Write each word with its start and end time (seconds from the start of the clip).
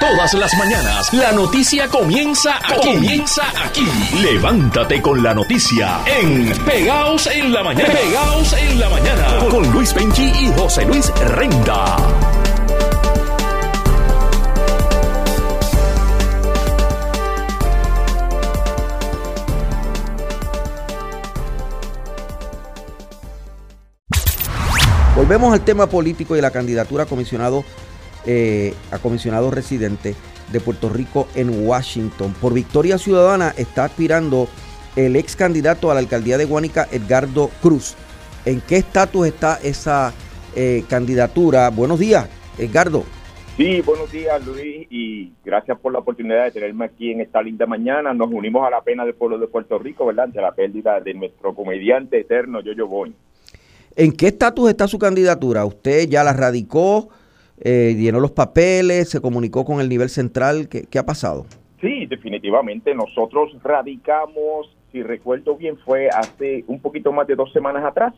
Todas 0.00 0.32
las 0.34 0.56
mañanas, 0.56 1.12
la 1.12 1.30
noticia 1.32 1.86
comienza 1.88 2.56
aquí. 2.56 2.94
Comienza 2.94 3.42
aquí. 3.64 3.86
Levántate 4.22 5.00
con 5.02 5.22
la 5.22 5.34
noticia 5.34 6.00
en 6.06 6.50
Pegaos 6.64 7.26
en 7.26 7.52
la 7.52 7.62
Mañana. 7.62 7.92
Pegaos 7.92 8.52
en 8.54 8.80
la 8.80 8.88
Mañana. 8.88 9.26
Con 9.50 9.70
Luis 9.70 9.92
Penchi 9.92 10.24
y 10.24 10.52
José 10.56 10.86
Luis 10.86 11.12
Renda. 11.26 11.96
Volvemos 25.14 25.52
al 25.52 25.60
tema 25.60 25.86
político 25.86 26.34
y 26.34 26.40
la 26.40 26.50
candidatura 26.50 27.04
comisionado, 27.04 27.62
eh, 28.26 28.74
a 28.90 28.98
comisionado 28.98 29.50
residente 29.50 30.14
de 30.52 30.60
Puerto 30.60 30.88
Rico 30.88 31.28
en 31.34 31.66
Washington. 31.66 32.34
Por 32.40 32.54
Victoria 32.54 32.98
Ciudadana 32.98 33.54
está 33.56 33.84
aspirando 33.84 34.48
el 34.96 35.16
ex 35.16 35.36
candidato 35.36 35.90
a 35.90 35.94
la 35.94 36.00
alcaldía 36.00 36.38
de 36.38 36.44
Guánica, 36.44 36.88
Edgardo 36.90 37.50
Cruz. 37.62 37.94
¿En 38.44 38.60
qué 38.60 38.76
estatus 38.76 39.26
está 39.26 39.58
esa 39.62 40.12
eh, 40.56 40.84
candidatura? 40.88 41.70
Buenos 41.70 41.98
días, 41.98 42.28
Edgardo. 42.58 43.04
Sí, 43.56 43.82
buenos 43.82 44.10
días 44.10 44.42
Luis 44.46 44.86
y 44.88 45.32
gracias 45.44 45.78
por 45.78 45.92
la 45.92 45.98
oportunidad 45.98 46.44
de 46.44 46.50
tenerme 46.50 46.86
aquí 46.86 47.10
en 47.10 47.20
esta 47.20 47.42
linda 47.42 47.66
mañana. 47.66 48.14
Nos 48.14 48.30
unimos 48.32 48.66
a 48.66 48.70
la 48.70 48.80
pena 48.80 49.04
del 49.04 49.14
pueblo 49.14 49.38
de 49.38 49.48
Puerto 49.48 49.78
Rico, 49.78 50.06
¿verdad? 50.06 50.26
Ante 50.26 50.40
la 50.40 50.52
pérdida 50.52 50.98
de 51.00 51.12
nuestro 51.12 51.54
comediante 51.54 52.18
eterno, 52.18 52.62
Yoyo 52.62 52.86
Boy. 52.86 53.14
¿En 53.96 54.12
qué 54.12 54.28
estatus 54.28 54.70
está 54.70 54.88
su 54.88 54.98
candidatura? 54.98 55.66
¿Usted 55.66 56.08
ya 56.08 56.24
la 56.24 56.32
radicó, 56.32 57.10
eh, 57.60 57.94
llenó 57.96 58.20
los 58.20 58.32
papeles, 58.32 59.08
se 59.10 59.20
comunicó 59.20 59.64
con 59.64 59.80
el 59.80 59.88
nivel 59.88 60.08
central? 60.08 60.68
¿Qué, 60.68 60.98
ha 60.98 61.06
pasado? 61.06 61.46
Sí, 61.80 62.06
definitivamente. 62.06 62.94
Nosotros 62.94 63.56
radicamos, 63.62 64.74
si 64.92 65.02
recuerdo 65.02 65.56
bien, 65.56 65.76
fue 65.78 66.08
hace 66.08 66.64
un 66.66 66.80
poquito 66.80 67.12
más 67.12 67.26
de 67.26 67.34
dos 67.34 67.52
semanas 67.52 67.84
atrás. 67.84 68.14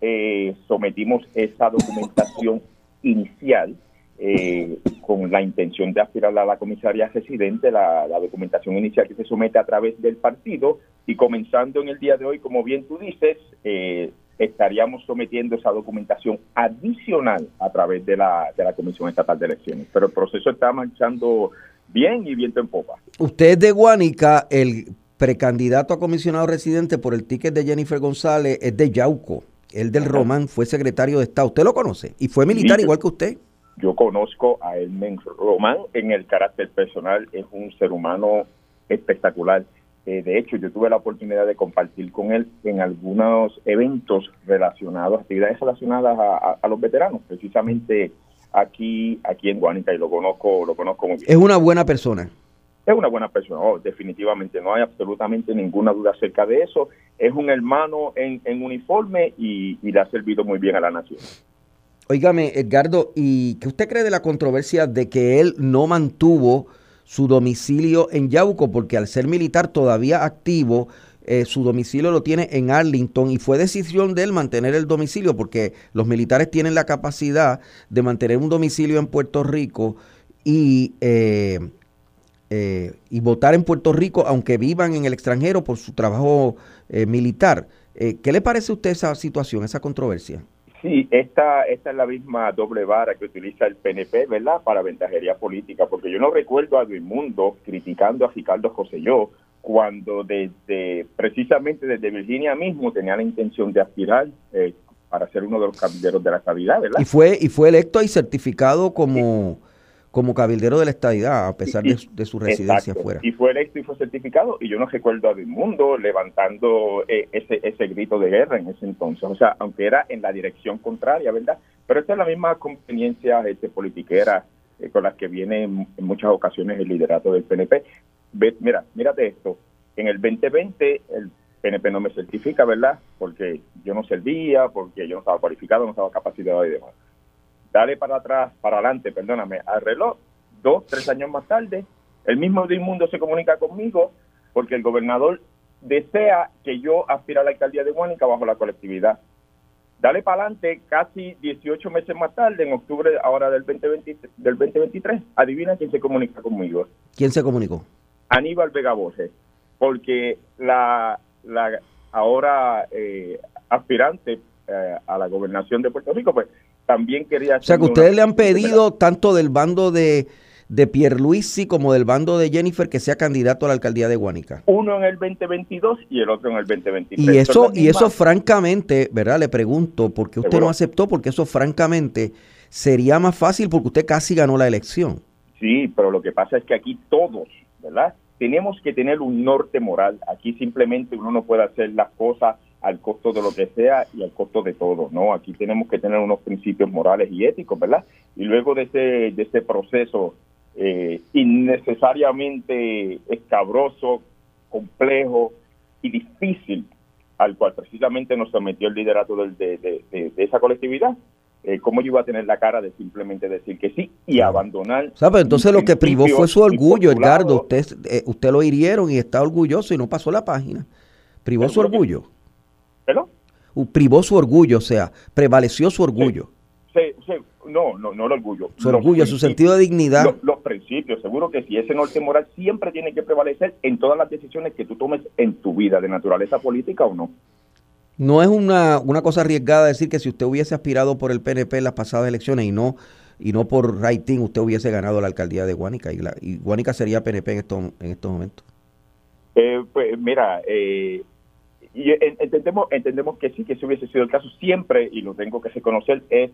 Eh, 0.00 0.54
sometimos 0.66 1.22
esa 1.34 1.70
documentación 1.70 2.60
inicial 3.02 3.76
eh, 4.18 4.78
con 5.00 5.30
la 5.30 5.42
intención 5.42 5.92
de 5.92 6.00
aspirar 6.00 6.36
a 6.36 6.44
la 6.44 6.56
comisaría 6.56 7.08
residente, 7.08 7.70
la, 7.70 8.06
la, 8.06 8.20
documentación 8.20 8.76
inicial 8.76 9.08
que 9.08 9.14
se 9.14 9.24
somete 9.24 9.58
a 9.58 9.64
través 9.64 10.00
del 10.00 10.16
partido 10.16 10.78
y 11.06 11.16
comenzando 11.16 11.82
en 11.82 11.88
el 11.88 11.98
día 11.98 12.16
de 12.16 12.24
hoy, 12.24 12.38
como 12.38 12.62
bien 12.62 12.86
tú 12.86 12.98
dices, 12.98 13.38
eh, 13.64 14.12
estaríamos 14.38 15.04
sometiendo 15.04 15.56
esa 15.56 15.70
documentación 15.70 16.38
adicional 16.54 17.48
a 17.58 17.70
través 17.70 18.04
de 18.04 18.16
la, 18.16 18.48
de 18.56 18.64
la 18.64 18.72
Comisión 18.72 19.08
Estatal 19.08 19.38
de 19.38 19.46
Elecciones. 19.46 19.86
Pero 19.92 20.06
el 20.06 20.12
proceso 20.12 20.50
está 20.50 20.72
marchando 20.72 21.50
bien 21.88 22.26
y 22.26 22.34
viento 22.34 22.60
en 22.60 22.68
popa. 22.68 22.94
Usted 23.18 23.46
es 23.46 23.58
de 23.58 23.70
Guánica, 23.70 24.46
el 24.50 24.94
precandidato 25.16 25.94
a 25.94 26.00
comisionado 26.00 26.46
residente 26.46 26.98
por 26.98 27.14
el 27.14 27.24
ticket 27.24 27.54
de 27.54 27.64
Jennifer 27.64 28.00
González 28.00 28.58
es 28.60 28.76
de 28.76 28.90
Yauco. 28.90 29.44
El 29.72 29.92
del 29.92 30.04
Román 30.04 30.48
fue 30.48 30.66
secretario 30.66 31.18
de 31.18 31.24
Estado. 31.24 31.48
¿Usted 31.48 31.64
lo 31.64 31.72
conoce? 31.72 32.14
¿Y 32.18 32.28
fue 32.28 32.44
militar 32.44 32.80
igual 32.80 32.98
que 32.98 33.06
usted? 33.06 33.38
Yo 33.76 33.94
conozco 33.94 34.58
a 34.60 34.76
Elmen 34.76 35.18
Román 35.38 35.78
en 35.94 36.10
el 36.10 36.26
carácter 36.26 36.70
personal. 36.70 37.28
Es 37.32 37.46
un 37.52 37.72
ser 37.78 37.92
humano 37.92 38.46
espectacular 38.88 39.64
eh, 40.04 40.22
de 40.22 40.38
hecho, 40.38 40.56
yo 40.56 40.72
tuve 40.72 40.90
la 40.90 40.96
oportunidad 40.96 41.46
de 41.46 41.54
compartir 41.54 42.10
con 42.10 42.32
él 42.32 42.48
en 42.64 42.80
algunos 42.80 43.60
eventos 43.64 44.32
relacionados, 44.46 45.20
actividades 45.20 45.60
relacionadas 45.60 46.18
a, 46.60 46.68
los 46.68 46.80
veteranos, 46.80 47.20
precisamente 47.28 48.10
aquí 48.52 49.20
aquí 49.24 49.48
en 49.48 49.60
Guanica 49.60 49.94
y 49.94 49.98
lo 49.98 50.10
conozco 50.10 50.66
lo 50.66 50.74
conozco 50.74 51.06
muy 51.06 51.16
bien. 51.18 51.30
Es 51.30 51.36
una 51.36 51.56
buena 51.56 51.84
persona. 51.84 52.28
Es 52.84 52.94
una 52.94 53.06
buena 53.06 53.28
persona, 53.28 53.60
oh, 53.60 53.78
definitivamente, 53.78 54.60
no 54.60 54.74
hay 54.74 54.82
absolutamente 54.82 55.54
ninguna 55.54 55.92
duda 55.92 56.10
acerca 56.10 56.44
de 56.46 56.62
eso. 56.62 56.88
Es 57.16 57.32
un 57.32 57.48
hermano 57.48 58.12
en, 58.16 58.40
uniforme 58.60 59.34
y, 59.38 59.78
y 59.80 59.92
le 59.92 60.00
ha 60.00 60.10
servido 60.10 60.42
muy 60.42 60.58
bien 60.58 60.74
a 60.74 60.80
la 60.80 60.90
nación. 60.90 61.20
Óigame, 62.08 62.48
Edgardo, 62.56 63.12
¿y 63.14 63.54
qué 63.60 63.68
usted 63.68 63.88
cree 63.88 64.02
de 64.02 64.10
la 64.10 64.20
controversia 64.20 64.88
de 64.88 65.08
que 65.08 65.38
él 65.38 65.54
no 65.58 65.86
mantuvo 65.86 66.66
su 67.04 67.28
domicilio 67.28 68.08
en 68.10 68.30
Yauco, 68.30 68.70
porque 68.70 68.96
al 68.96 69.08
ser 69.08 69.26
militar 69.26 69.68
todavía 69.68 70.24
activo, 70.24 70.88
eh, 71.24 71.44
su 71.44 71.62
domicilio 71.62 72.10
lo 72.10 72.22
tiene 72.22 72.48
en 72.52 72.70
Arlington 72.70 73.30
y 73.30 73.38
fue 73.38 73.56
decisión 73.56 74.14
de 74.14 74.24
él 74.24 74.32
mantener 74.32 74.74
el 74.74 74.88
domicilio 74.88 75.36
porque 75.36 75.72
los 75.92 76.06
militares 76.06 76.50
tienen 76.50 76.74
la 76.74 76.84
capacidad 76.84 77.60
de 77.90 78.02
mantener 78.02 78.38
un 78.38 78.48
domicilio 78.48 78.98
en 78.98 79.06
Puerto 79.06 79.44
Rico 79.44 79.94
y, 80.42 80.94
eh, 81.00 81.60
eh, 82.50 82.94
y 83.08 83.20
votar 83.20 83.54
en 83.54 83.62
Puerto 83.62 83.92
Rico 83.92 84.24
aunque 84.26 84.58
vivan 84.58 84.94
en 84.94 85.04
el 85.04 85.12
extranjero 85.12 85.62
por 85.62 85.78
su 85.78 85.92
trabajo 85.92 86.56
militar. 87.06 87.68
¿Qué 87.94 88.32
le 88.32 88.42
parece 88.42 88.72
a 88.72 88.74
usted 88.74 88.90
esa 88.90 89.14
situación, 89.14 89.64
esa 89.64 89.80
controversia? 89.80 90.44
Sí, 90.82 91.06
esta, 91.12 91.62
esta 91.62 91.90
es 91.90 91.96
la 91.96 92.06
misma 92.06 92.50
doble 92.50 92.84
vara 92.84 93.14
que 93.14 93.26
utiliza 93.26 93.66
el 93.66 93.76
PNP, 93.76 94.26
¿verdad?, 94.26 94.62
para 94.64 94.82
ventajería 94.82 95.36
política, 95.36 95.86
porque 95.86 96.10
yo 96.10 96.18
no 96.18 96.30
recuerdo 96.30 96.78
a 96.78 96.84
Mundo 96.84 97.56
criticando 97.64 98.26
a 98.26 98.32
Ricardo 98.32 98.70
Joselló 98.70 99.30
cuando 99.60 100.24
desde, 100.24 101.06
precisamente 101.14 101.86
desde 101.86 102.10
Virginia 102.10 102.56
mismo 102.56 102.92
tenía 102.92 103.16
la 103.16 103.22
intención 103.22 103.72
de 103.72 103.80
aspirar 103.80 104.26
eh, 104.52 104.74
para 105.08 105.28
ser 105.28 105.44
uno 105.44 105.60
de 105.60 105.66
los 105.66 105.78
caballeros 105.78 106.22
de 106.24 106.30
la 106.32 106.38
estabilidad, 106.38 106.80
¿verdad? 106.80 107.00
Y 107.00 107.04
fue, 107.04 107.38
y 107.40 107.48
fue 107.48 107.68
electo 107.68 108.02
y 108.02 108.08
certificado 108.08 108.92
como 108.92 109.58
como 110.12 110.34
cabildero 110.34 110.78
de 110.78 110.84
la 110.84 110.90
estadidad, 110.90 111.48
a 111.48 111.56
pesar 111.56 111.82
de, 111.82 112.26
su 112.26 112.38
residencia 112.38 112.92
afuera. 112.92 113.18
Y 113.22 113.32
fue 113.32 113.50
electo 113.50 113.78
y 113.78 113.82
fue 113.82 113.96
certificado, 113.96 114.58
y 114.60 114.68
yo 114.68 114.78
no 114.78 114.84
recuerdo 114.84 115.30
a 115.30 115.34
mundo 115.34 115.96
levantando 115.96 117.02
eh, 117.08 117.28
ese, 117.32 117.60
ese 117.62 117.86
grito 117.88 118.18
de 118.18 118.28
guerra 118.28 118.58
en 118.58 118.68
ese 118.68 118.84
entonces, 118.84 119.24
o 119.24 119.34
sea, 119.34 119.56
aunque 119.58 119.86
era 119.86 120.04
en 120.10 120.20
la 120.20 120.30
dirección 120.30 120.76
contraria, 120.76 121.32
¿verdad? 121.32 121.56
Pero 121.86 122.00
esta 122.00 122.12
es 122.12 122.18
la 122.18 122.26
misma 122.26 122.56
conveniencia 122.56 123.40
este, 123.48 123.70
politiquera 123.70 124.44
eh, 124.80 124.90
con 124.90 125.02
las 125.02 125.14
que 125.14 125.28
viene 125.28 125.64
en, 125.64 125.86
muchas 126.00 126.30
ocasiones 126.30 126.78
el 126.78 126.88
liderato 126.88 127.32
del 127.32 127.44
PNP. 127.44 127.82
mira, 128.60 128.84
mírate 128.94 129.28
esto, 129.28 129.56
en 129.96 130.08
el 130.08 130.20
2020 130.20 131.00
el 131.16 131.30
PNP 131.62 131.90
no 131.90 132.00
me 132.00 132.10
certifica, 132.10 132.66
¿verdad? 132.66 132.98
Porque 133.18 133.62
yo 133.82 133.94
no 133.94 134.04
servía, 134.04 134.68
porque 134.68 135.08
yo 135.08 135.14
no 135.14 135.20
estaba 135.20 135.38
cualificado, 135.38 135.84
no 135.84 135.92
estaba 135.92 136.10
capacitado 136.10 136.66
y 136.66 136.70
demás 136.70 136.90
dale 137.72 137.96
para 137.96 138.16
atrás, 138.16 138.52
para 138.60 138.78
adelante, 138.78 139.12
perdóname, 139.12 139.60
al 139.66 139.80
reloj, 139.80 140.16
dos, 140.62 140.86
tres 140.86 141.08
años 141.08 141.30
más 141.30 141.46
tarde, 141.46 141.84
el 142.24 142.36
mismo 142.36 142.66
Mundo 142.80 143.08
se 143.08 143.18
comunica 143.18 143.56
conmigo 143.58 144.12
porque 144.52 144.74
el 144.74 144.82
gobernador 144.82 145.40
desea 145.80 146.50
que 146.62 146.80
yo 146.80 147.10
aspire 147.10 147.40
a 147.40 147.42
la 147.42 147.50
alcaldía 147.50 147.84
de 147.84 147.90
Guanica 147.90 148.26
bajo 148.26 148.46
la 148.46 148.54
colectividad. 148.54 149.18
Dale 150.00 150.22
para 150.22 150.42
adelante, 150.42 150.82
casi 150.88 151.34
18 151.40 151.90
meses 151.90 152.14
más 152.16 152.34
tarde, 152.34 152.64
en 152.64 152.72
octubre 152.72 153.12
ahora 153.22 153.50
del, 153.50 153.64
2020, 153.64 154.28
del 154.36 154.58
2023, 154.58 155.22
adivina 155.36 155.76
quién 155.76 155.90
se 155.90 156.00
comunica 156.00 156.42
conmigo. 156.42 156.88
¿Quién 157.16 157.30
se 157.30 157.42
comunicó? 157.42 157.84
Aníbal 158.28 158.70
Vega 158.70 158.92
Borges, 158.94 159.30
porque 159.78 160.38
la, 160.58 161.20
la 161.44 161.78
ahora 162.10 162.86
eh, 162.90 163.38
aspirante 163.68 164.40
eh, 164.66 164.96
a 165.06 165.18
la 165.18 165.28
gobernación 165.28 165.82
de 165.82 165.90
Puerto 165.90 166.12
Rico, 166.12 166.34
pues 166.34 166.48
también 166.92 167.24
quería... 167.24 167.56
O 167.56 167.62
sea, 167.62 167.78
que 167.78 167.84
ustedes 167.84 168.14
le 168.14 168.20
han 168.20 168.34
pedido 168.34 168.92
tanto 168.92 169.34
del 169.34 169.48
bando 169.48 169.90
de, 169.90 170.26
de 170.68 170.86
Pierluisi 170.86 171.66
como 171.66 171.94
del 171.94 172.04
bando 172.04 172.36
de 172.38 172.50
Jennifer 172.50 172.90
que 172.90 173.00
sea 173.00 173.16
candidato 173.16 173.64
a 173.64 173.68
la 173.68 173.72
alcaldía 173.72 174.08
de 174.08 174.16
Guánica. 174.16 174.62
Uno 174.66 174.98
en 174.98 175.04
el 175.04 175.18
2022 175.18 176.00
y 176.10 176.20
el 176.20 176.28
otro 176.28 176.50
en 176.50 176.58
el 176.58 176.66
2023. 176.66 177.34
Y 177.34 177.38
eso, 177.38 177.72
y 177.74 177.88
eso 177.88 178.10
francamente, 178.10 179.08
¿verdad? 179.10 179.40
Le 179.40 179.48
pregunto, 179.48 180.10
¿por 180.10 180.30
qué 180.30 180.40
usted 180.40 180.60
no 180.60 180.68
aceptó? 180.68 181.08
Porque 181.08 181.30
eso 181.30 181.46
francamente 181.46 182.32
sería 182.68 183.18
más 183.18 183.38
fácil 183.38 183.70
porque 183.70 183.88
usted 183.88 184.04
casi 184.04 184.34
ganó 184.34 184.58
la 184.58 184.68
elección. 184.68 185.20
Sí, 185.58 185.88
pero 185.96 186.10
lo 186.10 186.20
que 186.20 186.32
pasa 186.32 186.58
es 186.58 186.64
que 186.64 186.74
aquí 186.74 186.98
todos, 187.08 187.48
¿verdad? 187.82 188.12
Tenemos 188.38 188.78
que 188.82 188.92
tener 188.92 189.20
un 189.22 189.44
norte 189.44 189.80
moral. 189.80 190.18
Aquí 190.30 190.52
simplemente 190.54 191.16
uno 191.16 191.30
no 191.30 191.44
puede 191.44 191.62
hacer 191.62 191.90
las 191.94 192.10
cosas 192.18 192.56
al 192.82 193.00
costo 193.00 193.32
de 193.32 193.42
lo 193.42 193.54
que 193.54 193.66
sea 193.66 194.06
y 194.12 194.22
al 194.22 194.32
costo 194.32 194.62
de 194.62 194.74
todo, 194.74 195.08
¿no? 195.12 195.32
Aquí 195.32 195.52
tenemos 195.52 195.88
que 195.88 195.98
tener 195.98 196.18
unos 196.18 196.40
principios 196.40 196.90
morales 196.90 197.30
y 197.30 197.44
éticos, 197.44 197.78
¿verdad? 197.78 198.04
Y 198.36 198.44
luego 198.44 198.74
de 198.74 198.82
ese, 198.82 198.98
de 198.98 199.42
ese 199.42 199.62
proceso 199.62 200.34
eh, 200.74 201.20
innecesariamente 201.32 203.20
escabroso, 203.28 204.22
complejo 204.68 205.52
y 206.02 206.10
difícil 206.10 206.84
al 207.38 207.56
cual 207.56 207.74
precisamente 207.74 208.36
nos 208.36 208.50
sometió 208.50 208.88
el 208.88 208.94
liderato 208.94 209.36
de, 209.36 209.78
de, 209.78 210.32
esa 210.36 210.60
colectividad, 210.60 211.16
eh, 211.64 211.78
¿cómo 211.80 212.00
yo 212.00 212.08
iba 212.08 212.20
a 212.20 212.24
tener 212.24 212.44
la 212.44 212.56
cara 212.56 212.80
de 212.80 212.92
simplemente 212.92 213.48
decir 213.48 213.78
que 213.78 213.90
sí 213.90 214.10
y 214.26 214.40
abandonar? 214.40 215.12
¿Sabe? 215.14 215.40
Entonces 215.40 215.72
lo 215.72 215.84
que 215.84 215.96
privó 215.96 216.26
fue 216.28 216.48
su 216.48 216.60
orgullo, 216.60 217.10
Edgardo. 217.10 217.62
Usted, 217.62 217.84
eh, 218.10 218.22
usted 218.26 218.50
lo 218.50 218.62
hirieron 218.62 219.10
y 219.10 219.18
está 219.18 219.42
orgulloso 219.42 219.92
y 219.92 219.98
no 219.98 220.08
pasó 220.08 220.30
la 220.30 220.44
página. 220.44 220.86
Privó 221.42 221.68
su 221.68 221.80
orgullo. 221.80 222.24
¿Perdón? 223.04 223.26
Privó 223.92 224.22
su 224.22 224.36
orgullo, 224.36 224.78
o 224.78 224.82
sea, 224.82 225.12
prevaleció 225.34 225.90
su 225.90 226.02
orgullo. 226.02 226.50
Sí, 226.92 227.00
sí, 227.26 227.32
no, 227.66 227.96
no, 227.96 228.12
no 228.12 228.26
el 228.26 228.32
orgullo. 228.32 228.70
Su 228.76 228.90
orgullo, 228.90 229.24
su 229.24 229.38
sentido 229.38 229.72
de 229.72 229.80
dignidad. 229.80 230.24
Los, 230.24 230.42
los, 230.42 230.58
principios, 230.60 231.22
seguro 231.22 231.50
que 231.50 231.62
sí. 231.62 231.78
Ese 231.78 231.94
norte 231.94 232.20
moral 232.20 232.46
siempre 232.54 232.92
tiene 232.92 233.14
que 233.14 233.22
prevalecer 233.22 233.74
en 233.82 233.98
todas 233.98 234.18
las 234.18 234.28
decisiones 234.28 234.74
que 234.74 234.84
tú 234.84 234.96
tomes 234.96 235.22
en 235.38 235.54
tu 235.54 235.74
vida, 235.74 236.00
de 236.00 236.08
naturaleza 236.08 236.58
política 236.58 237.04
o 237.04 237.14
no. 237.14 237.30
No 238.18 238.42
es 238.42 238.48
una, 238.48 238.98
una 238.98 239.22
cosa 239.22 239.40
arriesgada 239.40 239.86
decir 239.86 240.08
que 240.08 240.18
si 240.18 240.28
usted 240.28 240.44
hubiese 240.44 240.74
aspirado 240.74 241.16
por 241.16 241.32
el 241.32 241.40
PNP 241.40 241.78
en 241.78 241.84
las 241.84 241.94
pasadas 241.94 242.28
elecciones 242.28 242.66
y 242.66 242.72
no 242.72 242.96
y 243.38 243.52
no 243.52 243.66
por 243.66 244.00
rating 244.00 244.38
usted 244.38 244.60
hubiese 244.60 244.90
ganado 244.90 245.20
la 245.20 245.26
alcaldía 245.26 245.66
de 245.66 245.72
Guánica 245.72 246.12
y, 246.12 246.18
la, 246.18 246.34
y 246.40 246.58
Guánica 246.58 246.92
sería 246.92 247.24
PNP 247.24 247.52
en 247.52 247.58
estos, 247.58 247.78
en 247.98 248.10
estos 248.10 248.30
momentos. 248.30 248.64
Eh, 249.54 249.82
pues 249.92 250.18
mira, 250.18 250.62
eh, 250.66 251.22
y 251.94 252.10
entendemos 252.20 252.86
entendemos 252.90 253.38
que 253.38 253.50
sí, 253.50 253.64
que 253.64 253.74
ese 253.74 253.86
hubiese 253.86 254.06
sido 254.08 254.24
el 254.24 254.30
caso 254.30 254.48
siempre, 254.58 255.08
y 255.12 255.22
lo 255.22 255.34
tengo 255.34 255.60
que 255.60 255.68
reconocer, 255.68 256.22
es 256.30 256.50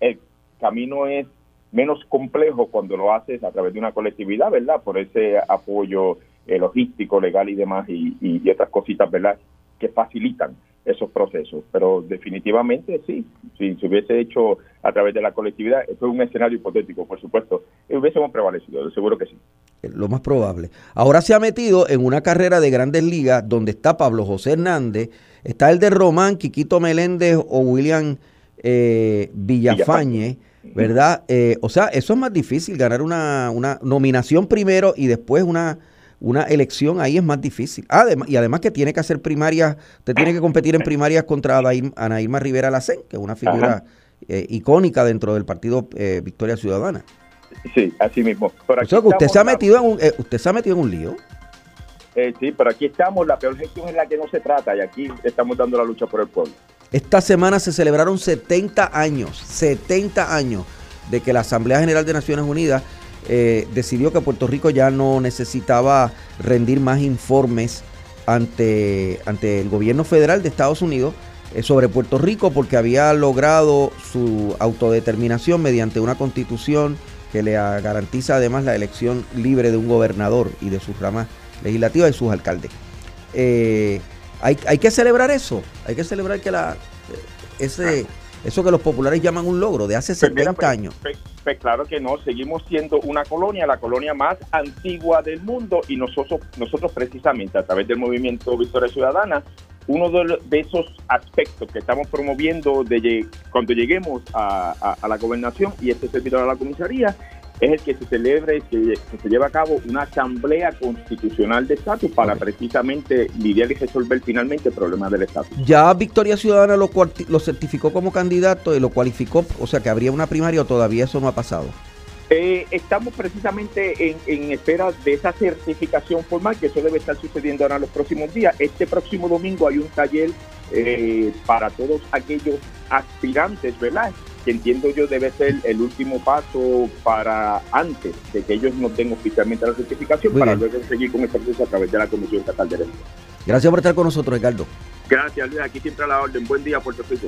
el 0.00 0.18
camino 0.60 1.06
es 1.06 1.26
menos 1.72 2.04
complejo 2.08 2.68
cuando 2.68 2.96
lo 2.96 3.12
haces 3.12 3.42
a 3.42 3.50
través 3.50 3.72
de 3.72 3.78
una 3.78 3.92
colectividad, 3.92 4.50
¿verdad? 4.50 4.82
Por 4.82 4.98
ese 4.98 5.38
apoyo 5.48 6.18
eh, 6.46 6.58
logístico, 6.58 7.20
legal 7.20 7.48
y 7.48 7.54
demás, 7.54 7.86
y, 7.88 8.48
otras 8.50 8.70
cositas, 8.70 9.10
¿verdad? 9.10 9.38
Que 9.78 9.88
facilitan 9.88 10.56
esos 10.86 11.10
procesos. 11.10 11.64
Pero 11.72 12.02
definitivamente 12.06 13.00
sí, 13.06 13.24
si 13.58 13.74
se 13.74 13.86
hubiese 13.86 14.18
hecho 14.18 14.58
a 14.82 14.92
través 14.92 15.12
de 15.14 15.20
la 15.20 15.32
colectividad, 15.32 15.82
esto 15.82 16.06
es 16.06 16.12
un 16.12 16.22
escenario 16.22 16.56
hipotético, 16.56 17.06
por 17.06 17.20
supuesto, 17.20 17.64
y 17.88 17.96
hubiésemos 17.96 18.30
prevalecido, 18.30 18.88
seguro 18.92 19.18
que 19.18 19.26
sí. 19.26 19.36
Lo 19.82 20.08
más 20.08 20.20
probable. 20.20 20.70
Ahora 20.94 21.20
se 21.20 21.34
ha 21.34 21.40
metido 21.40 21.88
en 21.88 22.04
una 22.04 22.22
carrera 22.22 22.60
de 22.60 22.70
grandes 22.70 23.02
ligas 23.02 23.46
donde 23.48 23.72
está 23.72 23.96
Pablo 23.96 24.24
José 24.24 24.52
Hernández, 24.52 25.10
está 25.44 25.70
el 25.70 25.78
de 25.78 25.90
Román, 25.90 26.36
Quiquito 26.36 26.80
Meléndez 26.80 27.36
o 27.36 27.58
William 27.60 28.16
eh, 28.62 29.30
Villafañe, 29.34 30.38
¿verdad? 30.74 31.24
Eh, 31.28 31.56
o 31.60 31.68
sea, 31.68 31.86
eso 31.88 32.12
es 32.14 32.18
más 32.18 32.32
difícil, 32.32 32.76
ganar 32.76 33.02
una, 33.02 33.50
una 33.52 33.78
nominación 33.82 34.46
primero 34.46 34.94
y 34.96 35.06
después 35.06 35.42
una 35.44 35.78
una 36.20 36.42
elección 36.44 37.00
ahí 37.00 37.16
es 37.16 37.22
más 37.22 37.40
difícil. 37.40 37.84
Además, 37.88 38.28
y 38.28 38.36
además 38.36 38.60
que 38.60 38.70
tiene 38.70 38.92
que 38.92 39.00
hacer 39.00 39.20
primarias, 39.20 39.76
usted 39.98 40.14
tiene 40.14 40.32
que 40.32 40.40
competir 40.40 40.74
en 40.74 40.82
primarias 40.82 41.24
contra 41.24 41.58
Ana 41.58 42.20
Irma 42.20 42.40
Rivera 42.40 42.70
Lacén, 42.70 43.00
que 43.08 43.16
es 43.16 43.22
una 43.22 43.36
figura 43.36 43.84
eh, 44.28 44.46
icónica 44.48 45.04
dentro 45.04 45.34
del 45.34 45.44
partido 45.44 45.88
eh, 45.96 46.20
Victoria 46.24 46.56
Ciudadana. 46.56 47.04
Sí, 47.74 47.92
así 47.98 48.22
mismo. 48.22 48.52
usted 48.68 49.28
se 49.28 49.38
ha 49.38 49.44
metido 49.44 49.76
en 49.76 49.84
un, 49.84 49.98
eh, 50.00 50.12
usted 50.18 50.38
se 50.38 50.48
ha 50.48 50.52
metido 50.52 50.76
en 50.76 50.82
un 50.82 50.90
lío. 50.90 51.16
sí, 52.14 52.52
pero 52.52 52.70
aquí 52.70 52.86
estamos, 52.86 53.26
la 53.26 53.38
peor 53.38 53.56
gestión 53.56 53.88
es 53.88 53.94
la 53.94 54.06
que 54.06 54.16
no 54.16 54.26
se 54.28 54.40
trata 54.40 54.74
y 54.76 54.80
aquí 54.80 55.08
estamos 55.22 55.56
dando 55.56 55.78
la 55.78 55.84
lucha 55.84 56.06
por 56.06 56.20
el 56.20 56.28
pueblo. 56.28 56.52
Esta 56.92 57.20
semana 57.20 57.58
se 57.58 57.72
celebraron 57.72 58.18
70 58.18 58.90
años, 58.92 59.38
70 59.38 60.34
años 60.34 60.64
de 61.10 61.20
que 61.20 61.32
la 61.32 61.40
Asamblea 61.40 61.80
General 61.80 62.04
de 62.04 62.12
Naciones 62.12 62.44
Unidas 62.44 62.82
eh, 63.28 63.66
decidió 63.74 64.12
que 64.12 64.20
Puerto 64.20 64.46
Rico 64.46 64.70
ya 64.70 64.90
no 64.90 65.20
necesitaba 65.20 66.12
rendir 66.38 66.80
más 66.80 67.00
informes 67.00 67.82
ante, 68.26 69.20
ante 69.26 69.60
el 69.60 69.68
gobierno 69.68 70.04
federal 70.04 70.42
de 70.42 70.48
Estados 70.48 70.82
Unidos 70.82 71.14
eh, 71.54 71.62
sobre 71.62 71.88
Puerto 71.88 72.18
Rico 72.18 72.50
porque 72.50 72.76
había 72.76 73.12
logrado 73.14 73.92
su 74.12 74.54
autodeterminación 74.58 75.62
mediante 75.62 76.00
una 76.00 76.16
constitución 76.16 76.96
que 77.32 77.42
le 77.42 77.52
garantiza 77.52 78.36
además 78.36 78.64
la 78.64 78.74
elección 78.74 79.24
libre 79.34 79.70
de 79.70 79.76
un 79.76 79.88
gobernador 79.88 80.50
y 80.60 80.70
de 80.70 80.80
sus 80.80 80.98
ramas 80.98 81.26
legislativas 81.64 82.10
y 82.10 82.12
sus 82.12 82.32
alcaldes. 82.32 82.70
Eh, 83.34 84.00
hay, 84.40 84.56
hay, 84.66 84.78
que 84.78 84.90
celebrar 84.90 85.30
eso, 85.30 85.62
hay 85.86 85.94
que 85.94 86.04
celebrar 86.04 86.40
que 86.40 86.50
la, 86.50 86.76
ese, 87.58 88.06
eso 88.44 88.62
que 88.62 88.70
los 88.70 88.80
populares 88.80 89.20
llaman 89.20 89.46
un 89.46 89.60
logro 89.60 89.86
de 89.86 89.96
hace 89.96 90.14
70 90.14 90.44
pues 90.44 90.56
pues, 90.56 90.68
años. 90.68 90.94
Pues, 91.46 91.60
claro 91.60 91.84
que 91.84 92.00
no, 92.00 92.18
seguimos 92.24 92.64
siendo 92.66 92.98
una 93.04 93.22
colonia, 93.22 93.68
la 93.68 93.76
colonia 93.76 94.12
más 94.14 94.36
antigua 94.50 95.22
del 95.22 95.40
mundo 95.42 95.80
y 95.86 95.94
nosotros, 95.94 96.40
nosotros 96.58 96.90
precisamente 96.90 97.56
a 97.56 97.62
través 97.64 97.86
del 97.86 97.98
movimiento 97.98 98.58
Victoria 98.58 98.88
Ciudadana, 98.88 99.44
uno 99.86 100.10
de, 100.10 100.58
esos 100.58 100.92
aspectos 101.06 101.70
que 101.70 101.78
estamos 101.78 102.08
promoviendo 102.08 102.82
de, 102.82 103.24
cuando 103.52 103.74
lleguemos 103.74 104.22
a, 104.34 104.96
a 105.00 105.06
la 105.06 105.16
gobernación 105.18 105.72
y 105.80 105.92
este 105.92 106.08
servidor 106.08 106.42
a 106.42 106.46
la 106.46 106.56
comisaría 106.56 107.14
es 107.60 107.72
el 107.72 107.80
que 107.80 107.94
se 107.94 108.04
celebre, 108.06 108.62
que, 108.70 108.94
que 109.10 109.18
se 109.22 109.28
lleve 109.28 109.46
a 109.46 109.50
cabo 109.50 109.80
una 109.88 110.02
asamblea 110.02 110.72
constitucional 110.72 111.66
de 111.66 111.74
estatus 111.74 112.10
para 112.12 112.36
precisamente 112.36 113.28
lidiar 113.38 113.70
y 113.70 113.74
resolver 113.74 114.20
finalmente 114.22 114.68
el 114.68 114.74
problema 114.74 115.08
del 115.08 115.22
estatus. 115.22 115.56
Ya 115.64 115.92
Victoria 115.94 116.36
Ciudadana 116.36 116.76
lo, 116.76 116.90
lo 117.28 117.40
certificó 117.40 117.92
como 117.92 118.12
candidato 118.12 118.74
y 118.74 118.80
lo 118.80 118.90
cualificó, 118.90 119.44
o 119.58 119.66
sea 119.66 119.80
que 119.80 119.88
habría 119.88 120.12
una 120.12 120.26
primaria 120.26 120.62
o 120.62 120.64
todavía 120.64 121.04
eso 121.04 121.20
no 121.20 121.28
ha 121.28 121.34
pasado. 121.34 121.66
Eh, 122.28 122.66
estamos 122.72 123.14
precisamente 123.14 124.10
en, 124.10 124.16
en, 124.26 124.50
espera 124.50 124.90
de 125.04 125.12
esa 125.12 125.32
certificación 125.32 126.24
formal, 126.24 126.56
que 126.58 126.66
eso 126.66 126.80
debe 126.82 126.98
estar 126.98 127.16
sucediendo 127.16 127.62
ahora 127.62 127.76
en 127.76 127.82
los 127.82 127.90
próximos 127.90 128.34
días. 128.34 128.54
Este 128.58 128.84
próximo 128.86 129.28
domingo 129.28 129.68
hay 129.68 129.78
un 129.78 129.86
taller 129.88 130.30
eh, 130.72 131.32
para 131.46 131.70
todos 131.70 132.00
aquellos 132.10 132.56
aspirantes, 132.90 133.78
¿verdad? 133.78 134.12
Que 134.46 134.52
entiendo 134.52 134.88
yo 134.90 135.08
debe 135.08 135.32
ser 135.32 135.56
el 135.64 135.80
último 135.80 136.22
paso 136.22 136.88
para 137.02 137.60
antes 137.72 138.14
de 138.32 138.44
que 138.44 138.54
ellos 138.54 138.72
no 138.76 138.88
tengan 138.90 139.18
oficialmente 139.18 139.66
la 139.66 139.74
certificación 139.74 140.34
para 140.34 140.54
luego 140.54 140.78
seguir 140.88 141.10
con 141.10 141.22
el 141.22 141.28
proceso 141.28 141.64
a 141.64 141.66
través 141.66 141.90
de 141.90 141.98
la 141.98 142.06
Comisión 142.06 142.42
Estatal 142.42 142.68
de 142.68 142.76
Derechos. 142.76 143.00
Gracias 143.44 143.68
por 143.68 143.80
estar 143.80 143.94
con 143.96 144.04
nosotros, 144.04 144.32
Ricardo. 144.32 144.64
Gracias, 145.08 145.48
Luis. 145.48 145.60
Aquí 145.60 145.80
siempre 145.80 146.04
a 146.04 146.08
la 146.08 146.22
orden. 146.22 146.46
Buen 146.46 146.62
día, 146.62 146.78
Puerto 146.78 147.02
Rico. 147.10 147.26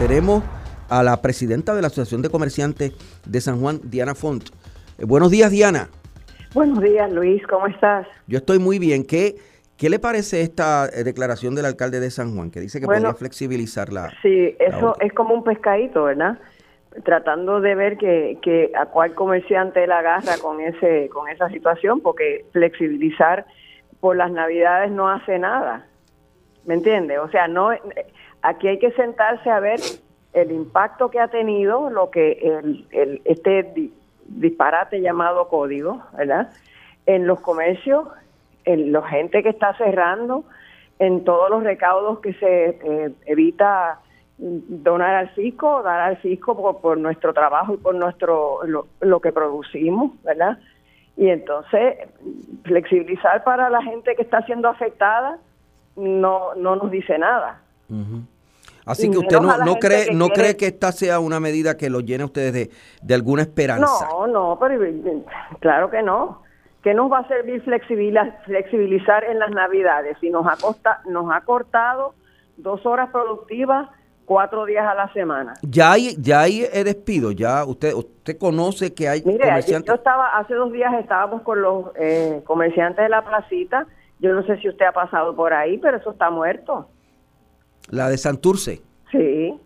Tenemos 0.00 0.42
a 0.88 1.04
la 1.04 1.22
presidenta 1.22 1.72
de 1.72 1.82
la 1.82 1.86
Asociación 1.86 2.20
de 2.20 2.30
Comerciantes 2.30 2.92
de 3.24 3.40
San 3.40 3.60
Juan, 3.60 3.80
Diana 3.84 4.16
Font. 4.16 4.48
Eh, 4.98 5.04
buenos 5.04 5.30
días, 5.30 5.52
Diana. 5.52 5.88
Buenos 6.52 6.82
días, 6.82 7.12
Luis. 7.12 7.40
¿Cómo 7.48 7.68
estás? 7.68 8.08
Yo 8.26 8.38
estoy 8.38 8.58
muy 8.58 8.80
bien. 8.80 9.04
¿Qué, 9.04 9.36
¿Qué 9.76 9.90
le 9.90 9.98
parece 9.98 10.40
esta 10.40 10.86
eh, 10.86 11.04
declaración 11.04 11.54
del 11.54 11.66
alcalde 11.66 12.00
de 12.00 12.10
San 12.10 12.34
Juan 12.34 12.50
que 12.50 12.60
dice 12.60 12.80
que 12.80 12.86
podría 12.86 13.12
flexibilizar 13.14 13.92
la... 13.92 14.10
Sí, 14.22 14.56
eso 14.58 14.96
es 15.00 15.12
como 15.12 15.34
un 15.34 15.44
pescadito, 15.44 16.04
¿verdad? 16.04 16.38
Tratando 17.04 17.60
de 17.60 17.74
ver 17.74 17.98
que, 17.98 18.38
que 18.40 18.72
a 18.74 18.86
cuál 18.86 19.14
comerciante 19.14 19.86
la 19.86 19.98
agarra 19.98 20.38
con, 20.40 20.62
ese, 20.62 21.10
con 21.10 21.28
esa 21.28 21.50
situación, 21.50 22.00
porque 22.00 22.46
flexibilizar 22.52 23.44
por 24.00 24.16
las 24.16 24.30
navidades 24.30 24.90
no 24.90 25.10
hace 25.10 25.38
nada. 25.38 25.86
¿Me 26.64 26.74
entiende? 26.74 27.18
O 27.18 27.30
sea, 27.30 27.46
no 27.46 27.70
aquí 28.42 28.68
hay 28.68 28.78
que 28.78 28.92
sentarse 28.92 29.50
a 29.50 29.60
ver 29.60 29.80
el 30.32 30.52
impacto 30.52 31.10
que 31.10 31.20
ha 31.20 31.28
tenido 31.28 31.90
lo 31.90 32.10
que 32.10 32.32
el, 32.32 32.86
el 32.90 33.20
este 33.24 33.90
disparate 34.26 35.00
llamado 35.00 35.48
código, 35.48 36.02
¿verdad? 36.16 36.50
En 37.04 37.26
los 37.26 37.40
comercios 37.40 38.08
en 38.66 38.92
la 38.92 39.02
gente 39.08 39.42
que 39.42 39.48
está 39.48 39.74
cerrando, 39.78 40.44
en 40.98 41.24
todos 41.24 41.48
los 41.48 41.62
recaudos 41.62 42.18
que 42.18 42.34
se 42.34 42.68
eh, 42.68 43.12
evita 43.24 44.00
donar 44.38 45.14
al 45.14 45.30
fisco, 45.30 45.82
dar 45.82 46.00
al 46.00 46.16
fisco 46.18 46.78
por, 46.80 46.98
nuestro 46.98 47.32
trabajo 47.32 47.74
y 47.74 47.76
por 47.78 47.94
nuestro 47.94 48.60
lo, 49.00 49.20
que 49.20 49.32
producimos, 49.32 50.12
¿verdad? 50.22 50.58
Y 51.16 51.30
entonces 51.30 51.96
flexibilizar 52.64 53.42
para 53.44 53.70
la 53.70 53.82
gente 53.82 54.14
que 54.14 54.22
está 54.22 54.42
siendo 54.42 54.68
afectada 54.68 55.38
no 55.96 56.54
no 56.54 56.76
nos 56.76 56.90
dice 56.90 57.16
nada. 57.16 57.62
Así 58.84 59.10
que 59.10 59.16
usted 59.16 59.40
no, 59.40 59.56
no 59.64 59.76
cree 59.76 60.12
no 60.12 60.28
cree 60.28 60.58
que 60.58 60.66
esta 60.66 60.92
sea 60.92 61.18
una 61.18 61.40
medida 61.40 61.78
que 61.78 61.88
lo 61.88 62.00
llene 62.00 62.24
a 62.24 62.26
ustedes 62.26 62.52
de, 62.52 62.70
de 63.00 63.14
alguna 63.14 63.40
esperanza. 63.40 64.06
No, 64.10 64.26
no, 64.26 64.58
pero 64.60 64.78
claro 65.60 65.88
que 65.88 66.02
no. 66.02 66.45
¿Qué 66.86 66.94
nos 66.94 67.10
va 67.10 67.18
a 67.18 67.26
servir 67.26 67.64
flexibilizar 67.64 69.24
en 69.24 69.40
las 69.40 69.50
navidades 69.50 70.16
si 70.20 70.30
nos 70.30 70.46
ha, 70.46 70.56
nos 71.10 71.32
ha 71.32 71.40
cortado 71.40 72.14
dos 72.58 72.86
horas 72.86 73.10
productivas 73.10 73.88
cuatro 74.24 74.64
días 74.66 74.86
a 74.86 74.94
la 74.94 75.12
semana? 75.12 75.54
Ya 75.62 75.90
hay, 75.90 76.14
ya 76.20 76.42
hay 76.42 76.60
despido, 76.84 77.32
ya 77.32 77.64
usted 77.64 77.92
usted 77.92 78.38
conoce 78.38 78.94
que 78.94 79.08
hay 79.08 79.20
Mire, 79.24 79.48
yo 79.66 79.94
estaba, 79.94 80.28
hace 80.38 80.54
dos 80.54 80.70
días 80.70 80.94
estábamos 81.00 81.42
con 81.42 81.60
los 81.60 81.86
eh, 81.96 82.42
comerciantes 82.44 83.02
de 83.02 83.08
la 83.08 83.24
placita, 83.24 83.88
yo 84.20 84.32
no 84.32 84.46
sé 84.46 84.56
si 84.58 84.68
usted 84.68 84.86
ha 84.86 84.92
pasado 84.92 85.34
por 85.34 85.52
ahí, 85.54 85.78
pero 85.78 85.96
eso 85.96 86.12
está 86.12 86.30
muerto. 86.30 86.88
La 87.88 88.08
de 88.08 88.16
Santurce. 88.16 88.80
Sí. 89.10 89.58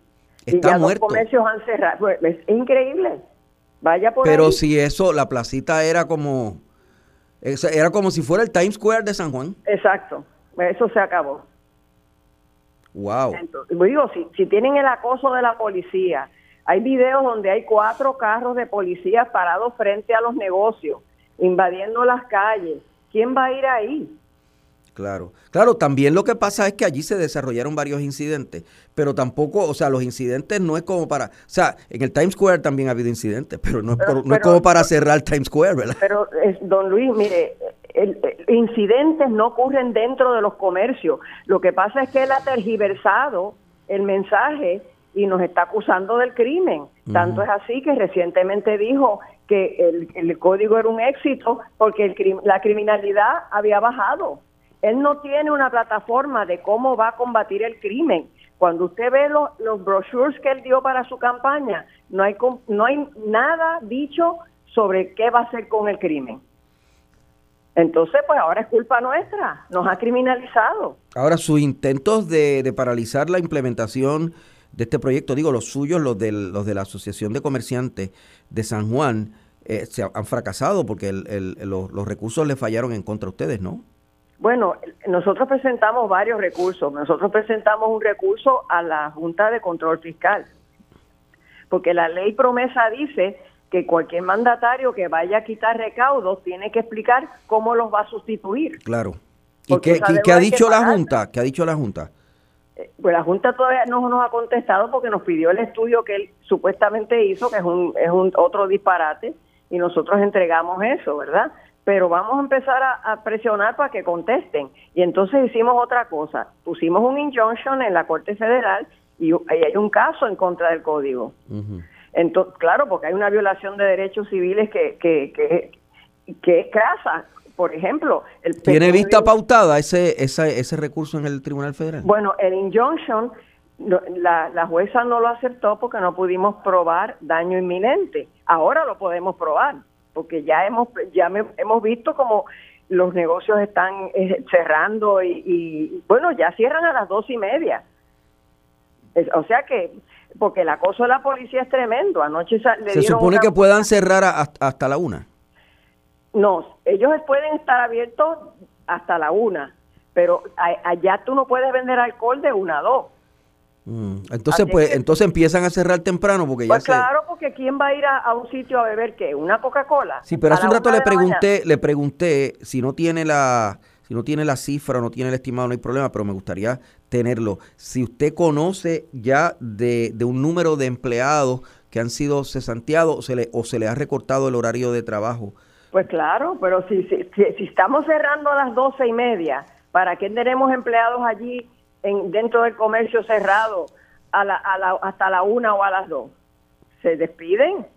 Está 0.47 0.69
y 0.69 0.71
ya 0.71 0.77
muerto. 0.79 1.05
Los 1.05 1.13
comercios 1.13 1.45
han 1.45 1.63
cerrado. 1.65 1.99
Pues, 1.99 2.17
es 2.23 2.49
increíble. 2.49 3.21
Vaya 3.81 4.11
por 4.11 4.23
Pero 4.23 4.51
si 4.51 4.79
eso, 4.79 5.13
la 5.13 5.29
placita 5.29 5.83
era 5.83 6.07
como 6.07 6.57
era 7.41 7.89
como 7.89 8.11
si 8.11 8.21
fuera 8.21 8.43
el 8.43 8.51
Times 8.51 8.75
Square 8.75 9.03
de 9.03 9.13
San 9.13 9.31
Juan. 9.31 9.55
Exacto, 9.65 10.23
eso 10.57 10.89
se 10.89 10.99
acabó. 10.99 11.43
Wow. 12.93 13.33
Entonces, 13.35 13.79
digo, 13.79 14.09
si, 14.13 14.27
si 14.35 14.45
tienen 14.45 14.75
el 14.77 14.85
acoso 14.85 15.31
de 15.33 15.41
la 15.41 15.57
policía, 15.57 16.29
hay 16.65 16.81
videos 16.81 17.23
donde 17.23 17.49
hay 17.49 17.63
cuatro 17.63 18.17
carros 18.17 18.55
de 18.55 18.65
policía 18.65 19.31
parados 19.31 19.73
frente 19.75 20.13
a 20.13 20.21
los 20.21 20.35
negocios, 20.35 21.01
invadiendo 21.37 22.05
las 22.05 22.25
calles. 22.25 22.79
¿Quién 23.11 23.35
va 23.35 23.45
a 23.45 23.51
ir 23.53 23.65
ahí? 23.65 24.17
Claro, 24.93 25.31
claro, 25.51 25.75
también 25.75 26.13
lo 26.13 26.25
que 26.25 26.35
pasa 26.35 26.67
es 26.67 26.73
que 26.73 26.83
allí 26.83 27.01
se 27.01 27.15
desarrollaron 27.15 27.75
varios 27.75 28.01
incidentes, 28.01 28.65
pero 28.93 29.15
tampoco, 29.15 29.65
o 29.65 29.73
sea, 29.73 29.89
los 29.89 30.03
incidentes 30.03 30.59
no 30.59 30.75
es 30.75 30.83
como 30.83 31.07
para, 31.07 31.27
o 31.27 31.29
sea, 31.47 31.77
en 31.89 32.01
el 32.01 32.11
Times 32.11 32.33
Square 32.33 32.59
también 32.59 32.89
ha 32.89 32.91
habido 32.91 33.07
incidentes, 33.07 33.57
pero 33.59 33.81
no 33.81 33.93
es, 33.93 34.25
no 34.25 34.35
es 34.35 34.41
como 34.41 34.61
para 34.61 34.83
cerrar 34.83 35.21
Times 35.21 35.47
Square, 35.47 35.75
¿verdad? 35.75 35.95
Pero, 35.97 36.27
don 36.59 36.89
Luis, 36.89 37.09
mire, 37.15 37.55
el, 37.93 38.19
incidentes 38.49 39.29
no 39.29 39.47
ocurren 39.47 39.93
dentro 39.93 40.33
de 40.33 40.41
los 40.41 40.55
comercios, 40.55 41.21
lo 41.45 41.61
que 41.61 41.71
pasa 41.71 42.03
es 42.03 42.09
que 42.09 42.23
él 42.23 42.31
ha 42.33 42.43
tergiversado 42.43 43.55
el 43.87 44.03
mensaje 44.03 44.81
y 45.13 45.25
nos 45.25 45.41
está 45.41 45.63
acusando 45.63 46.17
del 46.17 46.33
crimen. 46.33 46.85
Tanto 47.11 47.41
es 47.41 47.49
así 47.49 47.81
que 47.81 47.93
recientemente 47.95 48.77
dijo 48.77 49.19
que 49.47 49.75
el, 49.77 50.07
el 50.15 50.39
código 50.39 50.77
era 50.77 50.87
un 50.87 51.01
éxito 51.01 51.59
porque 51.77 52.05
el, 52.05 52.37
la 52.43 52.61
criminalidad 52.61 53.43
había 53.51 53.79
bajado. 53.81 54.39
Él 54.81 55.01
no 55.01 55.17
tiene 55.17 55.51
una 55.51 55.69
plataforma 55.69 56.45
de 56.45 56.61
cómo 56.61 56.95
va 56.95 57.09
a 57.09 57.15
combatir 57.15 57.63
el 57.63 57.79
crimen. 57.79 58.29
Cuando 58.57 58.85
usted 58.85 59.11
ve 59.11 59.29
los, 59.29 59.49
los 59.59 59.83
brochures 59.83 60.39
que 60.41 60.51
él 60.51 60.61
dio 60.63 60.81
para 60.81 61.07
su 61.07 61.17
campaña, 61.17 61.85
no 62.09 62.23
hay, 62.23 62.35
no 62.67 62.85
hay 62.85 63.07
nada 63.25 63.79
dicho 63.83 64.37
sobre 64.73 65.13
qué 65.13 65.29
va 65.29 65.39
a 65.39 65.43
hacer 65.43 65.67
con 65.67 65.89
el 65.89 65.99
crimen. 65.99 66.41
Entonces, 67.75 68.21
pues 68.27 68.37
ahora 68.39 68.61
es 68.61 68.67
culpa 68.67 68.99
nuestra, 68.99 69.65
nos 69.69 69.87
ha 69.87 69.97
criminalizado. 69.97 70.97
Ahora, 71.15 71.37
sus 71.37 71.59
intentos 71.61 72.27
de, 72.27 72.63
de 72.63 72.73
paralizar 72.73 73.29
la 73.29 73.39
implementación 73.39 74.33
de 74.73 74.83
este 74.83 74.99
proyecto, 74.99 75.35
digo, 75.35 75.51
los 75.51 75.65
suyos, 75.65 76.01
los, 76.01 76.17
del, 76.17 76.51
los 76.51 76.65
de 76.65 76.73
la 76.73 76.81
Asociación 76.81 77.33
de 77.33 77.41
Comerciantes 77.41 78.11
de 78.49 78.63
San 78.63 78.89
Juan, 78.89 79.33
eh, 79.65 79.85
se 79.85 80.03
han 80.03 80.25
fracasado 80.25 80.85
porque 80.85 81.09
el, 81.09 81.57
los, 81.61 81.91
los, 81.91 82.07
recursos 82.07 82.47
le 82.47 82.55
fallaron 82.55 82.93
en 82.93 83.03
contra 83.03 83.27
de 83.27 83.29
ustedes, 83.29 83.61
¿no? 83.61 83.83
Bueno, 84.41 84.73
nosotros 85.07 85.47
presentamos 85.47 86.09
varios 86.09 86.41
recursos. 86.41 86.91
Nosotros 86.91 87.31
presentamos 87.31 87.87
un 87.89 88.01
recurso 88.01 88.63
a 88.69 88.81
la 88.81 89.11
Junta 89.11 89.51
de 89.51 89.61
Control 89.61 89.99
Fiscal, 89.99 90.47
porque 91.69 91.93
la 91.93 92.09
ley 92.09 92.33
promesa 92.33 92.89
dice 92.89 93.39
que 93.69 93.85
cualquier 93.85 94.23
mandatario 94.23 94.93
que 94.93 95.07
vaya 95.07 95.37
a 95.37 95.43
quitar 95.43 95.77
recaudos 95.77 96.43
tiene 96.43 96.71
que 96.71 96.79
explicar 96.79 97.29
cómo 97.45 97.75
los 97.75 97.93
va 97.93 98.01
a 98.01 98.09
sustituir. 98.09 98.79
Claro. 98.79 99.13
¿Y 99.67 99.79
qué, 99.79 100.01
qué, 100.23 100.31
ha 100.33 100.39
dicho 100.39 100.71
la 100.71 100.87
Junta? 100.87 101.29
¿Qué 101.31 101.39
ha 101.39 101.43
dicho 101.43 101.63
la 101.63 101.75
Junta? 101.75 102.09
Pues 102.99 103.13
la 103.13 103.21
Junta 103.21 103.53
todavía 103.53 103.85
no 103.85 104.09
nos 104.09 104.25
ha 104.25 104.29
contestado 104.29 104.89
porque 104.89 105.11
nos 105.11 105.21
pidió 105.21 105.51
el 105.51 105.59
estudio 105.59 106.03
que 106.03 106.15
él 106.15 106.29
supuestamente 106.41 107.23
hizo, 107.25 107.51
que 107.51 107.57
es 107.57 107.63
un, 107.63 107.93
es 107.95 108.09
un 108.09 108.33
otro 108.35 108.67
disparate, 108.67 109.35
y 109.69 109.77
nosotros 109.77 110.19
entregamos 110.19 110.83
eso, 110.83 111.15
¿verdad? 111.17 111.51
Pero 111.83 112.09
vamos 112.09 112.37
a 112.37 112.41
empezar 112.41 112.81
a, 113.03 113.23
presionar 113.23 113.75
para 113.75 113.89
que 113.89 114.03
contesten. 114.03 114.69
Y 114.93 115.01
entonces 115.01 115.45
hicimos 115.49 115.75
otra 115.81 116.05
cosa, 116.05 116.47
pusimos 116.63 117.01
un 117.01 117.17
injunction 117.17 117.81
en 117.81 117.93
la 117.93 118.05
Corte 118.05 118.35
Federal 118.35 118.87
y, 119.17 119.31
hay 119.49 119.75
un 119.75 119.89
caso 119.89 120.27
en 120.27 120.35
contra 120.35 120.69
del 120.69 120.81
código. 120.81 121.33
Entonces, 122.13 122.53
claro, 122.59 122.87
porque 122.87 123.07
hay 123.07 123.13
una 123.13 123.29
violación 123.29 123.77
de 123.77 123.85
derechos 123.85 124.29
civiles 124.29 124.69
que, 124.69 124.97
que, 124.99 125.33
que, 125.33 125.71
que 126.41 126.59
es 126.61 126.67
crasa 126.71 127.25
por 127.61 127.75
ejemplo... 127.75 128.23
El 128.41 128.59
¿Tiene 128.63 128.91
vista 128.91 129.23
pautada 129.23 129.77
ese, 129.77 130.23
ese, 130.23 130.59
ese 130.59 130.75
recurso 130.77 131.19
en 131.19 131.27
el 131.27 131.43
Tribunal 131.43 131.75
Federal? 131.75 132.01
Bueno, 132.03 132.33
el 132.39 132.55
injunction, 132.55 133.31
la, 133.77 134.49
la 134.49 134.65
jueza 134.65 135.03
no 135.03 135.19
lo 135.19 135.27
aceptó 135.27 135.77
porque 135.77 135.99
no 135.99 136.15
pudimos 136.15 136.55
probar 136.63 137.17
daño 137.21 137.59
inminente. 137.59 138.27
Ahora 138.47 138.83
lo 138.85 138.97
podemos 138.97 139.35
probar, 139.35 139.75
porque 140.13 140.43
ya 140.43 140.65
hemos, 140.65 140.89
ya 141.13 141.31
hemos 141.57 141.81
visto 141.81 142.15
como 142.15 142.45
los 142.89 143.13
negocios 143.13 143.59
están 143.59 144.09
eh, 144.13 144.43
cerrando 144.51 145.23
y, 145.23 146.03
bueno, 146.07 146.31
ya 146.33 146.51
cierran 146.57 146.83
a 146.85 146.93
las 146.93 147.07
dos 147.07 147.29
y 147.29 147.37
media. 147.37 147.83
o 149.33 149.43
sea 149.45 149.63
que, 149.63 149.93
porque 150.37 150.61
el 150.61 150.69
acoso 150.69 151.03
de 151.03 151.09
la 151.09 151.23
policía 151.23 151.61
es 151.61 151.69
tremendo. 151.69 152.21
Anoche 152.21 152.61
le 152.83 152.89
Se 152.91 153.01
supone 153.03 153.39
que 153.39 153.51
puedan 153.51 153.85
cerrar 153.85 154.23
hasta 154.59 154.87
la 154.89 154.97
una. 154.97 155.25
No, 156.33 156.77
ellos 156.85 157.11
pueden 157.27 157.55
estar 157.55 157.79
abiertos 157.79 158.37
hasta 158.87 159.17
la 159.17 159.31
una, 159.31 159.75
pero 160.13 160.43
allá 160.83 161.21
tú 161.25 161.35
no 161.35 161.45
puedes 161.47 161.71
vender 161.71 161.99
alcohol 161.99 162.41
de 162.41 162.53
una 162.53 162.79
a 162.79 162.81
dos. 162.81 163.05
Mm, 163.85 164.17
entonces, 164.31 164.67
pues, 164.71 164.95
entonces 164.95 165.25
empiezan 165.25 165.63
a 165.63 165.69
cerrar 165.71 165.99
temprano 165.99 166.45
porque 166.45 166.67
pues 166.67 166.83
ya 166.83 166.93
claro, 166.93 167.23
porque 167.27 167.51
quién 167.53 167.79
va 167.79 167.87
a 167.87 167.95
ir 167.95 168.05
a, 168.05 168.33
un 168.35 168.47
sitio 168.51 168.79
a 168.79 168.83
beber 168.83 169.15
qué, 169.15 169.33
una 169.33 169.59
Coca-Cola. 169.59 170.21
Sí, 170.23 170.37
pero 170.37 170.53
hace 170.53 170.67
un 170.67 170.73
rato 170.73 170.91
le 170.91 171.01
pregunté, 171.01 171.63
le 171.65 171.77
pregunté 171.77 172.53
si 172.61 172.81
no 172.81 172.93
tiene 172.93 173.25
la, 173.25 173.79
si 174.03 174.13
no 174.13 174.23
tiene 174.23 174.45
la 174.45 174.55
cifra 174.55 174.99
o 174.99 175.01
no 175.01 175.09
tiene 175.09 175.29
el 175.29 175.33
estimado, 175.33 175.67
no 175.67 175.71
hay 175.71 175.79
problema, 175.79 176.11
pero 176.11 176.23
me 176.23 176.33
gustaría 176.33 176.79
tenerlo. 177.09 177.57
Si 177.75 178.03
usted 178.03 178.35
conoce 178.35 179.05
ya 179.13 179.55
de, 179.59 180.11
de 180.13 180.25
un 180.25 180.41
número 180.43 180.75
de 180.75 180.85
empleados 180.85 181.61
que 181.89 181.99
han 181.99 182.09
sido 182.09 182.43
cesanteados 182.43 183.17
o 183.17 183.21
se 183.21 183.35
le, 183.35 183.49
o 183.51 183.63
se 183.63 183.79
le 183.79 183.87
ha 183.87 183.95
recortado 183.95 184.47
el 184.47 184.55
horario 184.55 184.91
de 184.91 185.03
trabajo. 185.03 185.53
Pues 185.91 186.07
claro, 186.07 186.57
pero 186.61 186.87
si, 186.87 187.03
si, 187.03 187.27
si, 187.35 187.63
estamos 187.65 188.05
cerrando 188.05 188.49
a 188.49 188.55
las 188.55 188.73
doce 188.73 189.05
y 189.05 189.11
media, 189.11 189.65
¿para 189.91 190.15
qué 190.15 190.29
tenemos 190.29 190.71
empleados 190.71 191.21
allí 191.25 191.69
en, 192.03 192.31
dentro 192.31 192.63
del 192.63 192.75
comercio 192.75 193.23
cerrado 193.23 193.87
a 194.31 194.43
la, 194.43 194.55
a 194.55 194.77
la, 194.77 194.91
hasta 195.01 195.29
la 195.29 195.43
una 195.43 195.73
o 195.73 195.83
a 195.83 195.91
las 195.91 196.09
dos? 196.09 196.31
Se 197.01 197.17
despiden, 197.17 197.87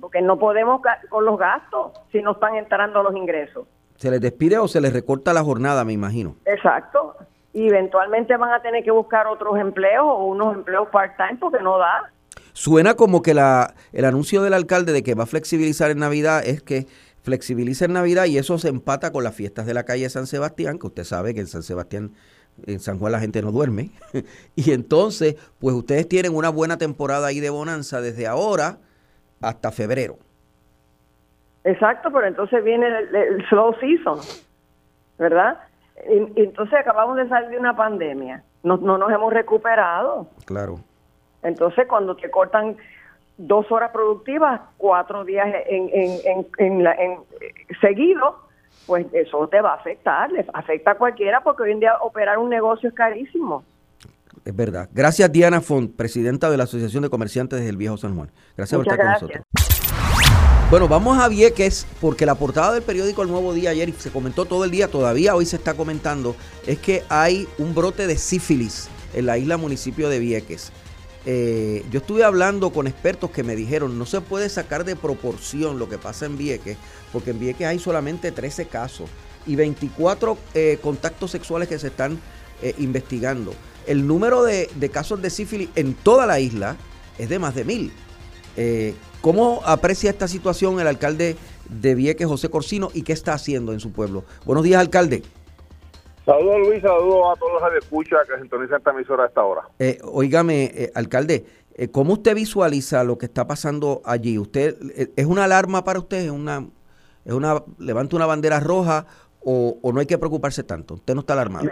porque 0.00 0.20
no 0.20 0.38
podemos 0.38 0.82
con 1.08 1.24
los 1.24 1.38
gastos 1.38 1.92
si 2.12 2.20
no 2.20 2.32
están 2.32 2.56
entrando 2.56 3.02
los 3.02 3.16
ingresos. 3.16 3.66
¿Se 3.96 4.10
les 4.10 4.20
despide 4.20 4.58
o 4.58 4.68
se 4.68 4.80
les 4.80 4.92
recorta 4.92 5.32
la 5.32 5.42
jornada, 5.42 5.84
me 5.84 5.94
imagino? 5.94 6.36
Exacto. 6.44 7.16
Y 7.54 7.68
eventualmente 7.68 8.36
van 8.36 8.52
a 8.52 8.60
tener 8.60 8.84
que 8.84 8.90
buscar 8.90 9.26
otros 9.26 9.58
empleos 9.58 10.04
o 10.06 10.24
unos 10.26 10.54
empleos 10.56 10.88
part-time 10.88 11.38
porque 11.38 11.62
no 11.62 11.78
da. 11.78 12.10
Suena 12.52 12.94
como 12.94 13.22
que 13.22 13.32
la, 13.32 13.74
el 13.92 14.04
anuncio 14.04 14.42
del 14.42 14.54
alcalde 14.54 14.92
de 14.92 15.02
que 15.02 15.14
va 15.14 15.24
a 15.24 15.26
flexibilizar 15.26 15.90
en 15.90 15.98
Navidad 15.98 16.42
es 16.44 16.62
que 16.62 16.86
flexibiliza 17.22 17.84
en 17.84 17.92
Navidad 17.92 18.26
y 18.26 18.38
eso 18.38 18.58
se 18.58 18.68
empata 18.68 19.12
con 19.12 19.24
las 19.24 19.34
fiestas 19.34 19.66
de 19.66 19.74
la 19.74 19.84
calle 19.84 20.08
San 20.08 20.26
Sebastián, 20.26 20.78
que 20.78 20.86
usted 20.86 21.04
sabe 21.04 21.34
que 21.34 21.40
en 21.40 21.46
San 21.46 21.62
Sebastián, 21.62 22.12
en 22.66 22.80
San 22.80 22.98
Juan 22.98 23.12
la 23.12 23.20
gente 23.20 23.42
no 23.42 23.52
duerme. 23.52 23.90
y 24.56 24.72
entonces, 24.72 25.36
pues 25.58 25.74
ustedes 25.74 26.08
tienen 26.08 26.34
una 26.34 26.50
buena 26.50 26.78
temporada 26.78 27.28
ahí 27.28 27.40
de 27.40 27.50
bonanza 27.50 28.00
desde 28.00 28.26
ahora 28.26 28.78
hasta 29.40 29.70
febrero. 29.70 30.18
Exacto, 31.64 32.10
pero 32.12 32.26
entonces 32.26 32.64
viene 32.64 32.86
el, 32.86 33.46
slow 33.48 33.74
season, 33.80 34.18
¿verdad? 35.18 35.58
Y, 36.08 36.40
entonces 36.40 36.78
acabamos 36.78 37.16
de 37.16 37.28
salir 37.28 37.50
de 37.50 37.58
una 37.58 37.76
pandemia, 37.76 38.42
no, 38.62 38.78
no 38.78 38.96
nos 38.96 39.10
hemos 39.10 39.32
recuperado. 39.32 40.28
Claro. 40.46 40.80
Entonces 41.42 41.86
cuando 41.86 42.16
te 42.16 42.30
cortan 42.30 42.76
dos 43.36 43.70
horas 43.72 43.90
productivas, 43.90 44.60
cuatro 44.76 45.24
días 45.24 45.48
en, 45.66 45.88
en, 45.92 46.46
en, 46.58 46.86
en, 46.86 47.18
seguido, 47.80 48.38
pues 48.90 49.06
eso 49.12 49.46
te 49.46 49.60
va 49.60 49.74
a 49.74 49.76
afectar, 49.76 50.32
le 50.32 50.44
afecta 50.52 50.90
a 50.90 50.94
cualquiera 50.96 51.40
porque 51.44 51.62
hoy 51.62 51.70
en 51.70 51.78
día 51.78 51.92
operar 52.00 52.38
un 52.38 52.50
negocio 52.50 52.88
es 52.88 52.94
carísimo. 52.96 53.62
Es 54.44 54.56
verdad. 54.56 54.88
Gracias 54.92 55.30
Diana 55.30 55.60
Font, 55.60 55.94
presidenta 55.94 56.50
de 56.50 56.56
la 56.56 56.64
Asociación 56.64 57.04
de 57.04 57.08
Comerciantes 57.08 57.64
del 57.64 57.76
Viejo 57.76 57.96
San 57.96 58.16
Juan. 58.16 58.32
Gracias 58.56 58.76
por 58.76 58.92
estar 58.92 58.98
con 58.98 59.12
nosotros. 59.12 59.44
Bueno, 60.70 60.88
vamos 60.88 61.20
a 61.20 61.28
Vieques 61.28 61.86
porque 62.00 62.26
la 62.26 62.34
portada 62.34 62.72
del 62.72 62.82
periódico 62.82 63.22
El 63.22 63.28
Nuevo 63.28 63.54
Día 63.54 63.70
ayer 63.70 63.92
se 63.92 64.10
comentó 64.10 64.44
todo 64.44 64.64
el 64.64 64.72
día, 64.72 64.88
todavía 64.88 65.36
hoy 65.36 65.46
se 65.46 65.54
está 65.54 65.74
comentando, 65.74 66.34
es 66.66 66.80
que 66.80 67.04
hay 67.08 67.46
un 67.58 67.76
brote 67.76 68.08
de 68.08 68.16
sífilis 68.16 68.90
en 69.14 69.26
la 69.26 69.38
isla 69.38 69.56
municipio 69.56 70.08
de 70.08 70.18
Vieques. 70.18 70.72
Eh, 71.26 71.84
yo 71.90 72.00
estuve 72.00 72.24
hablando 72.24 72.70
con 72.70 72.86
expertos 72.86 73.30
que 73.30 73.42
me 73.42 73.54
dijeron 73.54 73.98
no 73.98 74.06
se 74.06 74.22
puede 74.22 74.48
sacar 74.48 74.84
de 74.84 74.96
proporción 74.96 75.78
lo 75.78 75.88
que 75.88 75.98
pasa 75.98 76.26
en 76.26 76.38
Vieques, 76.38 76.78
porque 77.12 77.30
en 77.30 77.38
Vieques 77.38 77.66
hay 77.66 77.78
solamente 77.78 78.32
13 78.32 78.66
casos 78.66 79.10
y 79.46 79.56
24 79.56 80.38
eh, 80.54 80.78
contactos 80.82 81.30
sexuales 81.30 81.68
que 81.68 81.78
se 81.78 81.88
están 81.88 82.18
eh, 82.62 82.74
investigando. 82.78 83.52
El 83.86 84.06
número 84.06 84.42
de, 84.44 84.68
casos 84.92 85.20
de 85.20 85.30
sífilis 85.30 85.68
en 85.74 85.94
toda 85.94 86.26
la 86.26 86.40
isla 86.40 86.76
es 87.18 87.28
de 87.28 87.38
más 87.38 87.54
de 87.54 87.64
mil. 87.64 87.92
¿Cómo 89.22 89.62
aprecia 89.64 90.10
esta 90.10 90.28
situación 90.28 90.80
el 90.80 90.86
alcalde 90.86 91.36
de 91.68 91.94
Vieques, 91.94 92.26
José 92.26 92.50
Corsino, 92.50 92.90
y 92.92 93.02
qué 93.02 93.14
está 93.14 93.32
haciendo 93.32 93.72
en 93.72 93.80
su 93.80 93.90
pueblo? 93.90 94.24
Buenos 94.44 94.64
días, 94.64 94.80
alcalde. 94.80 95.22
Saludos 96.30 96.60
Luis, 96.60 96.80
saludos 96.80 97.36
a 97.36 97.40
todos 97.40 97.60
los 97.60 97.70
que 97.72 97.78
escucha 97.78 98.16
que 98.24 98.40
sintonizan 98.40 98.78
esta 98.78 98.92
emisora 98.92 99.24
a 99.24 99.26
esta 99.26 99.42
hora. 99.42 99.62
Eh, 99.80 99.98
oígame, 100.04 100.66
eh, 100.66 100.92
alcalde, 100.94 101.44
eh, 101.74 101.90
¿cómo 101.90 102.12
usted 102.12 102.36
visualiza 102.36 103.02
lo 103.02 103.18
que 103.18 103.26
está 103.26 103.48
pasando 103.48 104.00
allí? 104.04 104.38
¿Usted 104.38 104.76
eh, 104.94 105.08
es 105.16 105.26
una 105.26 105.42
alarma 105.42 105.82
para 105.82 105.98
usted? 105.98 106.18
¿Es 106.18 106.30
una, 106.30 106.68
es 107.24 107.32
una 107.32 107.64
levanta 107.80 108.14
una 108.14 108.26
bandera 108.26 108.60
roja 108.60 109.06
o, 109.40 109.78
o, 109.82 109.92
no 109.92 109.98
hay 109.98 110.06
que 110.06 110.18
preocuparse 110.18 110.62
tanto? 110.62 110.94
¿Usted 110.94 111.14
no 111.14 111.20
está 111.22 111.32
alarmado? 111.32 111.68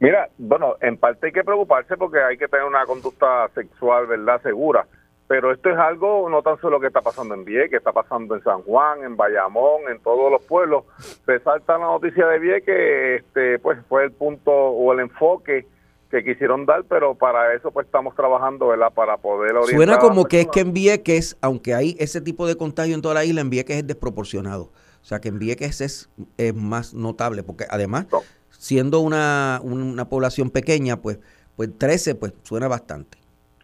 Mira, 0.00 0.30
bueno, 0.38 0.76
en 0.80 0.96
parte 0.96 1.26
hay 1.26 1.32
que 1.32 1.44
preocuparse 1.44 1.94
porque 1.98 2.18
hay 2.18 2.38
que 2.38 2.48
tener 2.48 2.64
una 2.64 2.86
conducta 2.86 3.50
sexual, 3.54 4.06
¿verdad? 4.06 4.40
Segura. 4.42 4.86
Pero 5.28 5.52
esto 5.52 5.68
es 5.68 5.76
algo 5.76 6.28
no 6.30 6.42
tan 6.42 6.58
solo 6.58 6.80
que 6.80 6.86
está 6.86 7.02
pasando 7.02 7.34
en 7.34 7.44
Vieques, 7.44 7.70
que 7.70 7.76
está 7.76 7.92
pasando 7.92 8.34
en 8.34 8.42
San 8.42 8.62
Juan, 8.62 9.04
en 9.04 9.14
Bayamón, 9.14 9.82
en 9.90 10.00
todos 10.00 10.32
los 10.32 10.42
pueblos. 10.42 10.84
Resalta 11.26 11.76
la 11.76 11.84
noticia 11.84 12.26
de 12.26 12.38
Vieques, 12.38 13.20
este, 13.20 13.58
pues 13.58 13.78
fue 13.90 14.04
el 14.04 14.12
punto 14.12 14.50
o 14.50 14.92
el 14.94 15.00
enfoque 15.00 15.66
que 16.10 16.24
quisieron 16.24 16.64
dar, 16.64 16.84
pero 16.84 17.14
para 17.14 17.52
eso 17.52 17.70
pues 17.70 17.84
estamos 17.84 18.14
trabajando, 18.14 18.68
¿verdad? 18.68 18.90
Para 18.94 19.18
poder 19.18 19.52
orientar. 19.52 19.76
Suena 19.76 19.98
como 19.98 20.24
que 20.24 20.40
es 20.40 20.46
que 20.48 20.60
en 20.60 20.72
Vieques, 20.72 21.36
aunque 21.42 21.74
hay 21.74 21.94
ese 21.98 22.22
tipo 22.22 22.46
de 22.46 22.56
contagio 22.56 22.94
en 22.94 23.02
toda 23.02 23.14
la 23.14 23.26
isla, 23.26 23.42
en 23.42 23.50
Vieques 23.50 23.76
es 23.76 23.86
desproporcionado. 23.86 24.72
O 25.02 25.04
sea, 25.04 25.20
que 25.20 25.28
en 25.28 25.38
Vieques 25.38 25.82
es, 25.82 26.10
es 26.38 26.54
más 26.54 26.94
notable, 26.94 27.42
porque 27.42 27.66
además, 27.68 28.06
siendo 28.48 29.00
una, 29.00 29.60
una 29.62 30.08
población 30.08 30.48
pequeña, 30.48 30.96
pues, 31.02 31.18
pues 31.54 31.76
13, 31.76 32.14
pues 32.14 32.32
suena 32.42 32.66
bastante. 32.66 33.18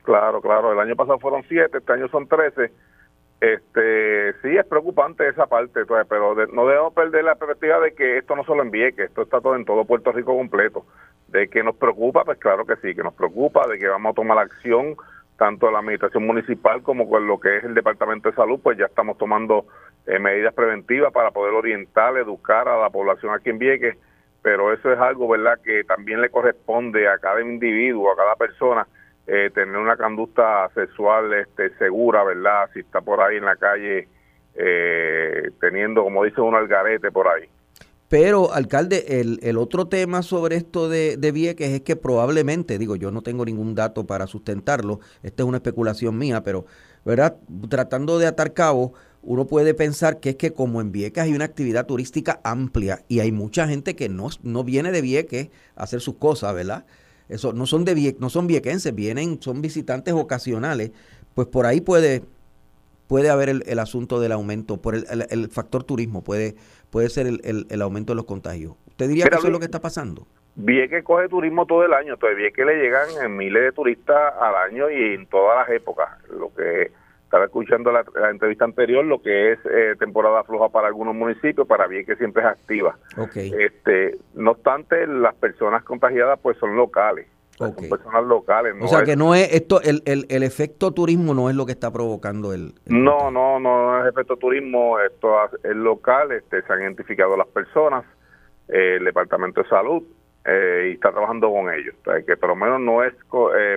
Claro, 0.04 0.40
claro. 0.40 0.72
El 0.72 0.78
año 0.78 0.94
pasado 0.94 1.18
fueron 1.18 1.42
7, 1.48 1.78
este 1.78 1.92
año 1.92 2.08
son 2.08 2.28
13. 2.28 2.70
Este, 3.40 4.32
sí, 4.40 4.56
es 4.56 4.64
preocupante 4.66 5.28
esa 5.28 5.46
parte, 5.46 5.84
pero 6.08 6.34
no 6.52 6.66
debemos 6.66 6.94
perder 6.94 7.24
la 7.24 7.34
perspectiva 7.34 7.80
de 7.80 7.94
que 7.94 8.18
esto 8.18 8.36
no 8.36 8.44
solo 8.44 8.62
en 8.62 8.70
Vieques, 8.70 9.08
esto 9.08 9.22
está 9.22 9.40
todo 9.40 9.56
en 9.56 9.64
todo 9.64 9.84
Puerto 9.84 10.12
Rico 10.12 10.36
completo. 10.36 10.86
De 11.28 11.48
que 11.48 11.62
nos 11.62 11.76
preocupa, 11.76 12.24
pues 12.24 12.38
claro 12.38 12.64
que 12.64 12.76
sí, 12.76 12.94
que 12.94 13.02
nos 13.02 13.14
preocupa, 13.14 13.66
de 13.66 13.78
que 13.78 13.88
vamos 13.88 14.12
a 14.12 14.14
tomar 14.14 14.38
acción, 14.38 14.94
tanto 15.36 15.70
la 15.70 15.80
administración 15.80 16.26
municipal 16.26 16.82
como 16.82 17.08
con 17.08 17.26
lo 17.26 17.40
que 17.40 17.56
es 17.56 17.64
el 17.64 17.74
Departamento 17.74 18.30
de 18.30 18.36
Salud, 18.36 18.60
pues 18.62 18.78
ya 18.78 18.86
estamos 18.86 19.18
tomando 19.18 19.66
eh, 20.06 20.18
medidas 20.18 20.54
preventivas 20.54 21.12
para 21.12 21.30
poder 21.30 21.54
orientar, 21.54 22.16
educar 22.16 22.68
a 22.68 22.78
la 22.78 22.90
población 22.90 23.34
aquí 23.34 23.50
en 23.50 23.58
Vieques, 23.58 23.96
pero 24.42 24.72
eso 24.72 24.92
es 24.92 24.98
algo, 24.98 25.28
¿verdad?, 25.28 25.58
que 25.64 25.82
también 25.84 26.20
le 26.20 26.28
corresponde 26.28 27.08
a 27.08 27.18
cada 27.18 27.40
individuo, 27.40 28.12
a 28.12 28.16
cada 28.16 28.36
persona, 28.36 28.86
eh, 29.26 29.50
tener 29.54 29.76
una 29.76 29.96
conducta 29.96 30.68
sexual 30.74 31.32
este, 31.32 31.74
segura, 31.78 32.24
¿verdad? 32.24 32.68
Si 32.72 32.80
está 32.80 33.00
por 33.00 33.20
ahí 33.20 33.38
en 33.38 33.44
la 33.44 33.56
calle 33.56 34.08
eh, 34.54 35.50
teniendo, 35.60 36.02
como 36.02 36.24
dice 36.24 36.40
uno, 36.40 36.58
el 36.58 36.68
garete 36.68 37.10
por 37.10 37.28
ahí. 37.28 37.48
Pero, 38.08 38.52
alcalde, 38.52 39.20
el, 39.20 39.40
el 39.42 39.56
otro 39.56 39.86
tema 39.86 40.22
sobre 40.22 40.56
esto 40.56 40.88
de, 40.88 41.16
de, 41.16 41.32
Vieques 41.32 41.70
es 41.70 41.80
que 41.80 41.96
probablemente, 41.96 42.78
digo, 42.78 42.96
yo 42.96 43.10
no 43.10 43.22
tengo 43.22 43.44
ningún 43.44 43.74
dato 43.74 44.06
para 44.06 44.26
sustentarlo, 44.26 45.00
esta 45.22 45.42
es 45.42 45.48
una 45.48 45.56
especulación 45.56 46.16
mía, 46.18 46.42
pero, 46.44 46.66
¿verdad? 47.04 47.36
Tratando 47.68 48.18
de 48.18 48.26
atar 48.26 48.52
cabo, 48.52 48.92
uno 49.22 49.46
puede 49.46 49.72
pensar 49.72 50.20
que 50.20 50.30
es 50.30 50.36
que 50.36 50.52
como 50.52 50.80
en 50.82 50.92
Vieques 50.92 51.24
hay 51.24 51.34
una 51.34 51.46
actividad 51.46 51.86
turística 51.86 52.40
amplia 52.44 53.00
y 53.08 53.20
hay 53.20 53.32
mucha 53.32 53.66
gente 53.66 53.96
que 53.96 54.08
no, 54.10 54.28
no 54.42 54.64
viene 54.64 54.92
de 54.92 55.00
Vieques 55.00 55.48
a 55.74 55.84
hacer 55.84 56.00
sus 56.00 56.16
cosas, 56.16 56.54
¿verdad? 56.54 56.84
Eso 57.28 57.52
no 57.52 57.66
son 57.66 57.84
de 57.84 58.16
no 58.18 58.30
son 58.30 58.46
viequenses, 58.46 58.94
vienen, 58.94 59.40
son 59.40 59.62
visitantes 59.62 60.14
ocasionales, 60.14 60.92
pues 61.34 61.48
por 61.48 61.66
ahí 61.66 61.80
puede 61.80 62.22
puede 63.06 63.30
haber 63.30 63.48
el, 63.48 63.78
asunto 63.78 64.20
del 64.20 64.32
aumento, 64.32 64.80
por 64.80 64.94
el, 64.94 65.04
el, 65.30 65.48
factor 65.48 65.84
turismo, 65.84 66.24
puede, 66.24 66.54
puede 66.90 67.08
ser 67.10 67.26
el, 67.26 67.82
aumento 67.82 68.12
de 68.12 68.16
los 68.16 68.24
contagios. 68.24 68.74
¿Usted 68.88 69.08
diría 69.08 69.26
que 69.28 69.36
eso 69.36 69.46
es 69.46 69.52
lo 69.52 69.58
que 69.58 69.66
está 69.66 69.80
pasando? 69.80 70.26
Vieques 70.56 71.02
coge 71.02 71.28
turismo 71.28 71.66
todo 71.66 71.84
el 71.84 71.92
año, 71.92 72.16
todavía 72.16 72.50
que 72.50 72.64
le 72.64 72.76
llegan 72.76 73.36
miles 73.36 73.62
de 73.62 73.72
turistas 73.72 74.34
al 74.40 74.54
año 74.54 74.88
y 74.90 75.14
en 75.14 75.26
todas 75.26 75.58
las 75.58 75.76
épocas. 75.76 76.08
Lo 76.30 76.54
que 76.54 76.92
estaba 77.34 77.46
escuchando 77.46 77.90
la, 77.90 78.04
entrevista 78.30 78.64
anterior, 78.64 79.04
lo 79.04 79.20
que 79.20 79.52
es 79.52 79.58
eh, 79.64 79.96
temporada 79.98 80.44
floja 80.44 80.68
para 80.68 80.86
algunos 80.86 81.16
municipios, 81.16 81.66
para 81.66 81.88
bien 81.88 82.06
que 82.06 82.14
siempre 82.14 82.42
es 82.44 82.48
activa. 82.48 82.96
Este, 83.34 84.18
no 84.34 84.52
obstante, 84.52 85.04
las 85.08 85.34
personas 85.34 85.82
contagiadas 85.82 86.38
pues 86.40 86.56
son 86.58 86.76
locales. 86.76 87.26
Son 87.58 87.74
personas 87.74 88.24
locales. 88.24 88.74
o 88.80 88.86
sea 88.86 89.02
que 89.02 89.16
no 89.16 89.34
es 89.34 89.52
esto, 89.52 89.80
el, 89.82 90.02
el, 90.06 90.26
el, 90.28 90.42
efecto 90.44 90.92
turismo 90.92 91.34
no 91.34 91.50
es 91.50 91.56
lo 91.56 91.66
que 91.66 91.72
está 91.72 91.92
provocando 91.92 92.52
el. 92.52 92.74
no, 92.86 93.32
no, 93.32 93.58
no, 93.58 94.04
es 94.04 94.12
efecto 94.12 94.36
turismo, 94.36 95.00
esto 95.00 95.34
es 95.62 95.74
local, 95.74 96.30
este, 96.30 96.62
se 96.62 96.72
han 96.72 96.82
identificado 96.82 97.36
las 97.36 97.48
personas, 97.48 98.04
eh, 98.68 98.96
el 98.98 99.04
Departamento 99.04 99.62
de 99.62 99.68
Salud, 99.68 100.02
eh, 100.44 100.88
y 100.90 100.94
está 100.94 101.10
trabajando 101.10 101.50
con 101.50 101.72
ellos. 101.72 101.94
O 102.00 102.04
sea, 102.04 102.22
que 102.22 102.36
por 102.36 102.50
lo 102.50 102.56
menos 102.56 102.80
no 102.80 103.02
es, 103.02 103.12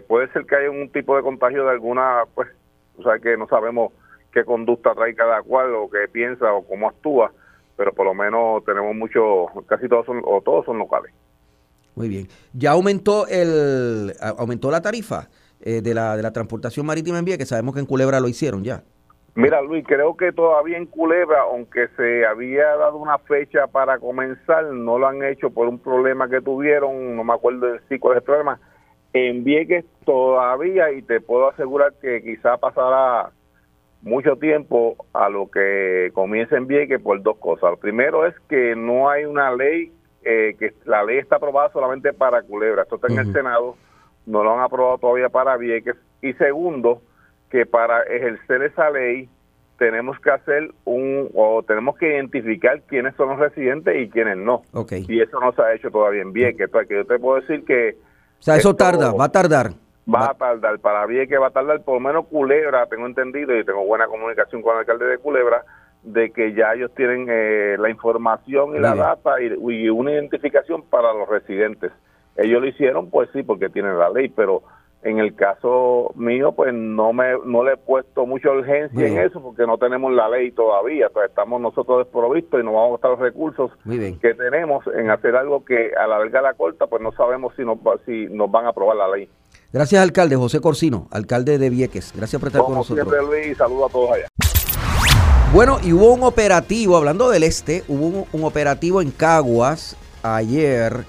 puede 0.07 0.27
ser 0.31 0.45
que 0.45 0.55
haya 0.55 0.69
un 0.69 0.89
tipo 0.91 1.15
de 1.15 1.23
contagio 1.23 1.63
de 1.63 1.71
alguna, 1.71 2.23
pues, 2.35 2.49
o 2.98 3.04
sea 3.04 3.20
que 3.20 3.38
no 3.38 3.48
sabemos 3.48 3.94
qué 4.32 4.44
conducta 4.44 4.94
trae 4.94 5.16
cada 5.16 5.42
cual 5.42 5.74
o 5.75 5.89
qué 5.89 6.08
piensa 6.12 6.51
o 6.53 6.66
cómo 6.66 6.90
actúa, 6.90 7.31
pero 7.75 7.94
por 7.94 8.05
lo 8.05 8.14
menos 8.14 8.64
tenemos 8.66 8.96
muchos, 8.96 9.48
casi 9.68 9.88
todos 9.88 10.05
son, 10.05 10.22
o 10.25 10.42
todos 10.42 10.66
son 10.66 10.77
locales. 10.77 11.14
Muy 11.96 12.10
bien. 12.10 12.27
¿Ya 12.53 12.72
aumentó 12.72 13.25
el 13.27 14.14
aumentó 14.38 14.70
la 14.70 14.81
tarifa 14.81 15.29
eh, 15.62 15.81
de, 15.81 15.94
la, 15.94 16.16
de 16.16 16.22
la 16.22 16.31
transportación 16.31 16.86
marítima 16.86 17.18
en 17.18 17.25
vía, 17.25 17.38
que 17.38 17.46
sabemos 17.46 17.74
que 17.74 17.79
en 17.79 17.88
Culebra 17.88 18.20
lo 18.20 18.27
hicieron 18.27 18.64
ya? 18.64 18.83
Mira, 19.38 19.62
Luis, 19.62 19.86
creo 19.88 20.18
que 20.18 20.31
todavía 20.31 20.77
en 20.77 20.88
Culebra, 20.88 21.42
aunque 21.42 21.90
se 21.96 22.25
había 22.25 22.75
dado 22.75 22.98
una 22.98 23.20
fecha 23.20 23.68
para 23.68 24.00
comenzar, 24.00 24.66
no 24.66 24.98
lo 24.98 25.07
han 25.07 25.24
hecho 25.24 25.51
por 25.51 25.68
un 25.68 25.77
problema 25.77 26.27
que 26.27 26.42
tuvieron, 26.42 27.16
no 27.16 27.24
me 27.24 27.33
acuerdo 27.33 27.75
en 27.75 27.79
sí 27.88 28.00
cuál 28.00 28.18
es 28.18 28.22
el 28.22 28.25
problema, 28.25 28.60
en 29.13 29.43
Vieques 29.43 29.85
todavía, 30.05 30.91
y 30.91 31.01
te 31.01 31.22
puedo 31.22 31.50
asegurar 31.50 31.93
que 32.01 32.22
quizá 32.22 32.57
pasará 32.57 33.31
mucho 34.01 34.35
tiempo 34.35 34.96
a 35.13 35.29
lo 35.29 35.50
que 35.50 36.11
comience 36.13 36.55
en 36.55 36.67
Vieques 36.67 37.01
por 37.01 37.22
dos 37.22 37.37
cosas. 37.37 37.72
Lo 37.72 37.77
primero 37.77 38.25
es 38.25 38.35
que 38.50 38.75
no 38.75 39.09
hay 39.09 39.25
una 39.25 39.51
ley, 39.55 39.91
eh, 40.24 40.55
que 40.59 40.74
la 40.85 41.03
ley 41.03 41.17
está 41.17 41.37
aprobada 41.37 41.72
solamente 41.72 42.13
para 42.13 42.41
Culebra, 42.41 42.83
esto 42.83 42.96
está 42.96 43.07
en 43.11 43.20
el 43.20 43.33
Senado, 43.33 43.75
no 44.25 44.43
lo 44.43 44.53
han 44.53 44.61
aprobado 44.61 44.98
todavía 44.98 45.29
para 45.29 45.57
Vieques. 45.57 45.96
Y 46.22 46.33
segundo, 46.33 47.01
que 47.50 47.65
para 47.65 48.03
ejercer 48.03 48.61
esa 48.63 48.89
ley 48.89 49.29
tenemos 49.77 50.20
que 50.20 50.31
hacer 50.31 50.72
un, 50.85 51.29
o 51.33 51.63
tenemos 51.63 51.98
que 51.98 52.09
identificar 52.09 52.81
quiénes 52.87 53.15
son 53.15 53.29
los 53.29 53.39
residentes 53.39 53.96
y 53.96 54.09
quiénes 54.09 54.37
no. 54.37 54.63
Y 55.07 55.22
eso 55.22 55.39
no 55.39 55.51
se 55.53 55.61
ha 55.61 55.74
hecho 55.74 55.91
todavía 55.91 56.22
en 56.22 56.33
Vieques. 56.33 56.65
Entonces, 56.65 56.89
que 56.89 56.96
yo 56.96 57.05
te 57.05 57.20
puedo 57.20 57.39
decir 57.39 57.63
que 57.63 57.96
o 58.39 58.43
sea, 58.43 58.55
eso 58.55 58.75
tarda, 58.75 59.11
va 59.11 59.25
a 59.25 59.31
tardar. 59.31 59.71
Va 60.13 60.29
a 60.29 60.33
tardar, 60.33 60.79
para 60.79 61.05
bien 61.05 61.27
que 61.27 61.37
va 61.37 61.47
a 61.47 61.51
tardar, 61.51 61.81
por 61.81 61.95
lo 61.95 62.00
menos 62.00 62.27
Culebra, 62.27 62.85
tengo 62.85 63.05
entendido 63.05 63.57
y 63.57 63.65
tengo 63.65 63.85
buena 63.85 64.07
comunicación 64.07 64.61
con 64.61 64.73
el 64.73 64.79
alcalde 64.79 65.05
de 65.05 65.17
Culebra, 65.17 65.63
de 66.03 66.31
que 66.31 66.53
ya 66.53 66.73
ellos 66.73 66.91
tienen 66.95 67.27
eh, 67.29 67.75
la 67.77 67.89
información 67.89 68.75
y 68.75 68.79
la 68.79 68.95
data 68.95 69.41
y, 69.41 69.47
y, 69.47 69.89
una 69.89 70.13
identificación 70.13 70.83
para 70.83 71.13
los 71.13 71.27
residentes. 71.27 71.91
Ellos 72.37 72.61
lo 72.61 72.67
hicieron, 72.67 73.09
pues 73.09 73.29
sí, 73.33 73.43
porque 73.43 73.67
tienen 73.67 73.97
la 73.97 74.09
ley, 74.09 74.29
pero 74.29 74.63
en 75.03 75.20
el 75.20 75.36
caso 75.36 76.12
mío, 76.16 76.53
pues 76.53 76.74
no 76.74 77.14
me 77.14 77.33
no 77.46 77.64
le 77.64 77.74
he 77.74 77.77
puesto 77.77 78.25
mucha 78.25 78.50
urgencia 78.50 79.07
en 79.07 79.20
eso 79.20 79.42
porque 79.42 79.66
no 79.66 79.77
tenemos 79.77 80.12
la 80.12 80.27
ley 80.27 80.51
todavía. 80.51 81.07
Entonces 81.07 81.29
estamos 81.29 81.62
nosotros 81.62 82.05
desprovistos 82.05 82.60
y 82.60 82.64
no 82.64 82.74
vamos 82.74 82.90
a 82.90 82.92
gastar 82.94 83.12
los 83.12 83.20
recursos 83.20 83.72
que 83.86 84.33
tenemos 84.33 84.86
en 84.88 85.10
hacer 85.10 85.36
algo 85.36 85.64
que 85.64 85.92
a 85.96 86.07
la 86.07 86.20
larga 86.20 86.42
la 86.42 86.53
corta, 86.55 86.88
pues 86.88 87.01
no 87.01 87.12
sabemos 87.12 87.53
si 87.55 87.64
nos, 87.64 87.77
si 88.05 88.27
nos 88.27 88.50
van 88.50 88.66
a 88.66 88.70
aprobar 88.70 88.98
la 88.98 89.07
ley. 89.07 89.29
Gracias, 89.72 90.01
alcalde 90.01 90.36
José 90.36 90.62
Corsino, 90.62 91.07
alcalde 91.12 91.57
de 91.57 91.70
Vieques. 91.70 92.14
Gracias 92.16 92.40
por 92.40 92.48
estar 92.48 92.64
con 92.64 92.74
nosotros. 92.74 93.07
Siempre, 93.07 93.25
Luis, 93.25 93.57
saludos 93.57 93.90
a 93.90 93.94
todos 93.94 94.12
allá. 94.12 94.27
Bueno, 95.53 95.77
y 95.81 95.94
hubo 95.94 96.14
un 96.14 96.24
operativo, 96.24 96.98
hablando 96.98 97.29
del 97.29 97.44
este, 97.44 97.83
hubo 97.88 98.27
un 98.31 98.44
operativo 98.44 99.01
en 99.01 99.12
Caguas 99.12 99.96
ayer 100.24 101.05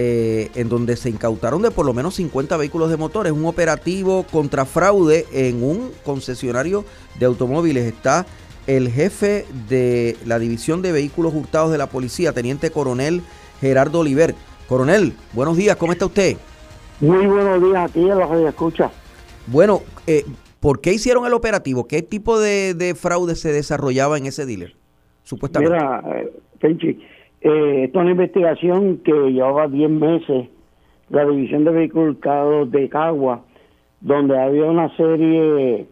eh, 0.00 0.52
en 0.54 0.68
donde 0.68 0.94
se 0.94 1.10
incautaron 1.10 1.60
de 1.60 1.72
por 1.72 1.84
lo 1.84 1.92
menos 1.92 2.14
50 2.14 2.56
vehículos 2.56 2.88
de 2.88 2.96
motores. 2.96 3.32
Un 3.32 3.46
operativo 3.46 4.22
contra 4.30 4.64
fraude 4.64 5.26
en 5.32 5.60
un 5.64 5.90
concesionario 6.04 6.84
de 7.18 7.26
automóviles. 7.26 7.84
Está 7.84 8.24
el 8.68 8.92
jefe 8.92 9.44
de 9.68 10.16
la 10.24 10.38
División 10.38 10.82
de 10.82 10.92
Vehículos 10.92 11.34
Hurtados 11.34 11.72
de 11.72 11.78
la 11.78 11.88
Policía, 11.88 12.32
Teniente 12.32 12.70
Coronel 12.70 13.22
Gerardo 13.60 13.98
Oliver. 13.98 14.36
Coronel, 14.68 15.14
buenos 15.32 15.56
días, 15.56 15.74
¿cómo 15.74 15.90
está 15.90 16.06
usted? 16.06 16.36
Muy 17.00 17.26
buenos 17.26 17.60
días 17.60 17.90
aquí 17.90 18.08
en 18.08 18.18
la 18.18 18.48
escucha. 18.50 18.92
Bueno, 19.48 19.82
eh, 20.06 20.24
¿por 20.60 20.80
qué 20.80 20.92
hicieron 20.92 21.26
el 21.26 21.34
operativo? 21.34 21.88
¿Qué 21.88 22.02
tipo 22.02 22.38
de, 22.38 22.94
fraude 22.96 23.34
se 23.34 23.50
desarrollaba 23.50 24.16
en 24.16 24.26
ese 24.26 24.46
dealer? 24.46 24.76
Supuestamente. 25.24 25.74
Mira, 25.74 26.04
eh, 26.14 26.32
eh, 27.40 27.84
esta 27.84 27.98
es 27.98 28.02
una 28.02 28.10
investigación 28.10 28.98
que 28.98 29.12
llevaba 29.12 29.68
10 29.68 29.90
meses, 29.90 30.48
la 31.10 31.24
División 31.24 31.64
de 31.64 31.70
Vehículos 31.70 32.16
de 32.70 32.88
Cagua, 32.88 33.42
donde 34.00 34.38
había 34.38 34.64
una 34.64 34.94
serie 34.96 35.86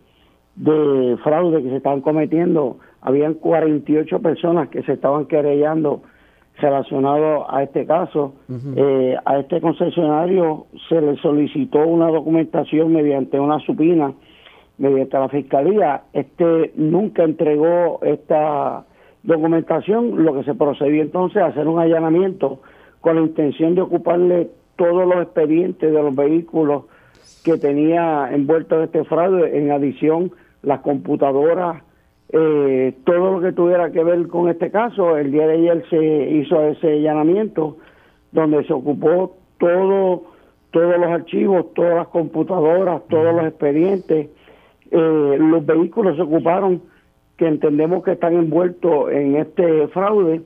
de 0.57 1.17
fraudes 1.23 1.63
que 1.63 1.71
se 1.71 1.77
estaban 1.77 2.01
cometiendo. 2.01 2.79
Habían 3.01 3.35
48 3.35 4.21
personas 4.21 4.69
que 4.69 4.83
se 4.83 4.95
estaban 4.95 5.27
querellando 5.27 6.03
relacionados 6.59 7.47
a 7.49 7.63
este 7.63 7.87
caso. 7.87 8.35
Eh, 8.77 9.17
a 9.25 9.39
este 9.39 9.61
concesionario 9.61 10.67
se 10.89 11.01
le 11.01 11.17
solicitó 11.17 11.87
una 11.87 12.09
documentación 12.09 12.93
mediante 12.93 13.39
una 13.39 13.59
supina, 13.61 14.13
mediante 14.79 15.19
la 15.19 15.29
fiscalía. 15.29 16.03
Este 16.13 16.73
nunca 16.77 17.25
entregó 17.25 18.01
esta 18.03 18.85
documentación, 19.27 20.25
lo 20.25 20.35
que 20.35 20.45
se 20.45 20.55
procedió 20.55 21.03
entonces 21.03 21.43
a 21.43 21.47
hacer 21.47 21.69
un 21.69 21.79
allanamiento 21.79 22.61
con 23.01 23.17
la 23.17 23.23
intención 23.23 23.75
de 23.75 23.83
ocuparle 23.83 24.51
todos 24.77 25.07
los 25.07 25.23
expedientes 25.23 25.93
de 25.93 26.03
los 26.03 26.15
vehículos 26.15 26.85
que 27.45 27.59
tenía 27.59 28.31
envuelto 28.33 28.77
en 28.77 28.83
este 28.83 29.05
fraude, 29.05 29.59
en 29.59 29.71
adición 29.71 30.33
las 30.62 30.81
computadoras, 30.81 31.83
eh, 32.31 32.95
todo 33.05 33.33
lo 33.33 33.41
que 33.41 33.53
tuviera 33.53 33.91
que 33.91 34.03
ver 34.03 34.27
con 34.29 34.49
este 34.49 34.71
caso. 34.71 35.17
El 35.17 35.31
día 35.31 35.47
de 35.47 35.55
ayer 35.55 35.85
se 35.89 36.31
hizo 36.31 36.61
ese 36.62 36.95
allanamiento 36.95 37.77
donde 38.33 38.65
se 38.65 38.73
ocupó 38.73 39.37
todo, 39.59 40.25
todos 40.71 40.99
los 40.99 41.09
archivos, 41.09 41.73
todas 41.75 41.95
las 41.95 42.09
computadoras, 42.09 43.03
todos 43.09 43.35
los 43.35 43.47
expedientes. 43.47 44.29
Eh, 44.91 45.37
los 45.39 45.65
vehículos 45.65 46.17
se 46.17 46.23
ocuparon 46.23 46.83
que 47.37 47.46
entendemos 47.46 48.03
que 48.03 48.12
están 48.12 48.35
envueltos 48.35 49.11
en 49.12 49.37
este 49.37 49.88
fraude. 49.88 50.42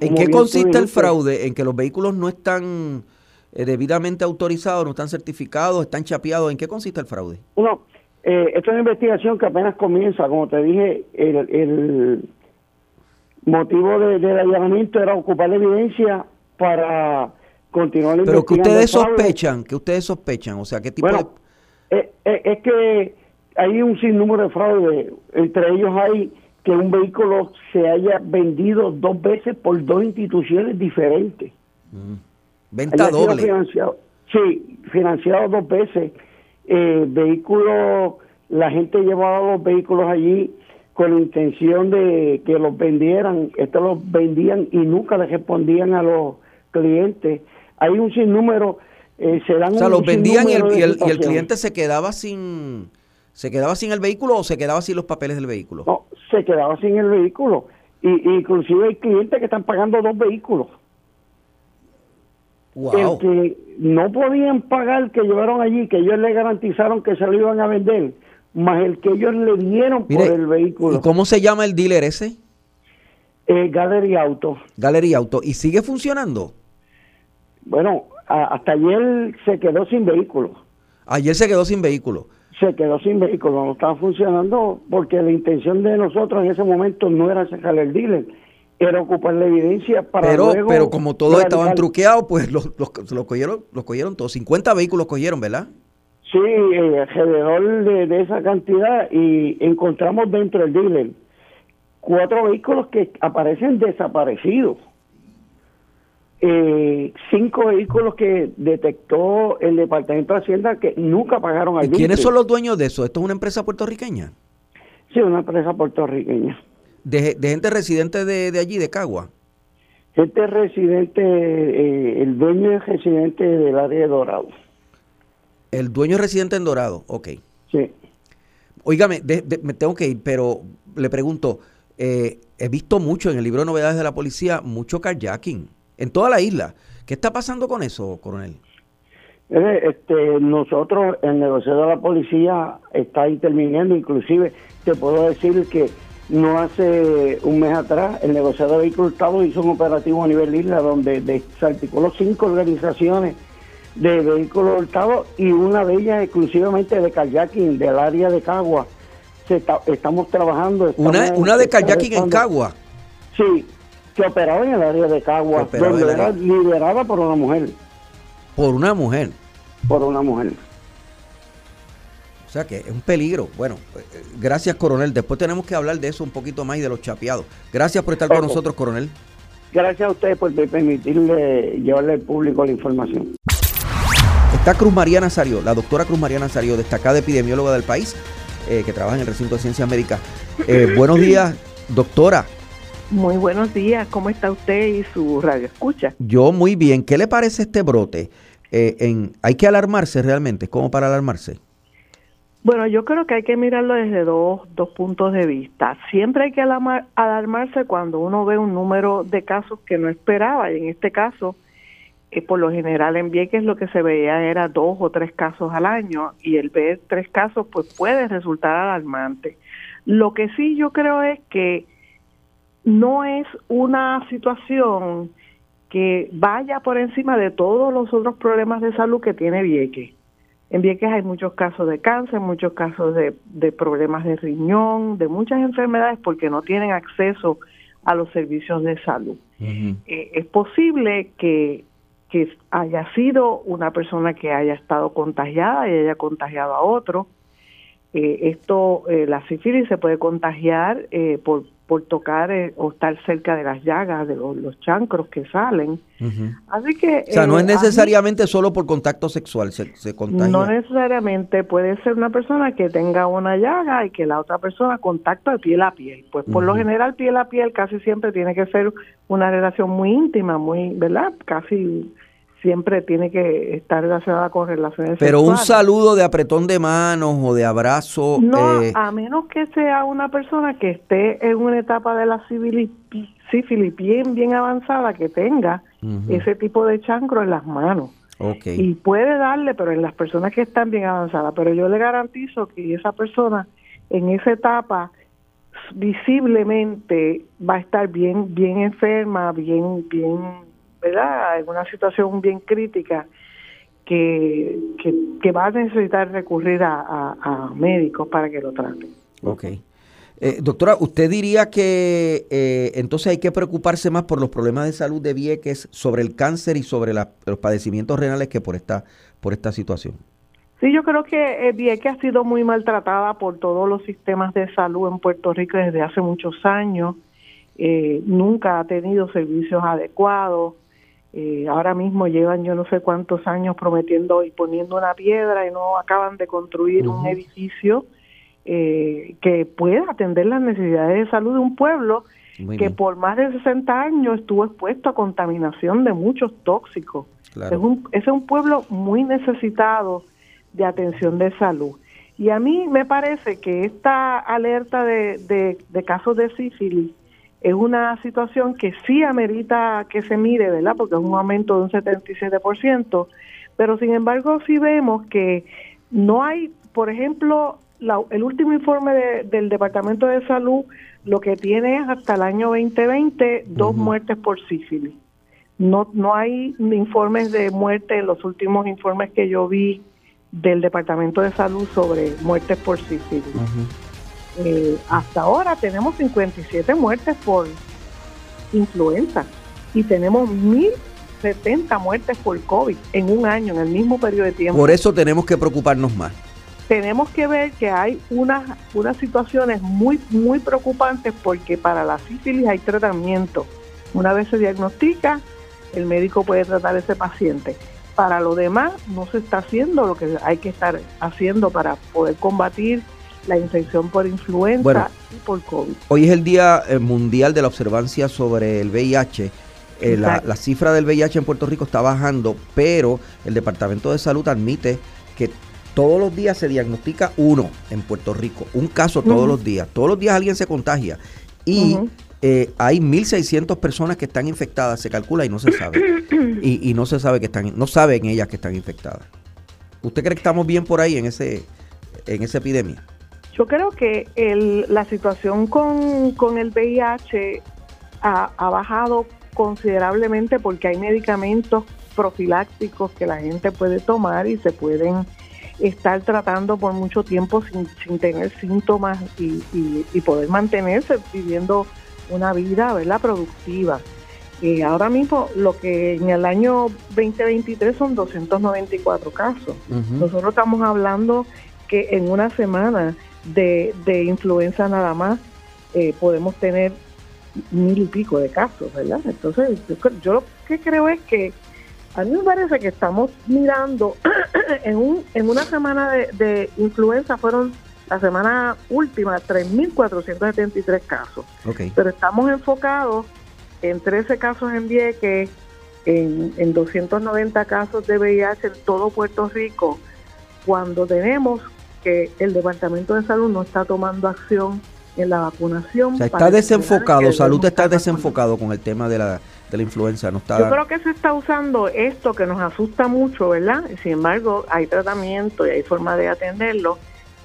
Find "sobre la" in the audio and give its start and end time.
316.82-317.30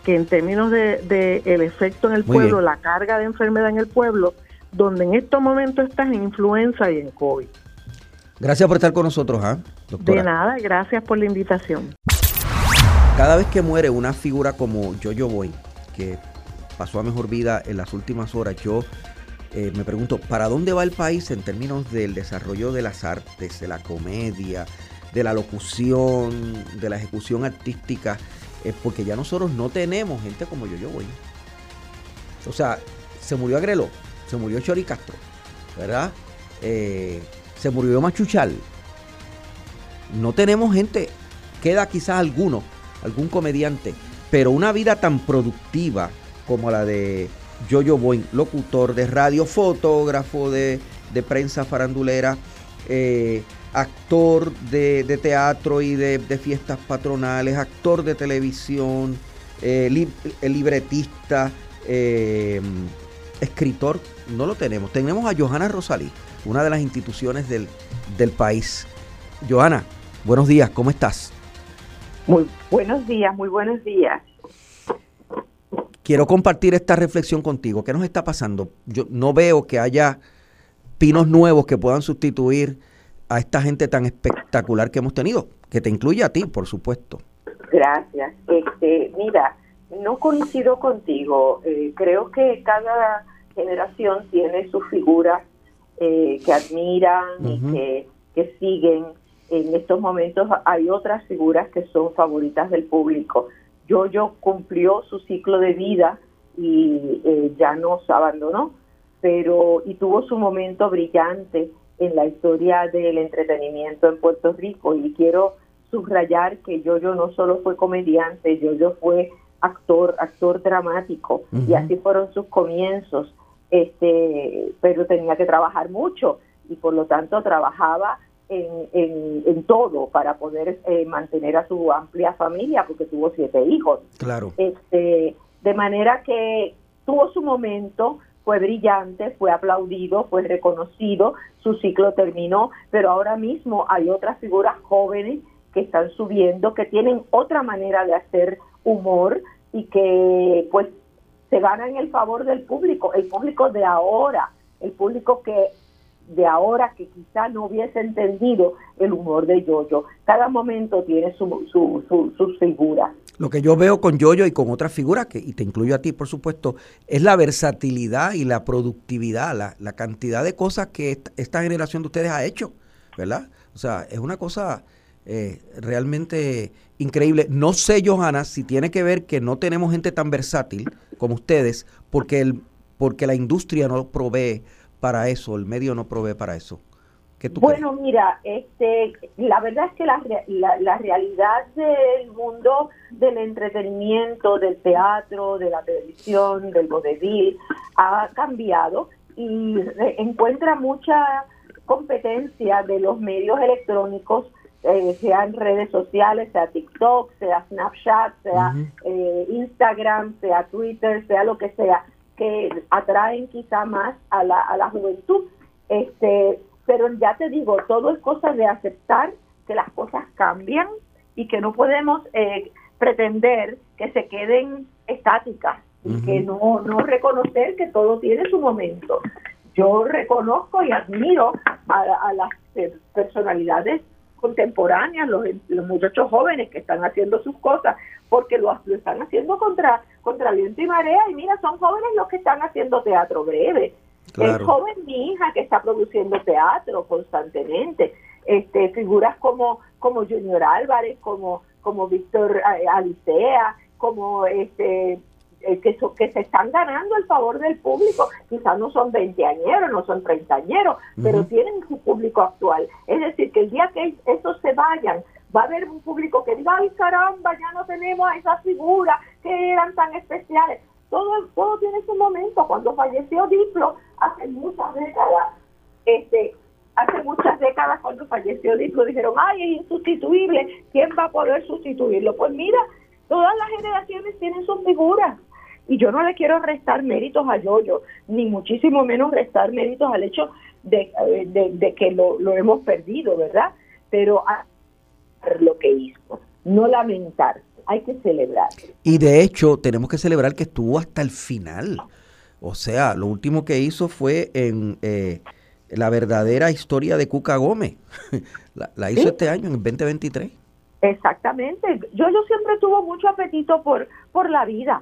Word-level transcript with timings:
que 0.03 0.15
en 0.15 0.25
términos 0.25 0.71
de, 0.71 0.97
de 1.07 1.41
el 1.45 1.61
efecto 1.61 2.07
en 2.09 2.15
el 2.15 2.25
Muy 2.25 2.37
pueblo, 2.37 2.57
bien. 2.57 2.65
la 2.65 2.77
carga 2.77 3.17
de 3.17 3.25
enfermedad 3.25 3.69
en 3.69 3.77
el 3.77 3.87
pueblo, 3.87 4.33
donde 4.71 5.03
en 5.05 5.13
estos 5.15 5.41
momentos 5.41 5.89
estás 5.89 6.07
en 6.07 6.23
influenza 6.23 6.91
y 6.91 6.99
en 6.99 7.11
COVID. 7.11 7.47
Gracias 8.39 8.67
por 8.67 8.77
estar 8.77 8.93
con 8.93 9.03
nosotros, 9.03 9.43
¿ah, 9.43 9.57
doctora? 9.89 10.17
De 10.17 10.23
nada, 10.23 10.55
gracias 10.61 11.03
por 11.03 11.17
la 11.17 11.25
invitación. 11.25 11.93
Cada 13.19 13.35
vez 13.35 13.47
que 13.47 13.61
muere 13.61 13.89
una 13.89 14.13
figura 14.13 14.53
como 14.53 14.95
Jojo 15.03 15.27
Boy, 15.27 15.51
que 15.93 16.17
pasó 16.77 17.01
a 17.01 17.03
mejor 17.03 17.27
vida 17.27 17.61
en 17.65 17.75
las 17.75 17.91
últimas 17.91 18.33
horas, 18.33 18.55
yo 18.63 18.85
eh, 19.53 19.73
me 19.75 19.83
pregunto, 19.83 20.19
¿para 20.19 20.47
dónde 20.47 20.71
va 20.71 20.83
el 20.83 20.91
país 20.91 21.29
en 21.29 21.41
términos 21.41 21.91
del 21.91 22.13
desarrollo 22.13 22.71
de 22.71 22.81
las 22.81 23.03
artes, 23.03 23.59
de 23.59 23.67
la 23.67 23.79
comedia, 23.79 24.65
de 25.13 25.23
la 25.25 25.33
locución, 25.33 26.63
de 26.79 26.89
la 26.89 26.95
ejecución 26.95 27.43
artística? 27.43 28.17
Eh, 28.63 28.71
porque 28.81 29.03
ya 29.03 29.17
nosotros 29.17 29.51
no 29.51 29.67
tenemos 29.67 30.23
gente 30.23 30.45
como 30.45 30.65
Jojo 30.65 30.87
Boy. 30.87 31.05
O 32.47 32.53
sea, 32.53 32.79
se 33.19 33.35
murió 33.35 33.57
Agrelo, 33.57 33.89
se 34.29 34.37
murió 34.37 34.61
Chori 34.61 34.85
Castro, 34.85 35.15
¿verdad? 35.77 36.13
Eh, 36.61 37.21
se 37.59 37.69
murió 37.69 37.99
Machuchal. 37.99 38.55
No 40.17 40.31
tenemos 40.31 40.73
gente, 40.73 41.09
queda 41.61 41.85
quizás 41.89 42.17
alguno, 42.17 42.63
algún 43.03 43.27
comediante, 43.27 43.93
pero 44.31 44.51
una 44.51 44.71
vida 44.71 44.97
tan 44.97 45.19
productiva 45.19 46.09
como 46.47 46.71
la 46.71 46.85
de 46.85 47.29
Jojo 47.69 47.97
Boy, 47.97 48.23
locutor 48.31 48.95
de 48.95 49.07
radio, 49.07 49.45
fotógrafo 49.45 50.49
de, 50.49 50.79
de 51.13 51.23
prensa 51.23 51.65
farandulera, 51.65 52.37
eh, 52.87 53.43
actor 53.73 54.51
de, 54.71 55.19
teatro 55.21 55.81
y 55.81 55.95
de, 55.95 56.39
fiestas 56.41 56.77
patronales, 56.87 57.57
actor 57.57 58.03
de 58.03 58.15
televisión, 58.15 59.17
eh, 59.61 60.07
libretista, 60.41 61.51
eh, 61.87 62.61
escritor, 63.41 63.99
no 64.29 64.45
lo 64.45 64.55
tenemos. 64.55 64.91
Tenemos 64.91 65.31
a 65.31 65.37
Johanna 65.37 65.67
Rosalí, 65.67 66.11
una 66.45 66.63
de 66.63 66.69
las 66.69 66.79
instituciones 66.79 67.47
del, 67.47 67.67
del 68.17 68.31
país. 68.31 68.87
Johanna, 69.47 69.83
buenos 70.25 70.47
días, 70.47 70.69
¿cómo 70.71 70.89
estás? 70.89 71.31
Muy 72.29 72.45
buenos 72.69 73.07
días, 73.07 73.35
muy 73.35 73.49
buenos 73.49 73.83
días. 73.83 74.21
Quiero 76.03 76.27
compartir 76.27 76.75
esta 76.75 76.95
reflexión 76.95 77.41
contigo. 77.41 77.83
¿Qué 77.83 77.91
nos 77.91 78.03
está 78.03 78.23
pasando? 78.23 78.69
Yo 78.85 79.05
no 79.09 79.33
veo 79.33 79.65
que 79.65 79.79
haya 79.79 80.19
pinos 80.99 81.27
nuevos 81.27 81.65
que 81.65 81.79
puedan 81.79 82.03
sustituir 82.03 82.77
a 83.29 83.39
esta 83.39 83.63
gente 83.63 83.87
tan 83.87 84.05
espectacular 84.05 84.91
que 84.91 84.99
hemos 84.99 85.15
tenido, 85.15 85.47
que 85.71 85.81
te 85.81 85.89
incluye 85.89 86.23
a 86.23 86.29
ti, 86.29 86.45
por 86.45 86.67
supuesto. 86.67 87.17
Gracias. 87.71 88.35
Este, 88.47 89.11
mira, 89.17 89.57
no 90.03 90.19
coincido 90.19 90.77
contigo. 90.79 91.63
Eh, 91.65 91.93
creo 91.95 92.29
que 92.29 92.61
cada 92.61 93.25
generación 93.55 94.27
tiene 94.29 94.69
sus 94.69 94.87
figuras 94.91 95.41
eh, 95.97 96.39
que 96.45 96.53
admiran 96.53 97.25
y 97.43 97.59
que, 97.71 98.07
que 98.35 98.55
siguen 98.59 99.18
en 99.49 99.75
estos 99.75 99.99
momentos 99.99 100.47
hay 100.65 100.89
otras 100.89 101.23
figuras 101.25 101.69
que 101.69 101.85
son 101.87 102.13
favoritas 102.13 102.69
del 102.69 102.83
público. 102.83 103.47
Yoyo 103.87 104.35
cumplió 104.39 105.03
su 105.03 105.19
ciclo 105.19 105.59
de 105.59 105.73
vida 105.73 106.19
y 106.57 107.21
eh, 107.23 107.53
ya 107.57 107.75
nos 107.75 108.07
abandonó, 108.09 108.71
pero 109.21 109.81
y 109.85 109.95
tuvo 109.95 110.23
su 110.23 110.37
momento 110.37 110.89
brillante 110.89 111.71
en 111.97 112.15
la 112.15 112.25
historia 112.25 112.87
del 112.87 113.17
entretenimiento 113.17 114.07
en 114.07 114.19
Puerto 114.19 114.53
Rico. 114.53 114.95
Y 114.95 115.13
quiero 115.13 115.55
subrayar 115.89 116.57
que 116.59 116.81
Yoyo 116.81 117.15
no 117.15 117.31
solo 117.31 117.59
fue 117.63 117.75
comediante, 117.75 118.59
Yoyo 118.59 118.95
fue 118.99 119.31
actor, 119.61 120.15
actor 120.19 120.61
dramático. 120.61 121.43
Y 121.67 121.73
así 121.73 121.95
fueron 121.97 122.31
sus 122.33 122.45
comienzos, 122.45 123.33
este, 123.71 124.71
pero 124.81 125.05
tenía 125.05 125.35
que 125.35 125.45
trabajar 125.45 125.89
mucho 125.89 126.39
y 126.69 126.75
por 126.75 126.93
lo 126.93 127.05
tanto 127.05 127.41
trabajaba 127.41 128.19
en, 128.49 128.89
en, 129.45 129.63
todo 129.63 130.07
para 130.07 130.37
poder 130.37 130.79
eh, 130.87 131.05
mantener 131.05 131.55
a 131.55 131.67
su 131.67 131.91
amplia 131.91 132.33
familia, 132.33 132.83
porque 132.87 133.05
tuvo 133.05 133.31
siete 133.35 133.61
hijos. 133.61 133.99
Claro. 134.17 134.53
Este, 134.57 135.35
de 135.61 135.73
manera 135.75 136.23
que 136.23 136.73
tuvo 137.05 137.31
su 137.31 137.41
momento, 137.41 138.17
fue 138.43 138.57
brillante, 138.57 139.31
fue 139.37 139.51
aplaudido, 139.51 140.25
fue 140.25 140.41
reconocido, 140.41 141.35
su 141.59 141.75
ciclo 141.75 142.13
terminó, 142.13 142.71
pero 142.89 143.11
ahora 143.11 143.35
mismo 143.35 143.85
hay 143.89 144.09
otras 144.09 144.39
figuras 144.39 144.75
jóvenes 144.81 145.39
que 145.73 145.81
están 145.81 146.09
subiendo, 146.11 146.73
que 146.73 146.85
tienen 146.85 147.21
otra 147.29 147.61
manera 147.61 148.05
de 148.05 148.15
hacer 148.15 148.57
humor 148.83 149.41
y 149.71 149.83
que 149.85 150.67
pues 150.71 150.87
se 151.51 151.59
ganan 151.59 151.95
el 151.97 152.09
favor 152.09 152.45
del 152.45 152.61
público, 152.61 153.13
el 153.13 153.27
público 153.27 153.69
de 153.69 153.85
ahora, 153.85 154.51
el 154.79 154.91
público 154.91 155.43
que 155.43 155.67
de 156.29 156.45
ahora 156.45 156.93
que 156.95 157.07
quizá 157.07 157.49
no 157.49 157.65
hubiese 157.65 157.99
entendido 157.99 158.75
el 158.99 159.13
humor 159.13 159.47
de 159.47 159.63
Yoyo. 159.63 160.05
Cada 160.25 160.47
momento 160.47 161.03
tiene 161.03 161.33
su, 161.37 161.65
su, 161.71 162.03
su, 162.37 162.55
figura. 162.59 163.13
Lo 163.37 163.49
que 163.49 163.61
yo 163.61 163.75
veo 163.75 163.99
con 163.99 164.17
Yoyo 164.17 164.45
y 164.45 164.51
con 164.51 164.69
otras 164.69 164.91
figuras, 164.91 165.25
que, 165.25 165.39
y 165.39 165.53
te 165.53 165.63
incluyo 165.63 165.95
a 165.95 165.99
ti, 165.99 166.11
por 166.11 166.27
supuesto, 166.27 166.75
es 167.07 167.23
la 167.23 167.35
versatilidad 167.35 168.33
y 168.33 168.45
la 168.45 168.63
productividad, 168.63 169.55
la, 169.57 169.75
la 169.79 169.93
cantidad 169.93 170.43
de 170.43 170.55
cosas 170.55 170.87
que 170.87 171.19
esta, 171.35 171.63
generación 171.63 172.03
de 172.03 172.07
ustedes 172.07 172.31
ha 172.31 172.45
hecho, 172.45 172.73
¿verdad? 173.17 173.49
O 173.73 173.77
sea, 173.77 174.05
es 174.09 174.19
una 174.19 174.37
cosa 174.37 174.83
eh, 175.25 175.61
realmente 175.77 176.71
increíble. 176.99 177.47
No 177.49 177.73
sé, 177.73 178.03
Johanna, 178.05 178.43
si 178.43 178.63
tiene 178.63 178.91
que 178.91 179.01
ver 179.01 179.25
que 179.25 179.41
no 179.41 179.57
tenemos 179.57 179.91
gente 179.91 180.11
tan 180.11 180.29
versátil 180.29 180.91
como 181.17 181.35
ustedes, 181.35 181.87
porque, 182.11 182.41
el, 182.41 182.61
porque 182.97 183.25
la 183.25 183.33
industria 183.33 183.87
no 183.87 184.09
provee 184.09 184.63
para 184.99 185.29
eso, 185.29 185.55
el 185.55 185.65
medio 185.65 185.95
no 185.95 186.07
provee 186.07 186.33
para 186.33 186.55
eso. 186.55 186.79
bueno, 187.53 187.93
mira, 187.93 188.39
este, 188.43 189.13
la 189.37 189.59
verdad 189.61 189.85
es 189.85 189.93
que 189.93 190.05
la, 190.05 190.21
la, 190.79 190.97
realidad 190.97 191.65
del 191.75 192.31
mundo 192.31 192.89
del 193.11 193.37
entretenimiento, 193.37 194.59
del 194.59 194.77
teatro, 194.77 195.57
de 195.57 195.69
la 195.69 195.81
televisión, 195.83 196.71
del 196.71 196.87
vodevil, 196.87 197.57
ha 197.95 198.29
cambiado 198.33 199.09
y 199.35 199.77
encuentra 200.17 200.75
mucha 200.75 201.45
competencia 201.85 202.83
de 202.83 202.99
los 202.99 203.19
medios 203.19 203.59
electrónicos, 203.59 204.45
eh, 204.83 205.17
sean 205.19 205.53
redes 205.53 205.89
sociales, 205.91 206.49
sea 206.51 206.67
TikTok, 206.67 207.31
sea 207.39 207.65
Snapchat, 207.67 208.33
sea 208.43 208.73
eh, 209.05 209.47
Instagram, 209.49 210.39
sea 210.39 210.67
Twitter, 210.67 211.25
sea 211.27 211.43
lo 211.43 211.57
que 211.57 211.69
sea 211.71 212.05
que 212.39 212.69
atraen 212.89 213.49
quizá 213.49 213.83
más 213.85 214.15
a 214.29 214.43
la, 214.43 214.61
a 214.61 214.77
la 214.77 214.89
juventud. 214.89 215.43
Este, 215.89 216.59
pero 216.85 217.11
ya 217.13 217.35
te 217.37 217.49
digo, 217.49 217.77
todo 217.87 218.11
es 218.11 218.19
cosa 218.19 218.53
de 218.53 218.65
aceptar 218.65 219.31
que 219.67 219.75
las 219.75 219.91
cosas 219.91 220.23
cambian 220.35 220.87
y 221.35 221.47
que 221.47 221.59
no 221.59 221.73
podemos 221.73 222.21
eh, 222.33 222.71
pretender 222.97 223.77
que 223.97 224.11
se 224.11 224.27
queden 224.27 224.87
estáticas 225.05 225.79
y 226.05 226.21
que 226.21 226.39
no, 226.39 226.81
no 226.81 226.99
reconocer 226.99 227.75
que 227.75 227.87
todo 227.87 228.19
tiene 228.19 228.49
su 228.49 228.59
momento. 228.59 229.19
Yo 229.75 230.05
reconozco 230.05 230.81
y 230.81 230.91
admiro 230.91 231.53
a, 231.89 232.33
las 232.33 232.49
eh, 232.75 232.95
personalidades 233.13 234.01
contemporáneas, 234.39 235.27
los, 235.27 235.45
los, 235.67 235.87
muchachos 235.87 236.29
jóvenes 236.29 236.69
que 236.69 236.79
están 236.79 237.03
haciendo 237.03 237.41
sus 237.43 237.57
cosas, 237.59 237.95
porque 238.29 238.57
lo, 238.57 238.71
están 238.87 239.21
haciendo 239.21 239.57
contra, 239.57 240.01
contra 240.21 240.51
viento 240.51 240.81
y 240.81 240.87
marea, 240.87 241.21
y 241.29 241.35
mira, 241.35 241.59
son 241.61 241.77
jóvenes 241.77 242.09
los 242.15 242.27
que 242.27 242.37
están 242.37 242.61
haciendo 242.61 243.03
teatro 243.03 243.43
breve. 243.43 243.93
El 244.37 244.63
joven 244.63 244.95
mi 245.05 245.31
hija 245.31 245.51
que 245.53 245.61
está 245.61 245.81
produciendo 245.81 246.39
teatro 246.41 247.03
constantemente, 247.05 248.13
este, 248.45 248.89
figuras 248.89 249.35
como, 249.37 249.79
como 249.97 250.25
Junior 250.25 250.63
Álvarez, 250.63 251.17
como, 251.19 251.63
como 251.81 252.07
Víctor 252.07 252.57
eh, 252.57 252.87
Alicea, 252.87 253.75
como 253.97 254.45
este 254.45 255.19
eh, 255.61 255.79
que, 255.79 255.97
que 256.17 256.31
se 256.31 256.39
están 256.39 256.71
ganando 256.71 257.15
el 257.15 257.25
favor 257.25 257.59
del 257.59 257.77
público. 257.79 258.29
Quizás 258.49 258.77
no 258.79 258.89
son 258.91 259.11
veinteañeros, 259.11 259.91
no 259.91 260.05
son 260.05 260.23
treintañeros, 260.23 260.97
pero 261.21 261.45
tienen 261.45 261.87
su 261.87 261.99
público 261.99 262.41
actual. 262.41 262.87
Es 263.07 263.19
decir, 263.19 263.51
que 263.51 263.61
el 263.61 263.69
día 263.69 263.89
que 263.93 264.15
esos 264.25 264.59
se 264.61 264.73
vayan, 264.73 265.23
va 265.55 265.61
a 265.61 265.65
haber 265.65 265.89
un 265.89 265.99
público 266.01 266.43
que 266.43 266.55
diga, 266.55 266.75
ay 266.77 266.89
caramba, 266.91 267.53
ya 267.53 267.71
no 267.73 267.85
tenemos 267.85 268.29
a 268.29 268.37
esas 268.37 268.61
figuras 268.63 269.19
que 269.41 269.71
eran 269.71 269.93
tan 269.95 270.13
especiales. 270.15 270.81
Todo, 271.09 271.47
todo 271.55 271.79
tiene 271.79 272.01
su 272.05 272.15
momento. 272.15 272.67
Cuando 272.67 272.93
falleció 272.93 273.47
Diplo, 273.47 273.95
hace 274.19 274.47
muchas 274.47 274.93
décadas, 274.93 275.47
este, 276.05 276.55
hace 276.95 277.23
muchas 277.23 277.59
décadas 277.59 277.99
cuando 278.01 278.27
falleció 278.27 278.77
Diplo, 278.77 279.05
dijeron, 279.05 279.33
ay, 279.37 279.63
es 279.63 279.81
insustituible, 279.81 280.85
¿quién 280.91 281.09
va 281.17 281.25
a 281.25 281.31
poder 281.31 281.65
sustituirlo? 281.65 282.35
Pues 282.35 282.51
mira, 282.51 282.77
todas 283.27 283.55
las 283.57 283.69
generaciones 283.69 284.37
tienen 284.37 284.63
sus 284.65 284.83
figuras. 284.85 285.37
Y 285.89 285.97
yo 285.97 286.11
no 286.11 286.21
le 286.21 286.35
quiero 286.35 286.59
restar 286.59 287.01
méritos 287.01 287.49
a 287.49 287.57
Yoyo, 287.57 288.03
ni 288.27 288.45
muchísimo 288.45 289.03
menos 289.03 289.31
restar 289.31 289.71
méritos 289.71 290.13
al 290.13 290.21
hecho 290.21 290.51
de, 290.83 291.11
de, 291.47 291.95
que 291.95 292.11
lo, 292.11 292.39
lo, 292.39 292.53
hemos 292.53 292.81
perdido, 292.81 293.35
¿verdad? 293.35 293.71
Pero 294.11 294.47
a 294.47 294.65
lo 295.59 295.79
que 295.79 295.89
hizo, 295.89 296.39
no 296.63 296.87
lamentar, 296.87 297.61
hay 297.87 298.01
que 298.01 298.13
celebrar. 298.21 298.69
Y 299.01 299.17
de 299.17 299.41
hecho, 299.41 299.77
tenemos 299.77 300.09
que 300.09 300.19
celebrar 300.19 300.53
que 300.53 300.63
estuvo 300.63 300.99
hasta 300.99 301.23
el 301.23 301.31
final. 301.31 301.97
O 302.61 302.75
sea, 302.75 303.15
lo 303.15 303.25
último 303.25 303.65
que 303.65 303.79
hizo 303.79 304.09
fue 304.09 304.51
en 304.53 304.99
eh, 305.01 305.41
la 305.89 306.11
verdadera 306.11 306.69
historia 306.69 307.17
de 307.17 307.27
Cuca 307.27 307.55
Gómez. 307.55 307.95
la, 308.95 309.09
hizo 309.09 309.29
este 309.29 309.49
año, 309.49 309.65
en 309.65 309.73
el 309.73 309.83
2023. 309.83 310.51
Exactamente. 311.01 311.99
Yo, 312.13 312.29
yo 312.29 312.43
siempre 312.45 312.77
tuvo 312.79 313.01
mucho 313.01 313.27
apetito 313.27 313.81
por, 313.81 314.07
por 314.31 314.51
la 314.51 314.65
vida 314.65 315.01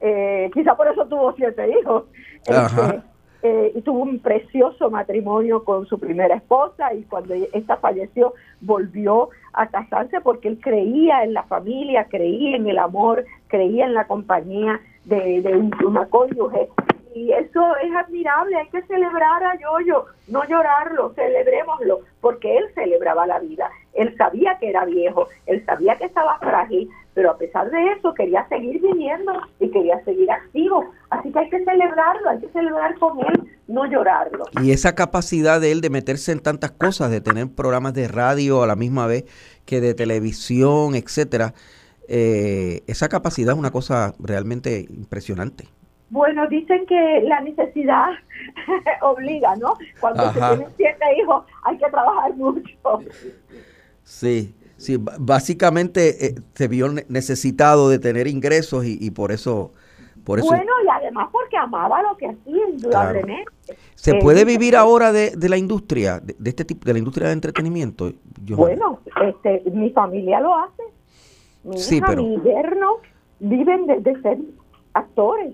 eh, 0.00 0.50
quizá 0.52 0.76
por 0.76 0.88
eso 0.88 1.06
tuvo 1.06 1.32
siete 1.34 1.78
hijos. 1.78 2.04
Este, 2.46 3.02
eh, 3.42 3.72
y 3.74 3.82
tuvo 3.82 4.02
un 4.02 4.20
precioso 4.20 4.90
matrimonio 4.90 5.64
con 5.64 5.84
su 5.86 5.98
primera 5.98 6.34
esposa 6.34 6.94
y 6.94 7.02
cuando 7.02 7.34
esta 7.34 7.76
falleció 7.76 8.32
volvió 8.62 9.28
a 9.52 9.66
casarse 9.66 10.20
porque 10.22 10.48
él 10.48 10.58
creía 10.62 11.22
en 11.24 11.34
la 11.34 11.42
familia, 11.42 12.06
creía 12.08 12.56
en 12.56 12.66
el 12.66 12.78
amor, 12.78 13.24
creía 13.48 13.84
en 13.84 13.92
la 13.92 14.06
compañía 14.06 14.80
de, 15.04 15.42
de 15.42 15.56
un, 15.56 15.70
una 15.84 16.06
cónyuge. 16.06 16.70
Y 17.14 17.32
eso 17.32 17.76
es 17.76 17.94
admirable, 17.94 18.56
hay 18.56 18.68
que 18.70 18.82
celebrar 18.86 19.44
a 19.44 19.56
Yoyo, 19.60 20.06
no 20.26 20.42
llorarlo, 20.48 21.12
celebrémoslo, 21.14 22.00
porque 22.20 22.56
él 22.56 22.64
celebraba 22.74 23.26
la 23.26 23.38
vida, 23.38 23.70
él 23.92 24.16
sabía 24.16 24.58
que 24.58 24.70
era 24.70 24.84
viejo, 24.84 25.28
él 25.46 25.64
sabía 25.64 25.96
que 25.96 26.06
estaba 26.06 26.38
frágil, 26.38 26.90
pero 27.14 27.30
a 27.30 27.38
pesar 27.38 27.70
de 27.70 27.92
eso 27.92 28.12
quería 28.14 28.46
seguir 28.48 28.80
viviendo 28.80 29.32
y 29.60 29.70
quería 29.70 30.02
seguir 30.04 30.30
activo. 30.30 30.92
Así 31.10 31.32
que 31.32 31.38
hay 31.38 31.48
que 31.48 31.64
celebrarlo, 31.64 32.30
hay 32.30 32.40
que 32.40 32.48
celebrar 32.48 32.98
con 32.98 33.18
él 33.20 33.50
no 33.66 33.86
llorarlo. 33.86 34.44
Y 34.62 34.72
esa 34.72 34.94
capacidad 34.94 35.60
de 35.60 35.72
él 35.72 35.80
de 35.80 35.90
meterse 35.90 36.32
en 36.32 36.40
tantas 36.40 36.72
cosas, 36.72 37.10
de 37.10 37.20
tener 37.20 37.48
programas 37.48 37.94
de 37.94 38.08
radio 38.08 38.62
a 38.62 38.66
la 38.66 38.76
misma 38.76 39.06
vez 39.06 39.24
que 39.64 39.80
de 39.80 39.94
televisión, 39.94 40.94
etcétera, 40.94 41.54
eh, 42.08 42.82
esa 42.86 43.08
capacidad 43.08 43.54
es 43.54 43.58
una 43.58 43.70
cosa 43.70 44.14
realmente 44.18 44.86
impresionante. 44.90 45.64
Bueno, 46.10 46.46
dicen 46.48 46.84
que 46.86 47.22
la 47.24 47.40
necesidad 47.40 48.10
obliga, 49.02 49.56
¿no? 49.56 49.74
Cuando 50.00 50.30
se 50.32 50.40
tienen 50.40 50.68
siete 50.76 51.04
hijos 51.18 51.44
hay 51.62 51.78
que 51.78 51.90
trabajar 51.90 52.34
mucho. 52.34 53.00
Sí, 54.02 54.54
sí, 54.84 54.96
básicamente 54.98 56.26
eh, 56.26 56.34
se 56.54 56.68
vio 56.68 56.88
necesitado 57.08 57.88
de 57.88 57.98
tener 57.98 58.26
ingresos 58.26 58.84
y, 58.86 59.10
por 59.10 59.32
eso... 59.32 59.72
Por 60.24 60.38
eso, 60.38 60.48
bueno, 60.48 60.72
y 60.82 60.88
además 60.88 61.28
porque 61.30 61.54
amaba 61.54 62.02
lo 62.02 62.16
que 62.16 62.26
hacía, 62.26 62.68
indudablemente. 62.70 63.44
¿Se 63.94 64.12
eh, 64.12 64.18
puede 64.22 64.46
vivir 64.46 64.74
ahora 64.74 65.12
de, 65.12 65.32
de 65.36 65.48
la 65.50 65.58
industria, 65.58 66.18
de, 66.18 66.34
este 66.48 66.64
tipo, 66.64 66.86
de 66.86 66.94
la 66.94 66.98
industria 66.98 67.26
de 67.26 67.34
entretenimiento? 67.34 68.10
bueno, 68.40 69.00
este, 69.22 69.62
mi 69.70 69.90
familia 69.90 70.40
lo 70.40 70.56
hace. 70.56 70.82
Mi 71.62 71.76
hija, 71.76 72.16
mi 72.16 72.40
yerno 72.40 73.00
viven 73.38 73.86
de 73.86 74.22
ser 74.22 74.38
actores 74.94 75.52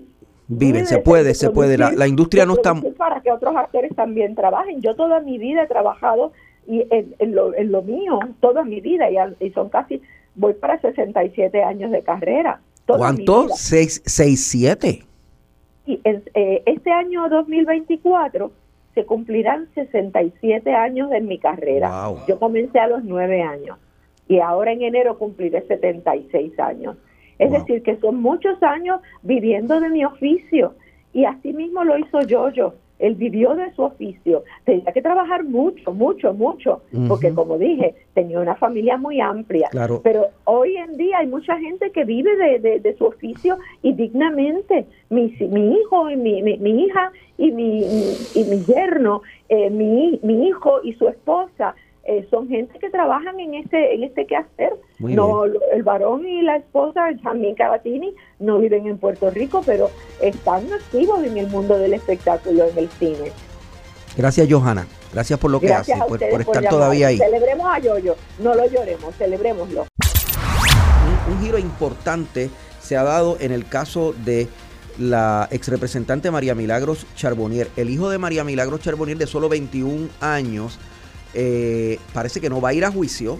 viven, 0.51 0.85
se 0.85 0.99
puede, 0.99 1.33
se 1.33 1.49
puede. 1.49 1.77
La, 1.77 1.91
la 1.91 2.07
industria 2.07 2.45
no 2.45 2.53
está... 2.53 2.73
Para 2.97 3.21
que 3.21 3.31
otros 3.31 3.55
actores 3.55 3.95
también 3.95 4.35
trabajen. 4.35 4.81
Yo 4.81 4.95
toda 4.95 5.19
mi 5.21 5.37
vida 5.37 5.63
he 5.63 5.67
trabajado 5.67 6.33
y 6.71 6.87
en, 6.89 7.35
lo, 7.35 7.53
en 7.53 7.69
lo, 7.69 7.81
mío, 7.81 8.17
toda 8.39 8.63
mi 8.63 8.79
vida, 8.79 9.09
y, 9.41 9.49
son 9.51 9.67
casi, 9.67 10.01
voy 10.35 10.53
para 10.53 10.79
67 10.79 11.61
años 11.61 11.91
de 11.91 12.01
carrera. 12.01 12.61
¿Cuánto? 12.85 13.49
¿Seis, 13.49 14.01
seis, 14.05 14.47
siete? 14.47 15.03
Y 15.85 15.99
eh, 16.05 16.63
este 16.65 16.89
año 16.89 17.27
2024 17.27 18.53
se 18.95 19.05
cumplirán 19.05 19.67
67 19.75 20.73
años 20.73 21.09
de 21.09 21.19
mi 21.19 21.39
carrera. 21.39 22.09
Yo 22.25 22.39
comencé 22.39 22.79
a 22.79 22.87
los 22.87 23.03
9 23.03 23.41
años 23.41 23.77
y 24.29 24.39
ahora 24.39 24.71
en 24.71 24.81
enero 24.81 25.17
cumpliré 25.17 25.67
76 25.67 26.57
años. 26.57 26.95
Es 27.37 27.51
decir, 27.51 27.83
que 27.83 27.97
son 27.97 28.21
muchos 28.21 28.63
años 28.63 29.01
viviendo 29.23 29.77
de 29.81 29.89
mi 29.89 30.05
oficio 30.05 30.75
y 31.11 31.25
así 31.25 31.51
mismo 31.51 31.83
lo 31.83 31.97
hizo 31.97 32.21
yo 32.21 32.73
Él 33.01 33.15
vivió 33.15 33.55
de 33.55 33.73
su 33.73 33.81
oficio. 33.83 34.43
Tenía 34.63 34.91
que 34.93 35.01
trabajar 35.01 35.43
mucho, 35.43 35.91
mucho, 35.91 36.33
mucho, 36.33 36.81
porque 37.07 37.33
como 37.33 37.57
dije, 37.57 37.95
tenía 38.13 38.39
una 38.39 38.55
familia 38.55 38.97
muy 38.97 39.19
amplia. 39.19 39.69
Pero 40.03 40.27
hoy 40.45 40.77
en 40.77 40.95
día 40.97 41.17
hay 41.19 41.27
mucha 41.27 41.57
gente 41.57 41.91
que 41.91 42.05
vive 42.05 42.59
de, 42.59 42.95
su 42.97 43.05
oficio 43.05 43.57
y 43.81 43.93
dignamente. 43.93 44.85
Mi, 45.09 45.35
mi 45.49 45.73
hijo 45.73 46.09
y 46.09 46.15
mi, 46.15 46.41
mi, 46.41 46.83
hija 46.83 47.11
y 47.37 47.51
mi, 47.51 47.79
y 48.35 48.43
mi 48.43 48.63
yerno, 48.65 49.21
eh, 49.49 49.69
mi, 49.69 50.19
mi 50.23 50.47
hijo 50.47 50.81
y 50.83 50.93
su 50.93 51.07
esposa 51.07 51.75
eh, 52.03 52.27
son 52.31 52.47
gente 52.47 52.79
que 52.79 52.89
trabajan 52.89 53.39
en 53.39 53.53
este 53.53 53.93
en 53.93 54.03
este 54.03 54.25
quehacer. 54.25 54.73
no, 54.99 55.45
el 55.45 55.83
varón 55.83 56.27
y 56.27 56.41
la 56.41 56.57
esposa, 56.57 57.09
también 57.23 57.55
Cabatini, 57.55 58.13
no 58.39 58.59
viven 58.59 58.87
en 58.87 58.97
Puerto 58.97 59.29
Rico, 59.29 59.61
pero 59.65 59.89
están 60.21 60.71
activos 60.73 61.23
en 61.23 61.37
el 61.37 61.47
mundo 61.47 61.77
del 61.77 61.93
espectáculo, 61.93 62.65
en 62.67 62.77
el 62.77 62.89
cine. 62.89 63.31
Gracias, 64.17 64.47
Johanna. 64.49 64.87
Gracias 65.13 65.39
por 65.39 65.51
lo 65.51 65.59
que 65.59 65.73
hace, 65.73 65.93
por, 66.07 66.21
estar 66.21 66.63
todavía 66.69 67.07
ahí. 67.07 67.17
Celebremos 67.17 67.67
a 67.67 67.79
Yoyo, 67.79 68.15
no 68.39 68.55
lo 68.55 68.65
lloremos, 68.65 69.13
celebrémoslo. 69.15 69.85
Un, 71.27 71.33
un 71.33 71.41
giro 71.41 71.57
importante 71.57 72.49
se 72.79 72.97
ha 72.97 73.03
dado 73.03 73.37
en 73.39 73.51
el 73.51 73.67
caso 73.67 74.13
de 74.25 74.47
la 74.97 75.47
ex 75.51 75.67
representante 75.67 76.31
María 76.31 76.55
Milagros 76.55 77.05
Charbonnier. 77.15 77.69
El 77.75 77.89
hijo 77.89 78.09
de 78.09 78.17
María 78.17 78.43
Milagros 78.43 78.81
Charbonnier, 78.81 79.17
de 79.17 79.27
solo 79.27 79.49
21 79.49 80.09
años, 80.19 80.79
eh, 81.33 81.99
parece 82.13 82.41
que 82.41 82.49
no 82.49 82.59
va 82.59 82.69
a 82.69 82.73
ir 82.73 82.83
a 82.83 82.91
juicio 82.91 83.39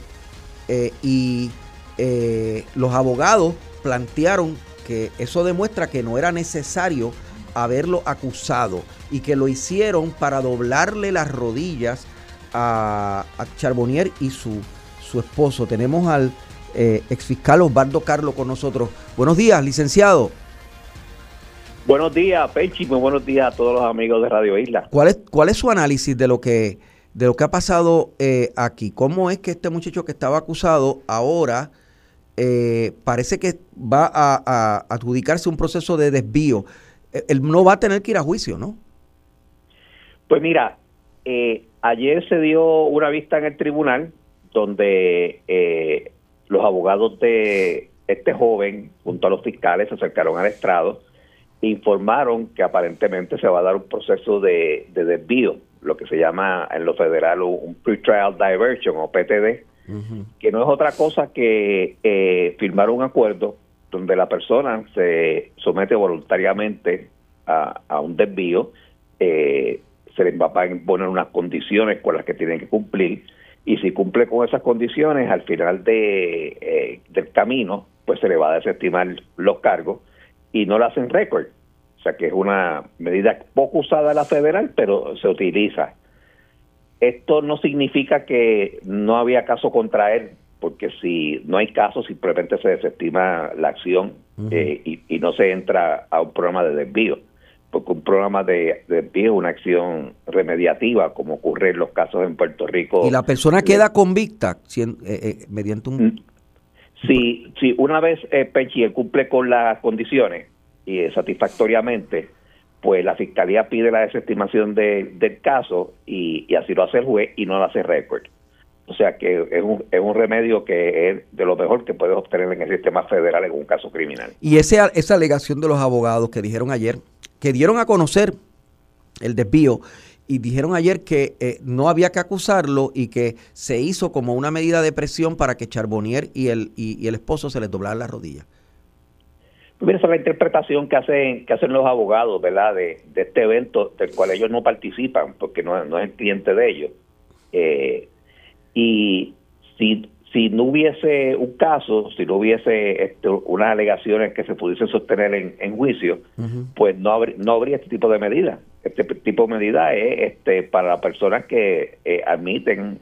eh, 0.68 0.94
y 1.02 1.52
eh, 1.98 2.66
los 2.76 2.94
abogados 2.94 3.56
plantearon 3.84 4.58
que 4.88 5.12
eso 5.18 5.44
demuestra 5.44 5.90
que 5.90 6.04
no 6.04 6.18
era 6.18 6.32
necesario 6.32 7.12
haberlo 7.54 8.02
acusado 8.06 8.82
y 9.12 9.20
que 9.20 9.36
lo 9.36 9.48
hicieron 9.48 10.12
para 10.12 10.42
doblarle 10.42 11.12
las 11.12 11.30
rodillas 11.30 12.06
a, 12.54 13.26
Charbonnier 13.58 14.12
y 14.20 14.30
su, 14.30 14.62
su 15.02 15.20
esposo. 15.20 15.66
Tenemos 15.68 16.08
al 16.08 16.32
exfiscal 16.74 17.62
Osvaldo 17.62 18.00
Carlos 18.00 18.34
con 18.34 18.48
nosotros. 18.48 18.90
Buenos 19.18 19.36
días, 19.36 19.62
licenciado. 19.64 20.32
Buenos 21.86 22.14
días, 22.14 22.50
Pechi. 22.52 22.86
Muy 22.86 23.00
buenos 23.00 23.26
días 23.26 23.54
a 23.54 23.58
todos 23.58 23.74
los 23.74 23.84
amigos 23.84 24.22
de 24.22 24.30
Radio 24.30 24.58
Isla. 24.58 24.88
¿Cuál 24.92 25.10
es, 25.10 25.20
cuál 25.30 25.50
es 25.50 25.58
su 25.58 25.70
análisis 25.70 26.16
de 26.16 26.28
lo 26.28 26.40
que 26.40 26.80
de 27.14 27.26
lo 27.26 27.34
que 27.34 27.44
ha 27.44 27.52
pasado 27.52 28.12
eh, 28.20 28.50
aquí. 28.56 28.92
¿Cómo 28.92 29.32
es 29.32 29.40
que 29.40 29.52
este 29.52 29.70
muchacho 29.70 30.06
que 30.06 30.12
estaba 30.12 30.38
acusado 30.38 31.02
ahora 31.08 31.72
eh, 32.38 32.94
parece 33.04 33.40
que 33.40 33.60
va 33.78 34.10
a, 34.14 34.86
adjudicarse 34.90 35.50
un 35.50 35.58
proceso 35.58 35.98
de 35.98 36.12
desvío? 36.12 36.66
Eh, 37.14 37.24
él 37.28 37.42
no 37.42 37.64
va 37.64 37.74
a 37.74 37.80
tener 37.80 38.02
que 38.02 38.12
ir 38.12 38.18
a 38.18 38.22
juicio, 38.22 38.58
¿no? 38.58 38.78
Pues 40.28 40.42
mira, 40.42 40.78
ayer 41.82 42.28
se 42.30 42.40
dio 42.40 42.86
una 42.86 43.10
vista 43.10 43.38
en 43.38 43.46
el 43.46 43.58
tribunal 43.58 44.14
donde 44.54 45.42
los 46.48 46.64
abogados 46.64 47.20
de 47.20 47.90
este 48.08 48.34
joven 48.34 48.92
junto 49.04 49.28
a 49.28 49.30
los 49.30 49.44
fiscales 49.44 49.90
se 49.90 49.96
acercaron 49.96 50.38
al 50.38 50.46
estrado 50.46 51.02
e 51.62 51.68
informaron 51.68 52.48
que 52.48 52.64
aparentemente 52.64 53.38
se 53.40 53.48
va 53.48 53.60
a 53.60 53.64
dar 53.64 53.76
un 53.76 53.90
proceso 53.90 54.40
de 54.40 54.88
desvío 54.94 55.58
lo 55.82 55.98
que 55.98 56.06
se 56.06 56.18
llama 56.18 56.68
en 56.72 56.86
lo 56.86 56.94
federal 56.94 57.42
un 57.42 57.76
pretrial 57.76 58.36
diversion 58.38 58.96
o 58.98 59.12
PTD, 59.12 59.64
que 60.40 60.52
no 60.52 60.62
es 60.62 60.68
otra 60.68 60.92
cosa 60.92 61.34
que 61.34 61.98
eh, 62.04 62.56
firmar 62.60 62.90
un 62.90 63.04
acuerdo 63.04 63.58
donde 63.90 64.16
la 64.16 64.30
persona 64.30 64.84
se 64.94 65.52
somete 65.58 65.96
voluntariamente 65.96 67.10
a, 67.46 68.00
un 68.00 68.16
desvío, 68.16 68.72
eh, 69.20 69.82
se 70.16 70.24
le 70.24 70.32
va 70.38 70.48
a 70.48 70.54
poner 70.86 71.08
unas 71.08 71.28
condiciones 71.28 72.00
con 72.02 72.16
las 72.16 72.24
que 72.24 72.34
tienen 72.34 72.60
que 72.60 72.68
cumplir 72.68 73.26
y 73.66 73.78
si 73.78 73.92
cumple 73.92 74.28
con 74.28 74.48
esas 74.48 74.62
condiciones 74.62 75.30
al 75.30 75.42
final 75.44 75.84
de, 75.84 76.58
eh, 76.62 77.02
del 77.10 77.30
camino, 77.32 77.88
pues 78.06 78.20
se 78.20 78.30
le 78.30 78.38
va 78.38 78.52
a 78.52 78.56
desestimar 78.56 79.08
los 79.38 79.60
cargos 79.60 80.00
y 80.52 80.66
no 80.66 80.80
le 80.80 80.86
hacen 80.86 81.10
récord. 81.10 81.48
O 82.02 82.04
sea 82.04 82.18
que 82.18 82.26
es 82.26 82.34
una 82.34 82.82
medida 82.98 83.38
poco 83.54 83.80
usada 83.80 84.16
la 84.16 84.26
federal, 84.26 84.72
pero 84.76 85.16
se 85.18 85.28
utiliza. 85.28 85.94
Esto 87.00 87.44
no 87.44 87.58
significa 87.58 88.26
que 88.26 88.80
no 88.84 89.18
había 89.18 89.46
caso 89.46 89.72
contra 89.72 90.16
él, 90.16 90.32
porque 90.60 90.90
si 91.00 91.44
no 91.46 91.58
hay 91.58 91.68
caso, 91.74 92.02
simplemente 92.02 92.58
se 92.58 92.70
desestima 92.70 93.52
la 93.56 93.68
acción 93.68 94.14
eh, 94.50 94.82
y, 95.08 95.20
no 95.20 95.32
se 95.34 95.52
entra 95.52 96.08
a 96.10 96.22
un 96.22 96.34
programa 96.34 96.64
de 96.64 96.74
desvío, 96.74 97.20
porque 97.70 97.92
un 97.92 98.02
programa 98.02 98.44
de, 98.44 98.84
desvío 98.88 99.34
es 99.34 99.38
una 99.38 99.50
acción 99.50 100.14
remediativa, 100.26 101.14
como 101.14 101.36
ocurre 101.36 101.70
en 101.70 101.78
los 101.78 101.90
casos 101.90 102.26
en 102.26 102.36
Puerto 102.36 102.66
Rico. 102.66 103.06
¿Y 103.08 103.12
la 103.12 103.22
persona 103.22 103.62
queda 103.62 103.94
convicta 103.94 104.58
eh, 104.76 104.96
eh, 105.06 105.46
mediante 105.50 105.90
un...? 105.92 106.24
Si, 107.08 107.52
si 107.60 107.74
una 107.78 108.00
vez 108.00 108.20
eh, 108.32 108.46
Pechi 108.46 108.88
cumple 108.90 109.28
con 109.28 109.50
las 109.50 109.80
condiciones, 109.80 110.51
y 110.86 111.10
satisfactoriamente, 111.12 112.30
pues 112.82 113.06
la 113.06 113.16
fiscalía 113.16 113.70
pide 113.70 113.92
la 113.92 114.02
desestimación 114.02 114.74
del 114.74 115.40
caso 115.42 115.94
y, 116.06 116.54
así 116.56 116.74
lo 116.74 116.84
hace 116.84 117.00
el 117.00 117.06
juez 117.06 117.32
y 117.36 117.46
no 117.46 117.60
lo 117.60 117.66
hace 117.66 117.84
récord. 117.84 118.24
O 118.88 118.94
sea 118.94 119.18
que 119.18 119.48
es 119.52 119.64
un, 119.64 119.86
es 119.92 120.02
un 120.02 120.16
remedio 120.16 120.66
que 120.66 121.10
es 121.10 121.22
de 121.32 121.46
lo 121.46 121.56
mejor 121.56 121.86
que 121.86 121.94
puedes 121.94 122.18
obtener 122.18 122.52
en 122.52 122.62
el 122.62 122.70
sistema 122.70 123.04
federal 123.04 123.46
en 123.46 123.52
un 123.52 123.64
caso 123.64 123.90
criminal. 123.92 124.32
Y 124.42 124.58
ese, 124.58 124.80
esa 124.96 125.16
alegación 125.16 125.62
de 125.62 125.68
los 125.68 125.80
abogados 125.80 126.30
que 126.30 126.42
dijeron 126.42 126.72
ayer, 126.72 126.98
que 127.40 127.54
dieron 127.54 127.78
a 127.78 127.86
conocer 127.86 128.34
el 129.22 129.36
desvío 129.36 129.80
y 130.28 130.40
dijeron 130.40 130.76
ayer 130.76 131.04
que 131.04 131.36
eh, 131.40 131.60
no 131.64 131.88
había 131.88 132.12
que 132.12 132.20
acusarlo 132.20 132.92
y 132.94 133.08
que 133.08 133.36
se 133.54 133.80
hizo 133.80 134.12
como 134.12 134.34
una 134.34 134.50
medida 134.50 134.82
de 134.82 134.92
presión 134.92 135.38
para 135.38 135.56
que 135.56 135.68
Charbonnier 135.68 136.30
y 136.34 136.48
el, 136.48 136.72
y 136.76 137.08
el 137.08 137.16
esposo 137.16 137.50
se 137.50 137.60
les 137.60 137.70
doblaran 137.70 138.00
las 138.00 138.10
rodillas. 138.10 138.46
Mira, 139.82 139.98
esa 139.98 140.08
es 140.08 140.12
la 140.12 140.18
interpretación 140.18 140.88
que 140.88 140.96
hacen, 140.96 141.46
que 141.46 141.54
hacen 141.54 141.74
los 141.74 141.86
abogados, 141.86 142.40
¿verdad? 142.40 142.76
De, 142.76 143.00
este 143.16 143.42
evento 143.42 143.94
del 143.98 144.12
cual 144.12 144.32
ellos 144.32 144.52
no 144.52 144.62
participan 144.62 145.34
porque 145.40 145.64
no, 145.64 145.84
no 145.86 145.98
es 145.98 146.06
el 146.06 146.16
cliente 146.16 146.54
de 146.54 146.70
ellos. 146.70 146.92
Eh, 147.52 148.08
y 148.76 149.34
si, 149.78 150.10
si 150.32 150.50
no 150.50 150.64
hubiese 150.64 151.36
un 151.36 151.58
caso, 151.58 152.10
si 152.16 152.26
no 152.26 152.36
hubiese 152.36 153.04
este, 153.04 153.28
unas 153.28 153.70
alegaciones 153.70 154.34
que 154.34 154.44
se 154.44 154.54
pudiesen 154.56 154.88
sostener 154.88 155.34
en, 155.34 155.76
juicio, 155.76 156.20
pues 156.76 156.96
no, 156.98 157.12
habría, 157.12 157.36
no 157.38 157.54
habría 157.54 157.78
este 157.78 157.90
tipo 157.90 158.08
de 158.08 158.20
medida. 158.20 158.60
Este 158.84 159.04
tipo 159.04 159.48
de 159.48 159.56
medida 159.56 159.96
es 159.96 160.34
este, 160.34 160.64
para 160.64 160.90
las 160.90 161.02
personas 161.02 161.46
que 161.46 161.98
eh, 162.06 162.22
admiten 162.26 163.00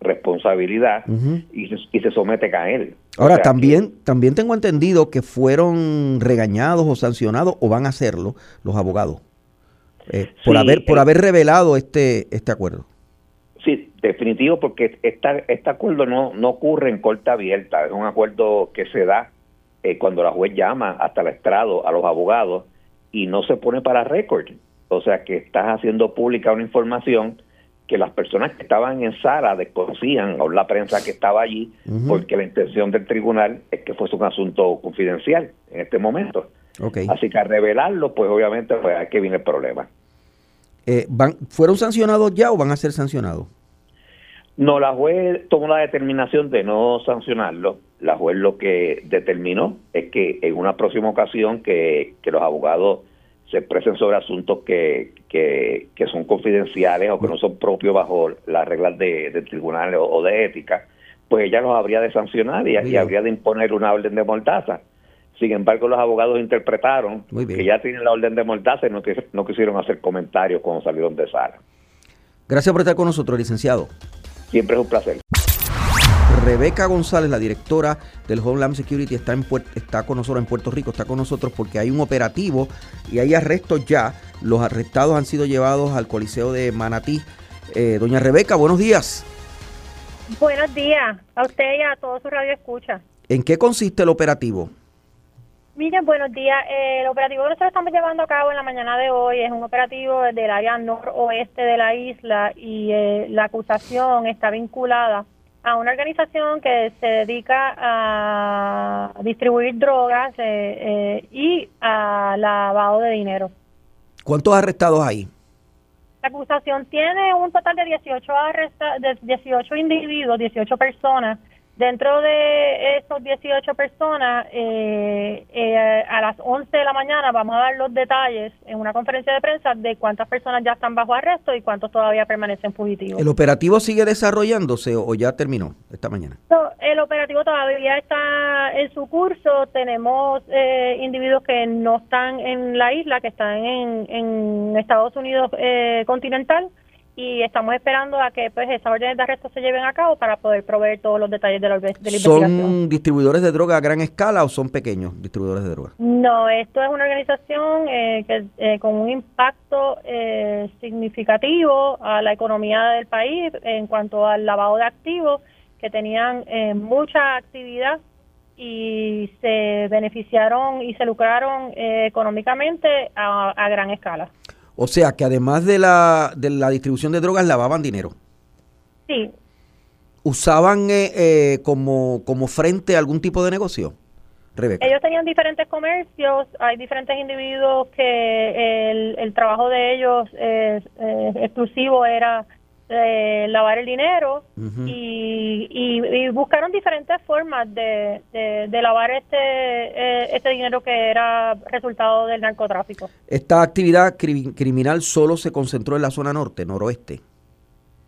responsabilidad 0.00 1.04
y, 1.52 1.68
se, 1.68 1.76
y 1.92 2.00
se 2.00 2.10
someten 2.10 2.54
a 2.54 2.70
él. 2.70 2.94
Ahora, 3.18 3.38
también, 3.42 3.92
también 4.04 4.34
tengo 4.34 4.54
entendido 4.54 5.10
que 5.10 5.22
fueron 5.22 6.20
regañados 6.20 6.86
o 6.86 6.94
sancionados 6.96 7.56
o 7.60 7.68
van 7.68 7.86
a 7.86 7.90
hacerlo 7.90 8.34
los 8.64 8.76
abogados. 8.76 9.20
eh, 10.10 10.28
por 10.44 10.54
Sí, 10.54 10.60
haber 10.60 10.84
por 10.84 10.98
eh, 10.98 11.00
haber 11.00 11.18
revelado 11.18 11.76
este 11.76 12.26
este 12.34 12.52
acuerdo. 12.52 12.86
Sí, 13.64 13.92
definitivo, 14.00 14.60
porque 14.60 14.98
esta, 15.02 15.38
este 15.48 15.68
acuerdo 15.68 16.06
no, 16.06 16.32
no 16.34 16.48
ocurre 16.50 16.90
en 16.90 17.00
corte 17.00 17.28
abierta, 17.30 17.84
es 17.86 17.92
un 17.92 18.06
acuerdo 18.06 18.70
que 18.72 18.86
se 18.86 19.04
da 19.04 19.30
eh, 19.82 19.98
cuando 19.98 20.22
la 20.22 20.30
juez 20.30 20.54
llama 20.54 20.92
hasta 21.00 21.20
el 21.22 21.28
estrado 21.28 21.86
a 21.86 21.92
los 21.92 22.04
abogados 22.04 22.64
y 23.12 23.26
no 23.26 23.42
se 23.42 23.56
pone 23.56 23.80
para 23.82 24.04
récord. 24.04 24.46
O 24.88 25.02
sea 25.02 25.24
que 25.24 25.36
estás 25.36 25.66
haciendo 25.66 26.14
pública 26.14 26.52
una 26.52 26.62
información 26.62 27.42
que 27.88 27.96
las 27.96 28.10
personas 28.10 28.52
que 28.52 28.62
estaban 28.62 29.02
en 29.02 29.18
sala 29.20 29.56
desconocían, 29.56 30.40
o 30.40 30.50
la 30.50 30.66
prensa 30.66 31.02
que 31.02 31.10
estaba 31.10 31.40
allí, 31.40 31.72
porque 32.06 32.36
la 32.36 32.44
intención 32.44 32.90
del 32.90 33.06
tribunal 33.06 33.62
es 33.70 33.80
que 33.80 33.94
fuese 33.94 34.14
un 34.14 34.24
asunto 34.24 34.78
confidencial 34.82 35.50
en 35.72 35.80
este 35.80 35.98
momento. 35.98 36.50
Así 37.08 37.30
que 37.30 37.38
al 37.38 37.48
revelarlo, 37.48 38.14
pues 38.14 38.30
obviamente 38.30 38.74
pues, 38.76 38.94
aquí 38.96 39.18
viene 39.18 39.36
el 39.36 39.42
problema. 39.42 39.88
Eh, 40.86 41.06
van, 41.08 41.34
¿Fueron 41.48 41.76
sancionados 41.76 42.34
ya 42.34 42.52
o 42.52 42.56
van 42.56 42.70
a 42.70 42.76
ser 42.76 42.92
sancionados? 42.92 43.46
No, 44.58 44.80
la 44.80 44.92
juez 44.92 45.48
tomó 45.48 45.68
la 45.68 45.78
determinación 45.78 46.50
de 46.50 46.64
no 46.64 47.00
sancionarlo. 47.06 47.78
La 48.00 48.16
juez 48.16 48.36
lo 48.36 48.58
que 48.58 49.02
determinó 49.06 49.76
es 49.92 50.10
que 50.10 50.38
en 50.42 50.56
una 50.56 50.76
próxima 50.76 51.08
ocasión 51.08 51.62
que, 51.62 52.14
que 52.22 52.30
los 52.30 52.42
abogados 52.42 53.00
se 53.50 53.58
expresen 53.58 53.96
sobre 53.96 54.16
asuntos 54.16 54.60
que, 54.64 55.12
que, 55.28 55.88
que 55.94 56.06
son 56.06 56.24
confidenciales 56.24 57.10
o 57.10 57.18
que 57.18 57.28
no 57.28 57.38
son 57.38 57.58
propios 57.58 57.94
bajo 57.94 58.30
las 58.46 58.68
reglas 58.68 58.98
de, 58.98 59.30
del 59.30 59.44
tribunal 59.46 59.94
o, 59.94 60.04
o 60.04 60.22
de 60.22 60.44
ética, 60.44 60.86
pues 61.28 61.46
ella 61.46 61.60
los 61.60 61.74
habría 61.74 62.00
de 62.00 62.12
sancionar 62.12 62.66
y, 62.68 62.76
habría 62.76 63.22
de 63.22 63.30
imponer 63.30 63.72
una 63.72 63.92
orden 63.92 64.14
de 64.14 64.24
mordaza. 64.24 64.80
Sin 65.38 65.52
embargo, 65.52 65.88
los 65.88 65.98
abogados 65.98 66.38
interpretaron 66.40 67.24
que 67.46 67.64
ya 67.64 67.80
tienen 67.80 68.04
la 68.04 68.10
orden 68.10 68.34
de 68.34 68.44
mordaza 68.44 68.86
y 68.86 68.90
no, 68.90 69.02
no 69.32 69.44
quisieron 69.46 69.76
hacer 69.76 70.00
comentarios 70.00 70.60
cuando 70.60 70.82
salieron 70.82 71.14
de 71.14 71.30
sala. 71.30 71.58
Gracias 72.48 72.72
por 72.72 72.80
estar 72.80 72.96
con 72.96 73.06
nosotros, 73.06 73.38
licenciado. 73.38 73.88
Siempre 74.50 74.74
es 74.74 74.82
un 74.82 74.88
placer. 74.88 75.18
Rebeca 76.48 76.86
González, 76.86 77.28
la 77.28 77.38
directora 77.38 77.98
del 78.26 78.38
Homeland 78.38 78.74
Security, 78.74 79.14
está, 79.14 79.34
en 79.34 79.44
está 79.74 80.06
con 80.06 80.16
nosotros 80.16 80.42
en 80.42 80.48
Puerto 80.48 80.70
Rico, 80.70 80.92
está 80.92 81.04
con 81.04 81.18
nosotros 81.18 81.52
porque 81.54 81.78
hay 81.78 81.90
un 81.90 82.00
operativo 82.00 82.68
y 83.12 83.18
hay 83.18 83.34
arrestos 83.34 83.84
ya. 83.84 84.14
Los 84.40 84.62
arrestados 84.62 85.14
han 85.14 85.26
sido 85.26 85.44
llevados 85.44 85.94
al 85.94 86.08
Coliseo 86.08 86.50
de 86.50 86.72
Manatí. 86.72 87.20
Eh, 87.74 87.98
doña 88.00 88.18
Rebeca, 88.18 88.56
buenos 88.56 88.78
días. 88.78 89.26
Buenos 90.40 90.74
días 90.74 91.18
a 91.34 91.42
usted 91.42 91.80
y 91.80 91.82
a 91.82 91.96
todos 91.96 92.22
su 92.22 92.30
radio 92.30 92.54
escucha. 92.54 93.02
¿En 93.28 93.42
qué 93.42 93.58
consiste 93.58 94.04
el 94.04 94.08
operativo? 94.08 94.70
Miren, 95.76 96.06
buenos 96.06 96.32
días. 96.32 96.56
Eh, 96.70 97.02
el 97.02 97.08
operativo 97.08 97.42
que 97.42 97.50
nosotros 97.50 97.68
estamos 97.68 97.92
llevando 97.92 98.22
a 98.22 98.26
cabo 98.26 98.52
en 98.52 98.56
la 98.56 98.62
mañana 98.62 98.96
de 98.96 99.10
hoy 99.10 99.42
es 99.42 99.52
un 99.52 99.62
operativo 99.62 100.22
del 100.22 100.50
área 100.50 100.78
noroeste 100.78 101.60
de 101.60 101.76
la 101.76 101.94
isla 101.94 102.52
y 102.56 102.90
eh, 102.90 103.26
la 103.28 103.44
acusación 103.44 104.26
está 104.26 104.48
vinculada 104.48 105.26
a 105.62 105.76
una 105.76 105.90
organización 105.90 106.60
que 106.60 106.92
se 107.00 107.06
dedica 107.06 107.74
a 107.76 109.12
distribuir 109.22 109.78
drogas 109.78 110.32
eh, 110.38 110.42
eh, 110.42 111.28
y 111.30 111.68
a 111.80 112.36
lavado 112.38 113.00
de 113.00 113.10
dinero. 113.10 113.50
¿Cuántos 114.24 114.54
arrestados 114.54 115.06
hay? 115.06 115.28
La 116.22 116.28
acusación 116.28 116.84
tiene 116.86 117.34
un 117.34 117.52
total 117.52 117.76
de 117.76 117.84
18, 117.84 118.32
arresta 118.32 118.98
de 118.98 119.18
18 119.22 119.76
individuos, 119.76 120.38
18 120.38 120.76
personas. 120.76 121.38
Dentro 121.78 122.20
de 122.20 122.98
esos 122.98 123.22
18 123.22 123.72
personas, 123.74 124.46
eh, 124.52 125.46
eh, 125.52 126.04
a 126.08 126.20
las 126.20 126.36
11 126.40 126.76
de 126.76 126.84
la 126.84 126.92
mañana 126.92 127.30
vamos 127.30 127.54
a 127.54 127.58
dar 127.60 127.76
los 127.76 127.94
detalles 127.94 128.52
en 128.66 128.80
una 128.80 128.92
conferencia 128.92 129.32
de 129.32 129.40
prensa 129.40 129.74
de 129.76 129.94
cuántas 129.94 130.26
personas 130.26 130.64
ya 130.64 130.72
están 130.72 130.96
bajo 130.96 131.14
arresto 131.14 131.54
y 131.54 131.62
cuántos 131.62 131.92
todavía 131.92 132.26
permanecen 132.26 132.72
fugitivos. 132.72 133.20
¿El 133.20 133.28
operativo 133.28 133.78
sigue 133.78 134.04
desarrollándose 134.04 134.96
o 134.96 135.14
ya 135.14 135.36
terminó 135.36 135.76
esta 135.92 136.08
mañana? 136.08 136.36
El 136.80 136.98
operativo 136.98 137.44
todavía 137.44 137.96
está 137.98 138.72
en 138.72 138.92
su 138.92 139.06
curso. 139.08 139.68
Tenemos 139.72 140.42
eh, 140.48 140.96
individuos 141.00 141.44
que 141.44 141.64
no 141.68 141.98
están 141.98 142.40
en 142.40 142.76
la 142.76 142.92
isla, 142.92 143.20
que 143.20 143.28
están 143.28 143.64
en, 143.64 144.06
en 144.08 144.76
Estados 144.76 145.14
Unidos 145.14 145.48
eh, 145.56 146.02
continental 146.08 146.70
y 147.18 147.42
estamos 147.42 147.74
esperando 147.74 148.16
a 148.20 148.30
que 148.30 148.48
pues 148.52 148.70
esas 148.70 148.92
órdenes 148.92 149.16
de 149.16 149.24
arresto 149.24 149.48
se 149.52 149.60
lleven 149.60 149.82
a 149.82 149.92
cabo 149.92 150.14
para 150.14 150.36
poder 150.36 150.64
proveer 150.64 151.00
todos 151.00 151.18
los 151.18 151.28
detalles 151.28 151.60
de 151.60 151.68
la, 151.68 151.80
de 151.80 151.88
la 151.88 151.88
investigación. 151.88 152.60
¿Son 152.60 152.88
distribuidores 152.88 153.42
de 153.42 153.50
droga 153.50 153.76
a 153.76 153.80
gran 153.80 154.00
escala 154.00 154.44
o 154.44 154.48
son 154.48 154.68
pequeños 154.68 155.20
distribuidores 155.20 155.64
de 155.64 155.70
droga? 155.70 155.90
No, 155.98 156.48
esto 156.48 156.80
es 156.80 156.88
una 156.88 157.02
organización 157.02 157.88
eh, 157.88 158.24
que 158.24 158.44
eh, 158.58 158.78
con 158.78 158.94
un 158.94 159.10
impacto 159.10 159.98
eh, 160.04 160.70
significativo 160.80 161.98
a 162.00 162.22
la 162.22 162.32
economía 162.32 162.84
del 162.90 163.06
país 163.06 163.52
en 163.62 163.88
cuanto 163.88 164.24
al 164.24 164.46
lavado 164.46 164.76
de 164.76 164.84
activos, 164.84 165.40
que 165.80 165.90
tenían 165.90 166.44
eh, 166.46 166.74
mucha 166.74 167.34
actividad 167.34 167.98
y 168.56 169.28
se 169.40 169.88
beneficiaron 169.90 170.82
y 170.82 170.94
se 170.94 171.04
lucraron 171.04 171.72
eh, 171.74 172.06
económicamente 172.06 173.10
a, 173.16 173.50
a 173.50 173.68
gran 173.68 173.90
escala. 173.90 174.28
O 174.80 174.86
sea, 174.86 175.12
que 175.12 175.24
además 175.24 175.64
de 175.64 175.80
la, 175.80 176.32
de 176.36 176.50
la 176.50 176.70
distribución 176.70 177.10
de 177.10 177.20
drogas, 177.20 177.44
lavaban 177.44 177.82
dinero. 177.82 178.12
Sí, 179.08 179.32
¿Usaban 180.22 180.90
eh, 180.90 181.10
eh, 181.16 181.58
como, 181.64 182.22
como 182.24 182.46
frente 182.46 182.94
a 182.94 182.98
algún 182.98 183.20
tipo 183.20 183.44
de 183.44 183.50
negocio? 183.50 183.94
Rebeca. 184.54 184.86
Ellos 184.86 185.00
tenían 185.00 185.24
diferentes 185.24 185.66
comercios, 185.68 186.48
hay 186.60 186.76
diferentes 186.76 187.16
individuos 187.16 187.88
que 187.96 188.90
el, 188.90 189.18
el 189.18 189.32
trabajo 189.32 189.68
de 189.68 189.94
ellos 189.94 190.28
eh, 190.34 190.82
exclusivo 191.36 192.04
era 192.04 192.44
eh, 192.88 193.46
lavar 193.48 193.78
el 193.78 193.86
dinero 193.86 194.44
y, 194.86 195.68
y- 195.70 196.06
y 196.06 196.28
buscaron 196.30 196.72
diferentes 196.72 197.20
formas 197.22 197.72
de, 197.74 198.22
de, 198.32 198.66
de 198.68 198.82
lavar 198.82 199.10
este, 199.10 199.36
eh, 199.36 200.28
este 200.36 200.48
dinero 200.50 200.80
que 200.80 201.10
era 201.10 201.54
resultado 201.70 202.26
del 202.26 202.40
narcotráfico. 202.40 203.10
Esta 203.26 203.62
actividad 203.62 204.16
cri- 204.16 204.54
criminal 204.56 205.02
solo 205.02 205.36
se 205.36 205.52
concentró 205.52 205.96
en 205.96 206.02
la 206.02 206.10
zona 206.10 206.32
norte, 206.32 206.64
noroeste. 206.64 207.20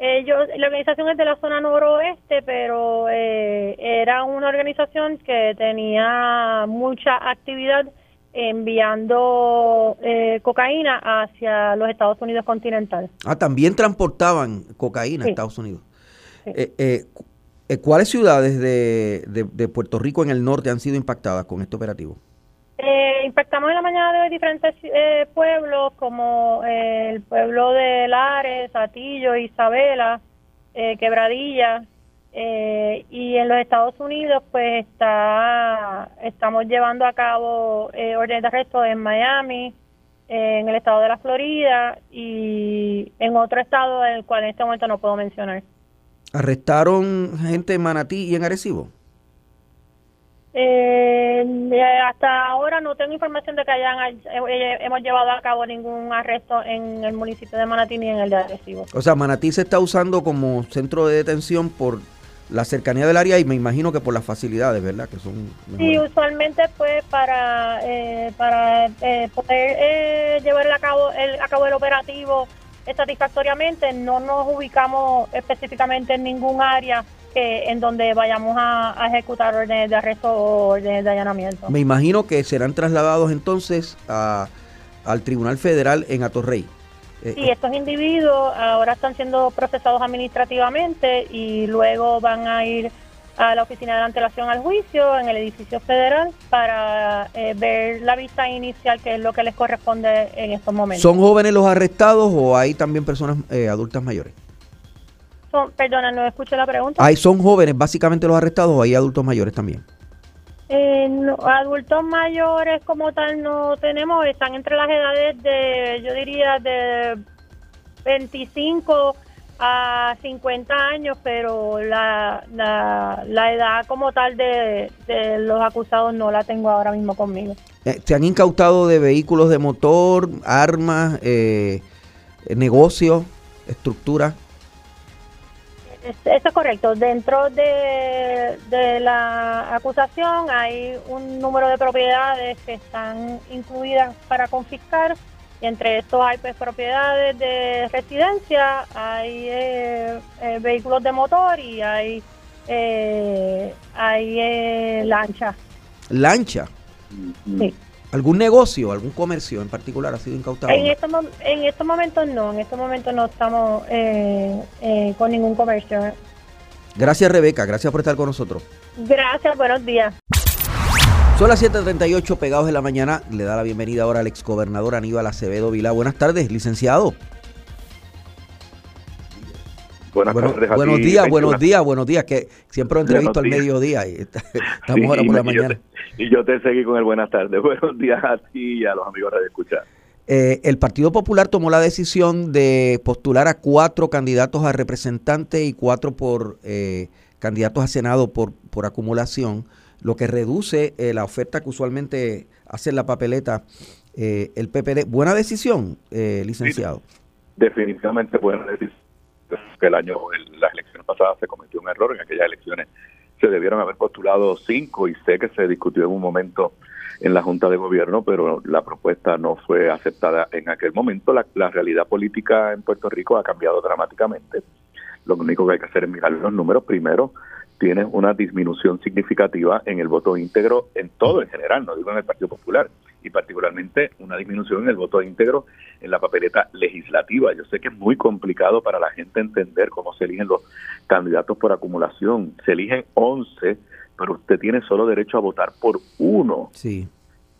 Ellos, 0.03 0.49
la 0.57 0.67
organización 0.69 1.11
es 1.11 1.19
de 1.19 1.27
la 1.27 1.37
zona 1.37 1.61
noroeste, 1.61 2.41
pero 2.43 3.07
eh, 3.11 3.77
era 3.79 4.25
una 4.25 4.49
organización 4.49 5.19
que 5.19 5.55
tenía 5.59 6.65
mucha 6.67 7.17
actividad 7.31 7.85
enviando 8.33 9.97
eh, 10.03 10.41
cocaína 10.43 10.99
hacia 11.03 11.77
los 11.77 11.89
Estados 11.89 12.21
Unidos 12.21 12.45
continental. 12.45 13.11
Ah, 13.27 13.37
también 13.37 13.75
transportaban 13.75 14.65
cocaína 14.77 15.25
a. 15.25 15.31
Estados 15.31 15.59
Unidos. 15.59 15.83
Sí. 16.45 16.53
Eh, 16.55 16.73
eh, 16.79 17.05
eh, 17.69 17.79
¿Cuáles 17.81 18.09
ciudades 18.09 18.59
de, 18.59 19.25
de- 19.29 19.49
de 19.53 19.69
Puerto 19.69 19.99
Rico 19.99 20.23
en 20.23 20.31
el 20.31 20.43
norte 20.45 20.71
han 20.71 20.81
sido 20.81 20.97
impactadas 20.97 21.45
con 21.45 21.61
este 21.63 21.77
operativo? 21.77 22.17
Eh, 22.79 23.27
impactamos 23.27 23.69
en 23.69 23.77
la 23.77 23.83
mañana 23.83 24.13
de 24.13 24.21
hoy 24.23 24.29
diferentes 24.31 24.75
eh, 24.83 25.27
pueblos 25.35 25.93
como 25.97 26.63
el 26.65 27.21
pueblo 27.23 27.73
de 27.73 28.09
Lares, 28.09 28.71
Atillo, 28.75 29.37
Isabela, 29.37 30.21
eh, 30.75 30.97
Quebradilla. 30.99 31.85
Eh, 32.33 33.05
y 33.11 33.37
en 33.37 33.49
los 33.49 33.59
Estados 33.59 33.99
Unidos, 33.99 34.43
pues 34.53 34.87
está 34.87 36.11
estamos 36.23 36.67
llevando 36.67 37.05
a 37.05 37.13
cabo 37.13 37.91
eh, 37.93 38.17
órdenes 38.17 38.43
de 38.43 38.49
arresto 38.49 38.85
en 38.85 38.99
Miami, 38.99 39.75
eh, 40.29 40.61
en 40.61 40.69
el 40.69 40.77
estado 40.77 41.01
de 41.01 41.09
la 41.09 41.19
Florida 41.19 41.99
y 42.11 43.13
en 43.19 43.37
otro 43.37 43.61
estado 43.61 44.03
del 44.03 44.25
cual 44.25 44.45
en 44.45 44.51
este 44.51 44.65
momento 44.65 44.87
no 44.87 44.99
puedo 44.99 45.17
mencionar. 45.17 45.63
¿Arrestaron 46.33 47.37
gente 47.39 47.75
en 47.75 47.83
Manatí 47.83 48.29
y 48.29 48.37
en 48.37 48.45
Arecibo? 48.45 48.89
Eh, 50.53 51.45
eh, 51.73 51.99
hasta 52.09 52.47
ahora 52.47 52.81
no 52.81 52.97
tengo 52.97 53.13
información 53.13 53.55
de 53.55 53.65
que 53.65 53.71
hayan 53.71 54.17
eh, 54.49 54.79
hemos 54.81 55.01
llevado 55.01 55.31
a 55.31 55.41
cabo 55.41 55.65
ningún 55.65 56.13
arresto 56.13 56.61
en 56.65 57.05
el 57.05 57.13
municipio 57.13 57.57
de 57.57 57.67
Manatí 57.67 57.99
ni 57.99 58.09
en 58.09 58.19
el 58.19 58.31
de 58.31 58.37
Arecibo. 58.37 58.87
O 58.93 59.01
sea, 59.01 59.15
Manatí 59.15 59.53
se 59.53 59.63
está 59.63 59.79
usando 59.79 60.25
como 60.25 60.65
centro 60.65 61.07
de 61.07 61.17
detención 61.17 61.71
por 61.71 62.01
la 62.51 62.65
cercanía 62.65 63.07
del 63.07 63.17
área 63.17 63.39
y 63.39 63.45
me 63.45 63.55
imagino 63.55 63.93
que 63.93 64.01
por 64.01 64.13
las 64.15 64.25
facilidades, 64.25 64.83
¿verdad? 64.83 65.09
Que 65.09 65.19
son 65.19 65.35
Sí, 65.77 65.83
mejores. 65.83 66.11
usualmente 66.11 66.63
pues 66.77 67.05
para 67.05 67.81
eh, 67.85 68.33
para 68.37 68.87
eh, 69.01 69.29
poder 69.35 69.77
eh, 69.79 70.41
llevar 70.43 70.71
a 70.73 70.79
cabo 70.79 71.11
el 71.13 71.41
a 71.41 71.47
cabo 71.49 71.67
el 71.67 71.73
operativo 71.75 72.49
satisfactoriamente 72.97 73.93
no 73.93 74.21
nos 74.21 74.47
ubicamos 74.55 75.29
específicamente 75.33 76.15
en 76.15 76.25
ningún 76.25 76.61
área 76.61 77.05
que 77.33 77.65
en 77.71 77.79
donde 77.79 78.13
vayamos 78.15 78.57
a, 78.59 79.01
a 79.01 79.07
ejecutar 79.07 79.55
órdenes 79.55 79.89
de 79.91 79.97
arresto 79.97 80.33
o 80.33 80.69
órdenes 80.71 81.05
de 81.05 81.11
allanamiento. 81.11 81.71
Me 81.71 81.79
imagino 81.79 82.27
que 82.27 82.43
serán 82.43 82.75
trasladados 82.75 83.31
entonces 83.31 83.97
a- 84.09 84.49
al 85.05 85.23
Tribunal 85.23 85.57
Federal 85.57 86.05
en 86.09 86.25
Atorrey. 86.25 86.67
Eh, 87.23 87.35
Sí, 87.35 87.51
estos 87.51 87.73
individuos 87.75 88.53
ahora 88.57 88.93
están 88.95 89.15
siendo 89.15 89.51
procesados 89.51 90.01
administrativamente 90.03 91.27
y 91.31 91.67
luego 91.67 92.21
van 92.21 92.47
a 92.47 92.65
ir 92.65 92.91
a 93.37 93.55
la 93.55 93.63
oficina 93.63 93.97
de 93.97 94.03
antelación 94.03 94.51
al 94.51 94.61
juicio 94.61 95.19
en 95.19 95.29
el 95.29 95.37
edificio 95.39 95.81
federal 95.81 96.31
para 96.51 97.31
eh, 97.35 97.55
ver 97.57 98.03
la 98.03 98.17
vista 98.17 98.49
inicial, 98.49 99.01
que 99.01 99.15
es 99.15 99.21
lo 99.21 99.33
que 99.33 99.43
les 99.43 99.55
corresponde 99.55 100.29
en 100.35 100.53
estos 100.53 100.75
momentos. 100.75 101.03
¿Son 101.03 101.19
jóvenes 101.19 101.53
los 101.53 101.67
arrestados 101.67 102.31
o 102.35 102.57
hay 102.57 102.75
también 102.75 103.05
personas 103.05 103.39
eh, 103.51 103.69
adultas 103.69 104.03
mayores? 104.03 104.35
Son, 105.51 105.71
perdona, 105.73 106.13
no 106.13 106.27
escuché 106.27 106.57
la 106.57 106.67
pregunta. 106.67 107.03
¿Hay, 107.05 107.17
¿Son 107.17 107.43
jóvenes 107.43 107.77
básicamente 107.77 108.27
los 108.27 108.37
arrestados 108.37 108.73
o 108.73 108.83
hay 108.83 108.95
adultos 108.95 109.25
mayores 109.25 109.55
también? 109.55 109.85
Eh, 110.73 111.09
adultos 111.43 112.05
mayores 112.05 112.81
como 112.85 113.13
tal 113.13 113.43
no 113.43 113.77
tenemos, 113.77 114.25
están 114.27 114.55
entre 114.55 114.77
las 114.77 114.89
edades 114.89 115.43
de, 115.43 116.01
yo 116.07 116.15
diría, 116.15 116.61
de 116.61 117.19
25 118.05 119.17
a 119.59 120.17
50 120.23 120.73
años, 120.73 121.19
pero 121.25 121.83
la, 121.83 122.45
la, 122.55 123.53
edad 123.53 123.85
como 123.89 124.13
tal 124.13 124.37
de, 124.37 124.93
de 125.09 125.41
los 125.41 125.61
acusados 125.61 126.15
no 126.15 126.31
la 126.31 126.45
tengo 126.45 126.71
ahora 126.71 126.93
mismo 126.93 127.17
conmigo. 127.17 127.57
Eh, 127.85 128.01
¿Se 128.05 128.15
han 128.15 128.23
incautado 128.23 128.87
de 128.87 129.01
vehículos 129.01 129.51
de 129.51 129.59
motor, 129.59 130.31
armas, 130.45 131.19
eh, 131.23 131.83
negocios, 132.55 133.25
estructuras? 133.67 134.35
Eso 136.03 136.49
es 136.49 136.55
correcto. 136.55 136.95
Dentro 136.95 137.51
de, 137.51 138.59
de 138.69 139.01
la 139.01 139.75
acusación 139.75 140.51
hay 140.51 140.97
un 141.09 141.39
número 141.39 141.69
de 141.69 141.77
propiedades 141.77 142.59
que 142.65 142.75
están 142.75 143.39
incluidas 143.51 144.15
para 144.29 144.49
confiscar 144.49 145.17
y 145.61 145.67
entre 145.67 145.99
estos 145.99 146.21
hay 146.25 146.39
pues, 146.39 146.57
propiedades 146.57 147.39
de 147.39 147.89
residencia, 147.93 148.87
hay 148.95 149.49
eh, 149.49 150.21
eh, 150.41 150.59
vehículos 150.61 151.03
de 151.03 151.13
motor 151.13 151.59
y 151.61 151.83
hay 151.83 152.23
eh, 152.67 153.75
hay 153.95 154.41
eh, 154.41 155.03
lancha. 155.05 155.55
¿Lancha? 156.09 156.67
Sí. 157.59 157.75
¿Algún 158.13 158.39
negocio, 158.39 158.91
algún 158.91 159.11
comercio 159.11 159.63
en 159.63 159.69
particular 159.69 160.15
ha 160.15 160.19
sido 160.19 160.37
incautado? 160.37 160.73
En 160.73 160.87
estos, 160.87 161.11
en 161.41 161.65
estos 161.65 161.87
momentos 161.87 162.27
no, 162.27 162.53
en 162.53 162.61
estos 162.61 162.79
momentos 162.79 163.15
no 163.15 163.27
estamos 163.27 163.85
eh, 163.89 164.61
eh, 164.81 165.15
con 165.17 165.31
ningún 165.31 165.55
comercio. 165.55 166.13
Gracias 166.97 167.31
Rebeca, 167.31 167.65
gracias 167.67 167.93
por 167.93 168.01
estar 168.01 168.17
con 168.17 168.27
nosotros. 168.27 168.65
Gracias, 168.97 169.57
buenos 169.57 169.85
días. 169.85 170.15
Son 171.39 171.49
las 171.49 171.63
7.38 171.63 172.37
pegados 172.37 172.67
de 172.67 172.73
la 172.73 172.83
mañana. 172.83 173.23
Le 173.31 173.45
da 173.45 173.57
la 173.57 173.63
bienvenida 173.63 174.03
ahora 174.03 174.21
al 174.21 174.27
exgobernador 174.27 174.95
Aníbal 174.95 175.27
Acevedo 175.27 175.71
Vilá. 175.71 175.93
Buenas 175.93 176.17
tardes, 176.17 176.51
licenciado. 176.51 177.15
Buenas 180.13 180.35
Bueno, 180.35 180.53
tardes 180.53 180.71
a 180.71 180.77
buenos 180.77 180.97
ti, 180.97 181.03
días, 181.05 181.29
buenos 181.29 181.59
días, 181.61 181.85
buenos 181.85 182.07
días, 182.07 182.25
que 182.25 182.49
siempre 182.69 182.97
lo 182.97 183.01
entrevisto 183.03 183.39
al 183.41 183.45
días. 183.45 183.59
mediodía 183.59 184.09
y 184.09 184.15
está- 184.17 184.41
estamos 184.81 185.01
Sí, 185.01 185.05
ahora 185.07 185.23
por 185.25 185.35
la 185.35 185.39
yo 185.41 185.45
mañana. 185.45 185.69
te- 186.17 186.23
Y 186.25 186.31
yo 186.31 186.45
te 186.45 186.61
seguí 186.61 186.85
con 186.85 186.97
el 186.97 187.05
buenas 187.05 187.31
tardes. 187.31 187.61
Buenos 187.63 187.97
días 187.99 188.23
a 188.25 188.39
ti 188.39 188.81
y 188.81 188.85
a 188.87 188.95
los 188.95 189.07
amigos 189.07 189.33
de 189.33 189.47
escuchar. 189.47 189.85
Eh, 190.27 190.61
el 190.65 190.79
Partido 190.79 191.13
Popular 191.13 191.49
tomó 191.49 191.71
la 191.71 191.81
decisión 191.81 192.53
de 192.53 193.01
postular 193.05 193.49
a 193.49 193.55
cuatro 193.55 194.11
candidatos 194.11 194.65
a 194.65 194.73
representantes 194.73 195.61
y 195.63 195.73
cuatro 195.73 196.13
por 196.13 196.59
eh, 196.63 197.09
candidatos 197.39 197.83
a 197.85 197.87
Senado 197.89 198.33
por, 198.33 198.53
por 198.71 198.87
acumulación, 198.87 199.65
lo 200.03 200.17
que 200.17 200.27
reduce 200.27 200.95
eh, 200.99 201.15
la 201.15 201.25
oferta 201.25 201.61
que 201.61 201.69
usualmente 201.69 202.47
hace 202.67 202.91
en 202.91 202.97
la 202.97 203.07
papeleta 203.07 203.65
eh, 204.15 204.51
el 204.57 204.69
PPD. 204.69 205.05
Buena 205.07 205.35
decisión, 205.35 205.99
eh, 206.11 206.43
licenciado. 206.47 207.03
Definitivamente 207.57 208.39
pueden 208.39 208.67
decir 208.67 208.93
que 209.79 209.87
el 209.87 209.95
año, 209.95 210.17
las 210.59 210.73
elecciones 210.73 211.07
pasadas 211.07 211.39
se 211.39 211.47
cometió 211.47 211.81
un 211.81 211.89
error. 211.89 212.15
En 212.15 212.21
aquellas 212.21 212.47
elecciones 212.47 212.89
se 213.41 213.49
debieron 213.49 213.81
haber 213.81 213.97
postulado 213.97 214.57
cinco 214.57 215.09
y 215.09 215.15
sé 215.27 215.39
que 215.39 215.49
se 215.49 215.67
discutió 215.67 216.05
en 216.05 216.11
un 216.11 216.21
momento 216.21 216.73
en 217.21 217.35
la 217.35 217.43
Junta 217.43 217.69
de 217.69 217.77
Gobierno, 217.77 218.23
pero 218.23 218.63
la 218.65 218.83
propuesta 218.83 219.37
no 219.37 219.57
fue 219.57 219.91
aceptada 219.91 220.49
en 220.53 220.69
aquel 220.69 220.93
momento. 220.93 221.33
La, 221.33 221.47
la 221.55 221.71
realidad 221.71 222.07
política 222.07 222.73
en 222.73 222.83
Puerto 222.83 223.09
Rico 223.09 223.37
ha 223.37 223.43
cambiado 223.43 223.81
dramáticamente. 223.81 224.63
Lo 225.27 225.37
único 225.37 225.67
que 225.67 225.75
hay 225.75 225.79
que 225.79 225.87
hacer 225.87 226.05
es 226.05 226.11
mirar 226.11 226.33
los 226.33 226.53
números. 226.53 226.85
Primero, 226.85 227.33
tienes 227.79 228.07
una 228.11 228.35
disminución 228.35 229.01
significativa 229.01 229.83
en 229.87 230.01
el 230.01 230.09
voto 230.09 230.37
íntegro 230.37 230.89
en 230.95 231.09
todo 231.09 231.43
en 231.43 231.49
general, 231.49 231.85
no 231.85 231.97
digo 231.97 232.11
en 232.11 232.19
el 232.19 232.25
Partido 232.25 232.49
Popular, 232.49 232.89
y 233.23 233.31
particularmente 233.31 234.11
una 234.19 234.37
disminución 234.37 234.83
en 234.83 234.91
el 234.91 234.97
voto 234.97 235.23
íntegro 235.23 235.67
en 236.01 236.11
la 236.11 236.19
papeleta 236.19 236.69
legislativa. 236.73 237.53
Yo 237.55 237.65
sé 237.65 237.81
que 237.81 237.89
es 237.89 237.95
muy 237.95 238.17
complicado 238.17 238.83
para 238.83 238.99
la 238.99 239.11
gente 239.11 239.41
entender 239.41 239.91
cómo 239.91 240.15
se 240.15 240.25
eligen 240.25 240.49
los 240.49 240.63
candidatos 241.07 241.59
por 241.59 241.73
acumulación. 241.73 242.55
Se 242.65 242.73
eligen 242.73 243.05
11, 243.15 243.79
pero 244.19 244.35
usted 244.35 244.59
tiene 244.59 244.81
solo 244.83 245.07
derecho 245.07 245.37
a 245.37 245.41
votar 245.41 245.73
por 245.81 246.01
uno. 246.19 246.71
Sí. 246.73 247.09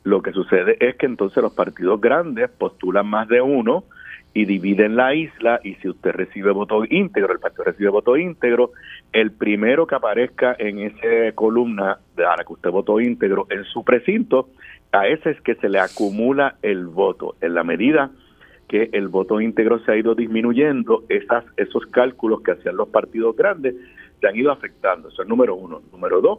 Lo 0.03 0.23
que 0.23 0.33
sucede 0.33 0.77
es 0.81 0.97
que 0.97 1.07
entonces 1.07 1.43
los 1.43 1.53
partidos 1.53 2.01
grandes 2.01 2.49
postulan 2.51 3.07
más 3.07 3.29
de 3.29 3.41
uno 3.43 3.85
y 4.33 4.45
dividen 4.45 4.97
la 4.97 5.15
isla 5.15 5.61
y 5.65 5.75
si 5.77 5.89
usted 5.89 6.13
recibe 6.13 6.53
voto 6.53 6.85
íntegro, 6.89 7.33
el 7.33 7.41
partido 7.41 7.65
recibe 7.65 7.91
voto 7.91 8.17
íntegro, 8.17 8.73
el 9.13 9.33
primero 9.33 9.87
que 9.87 9.97
aparezca 9.97 10.55
en 10.59 10.79
esa 10.79 11.35
columna 11.35 11.99
a 12.17 12.37
la 12.37 12.45
que 12.45 12.53
usted 12.53 12.71
votó 12.71 13.01
íntegro 13.01 13.47
en 13.51 13.65
su 13.65 13.85
precinto, 13.85 14.51
a 14.93 15.09
ese 15.09 15.31
es 15.31 15.41
que 15.41 15.57
se 15.57 15.69
le 15.69 15.81
acumula 15.81 16.57
el 16.63 16.87
voto. 16.87 17.35
En 17.41 17.55
la 17.55 17.65
medida 17.65 18.11
que 18.69 18.89
el 18.93 19.09
voto 19.09 19.41
íntegro 19.41 19.81
se 19.81 19.91
ha 19.91 19.97
ido 19.97 20.15
disminuyendo, 20.15 21.03
esas, 21.09 21.45
esos 21.57 21.87
cálculos 21.87 22.43
que 22.43 22.53
hacían 22.53 22.77
los 22.77 22.89
partidos 22.89 23.37
grandes 23.37 23.75
se 24.21 24.29
han 24.29 24.37
ido 24.37 24.53
afectando. 24.53 25.09
Eso 25.09 25.23
es 25.23 25.29
número 25.29 25.57
uno. 25.57 25.83
Número 25.91 26.21
dos, 26.21 26.39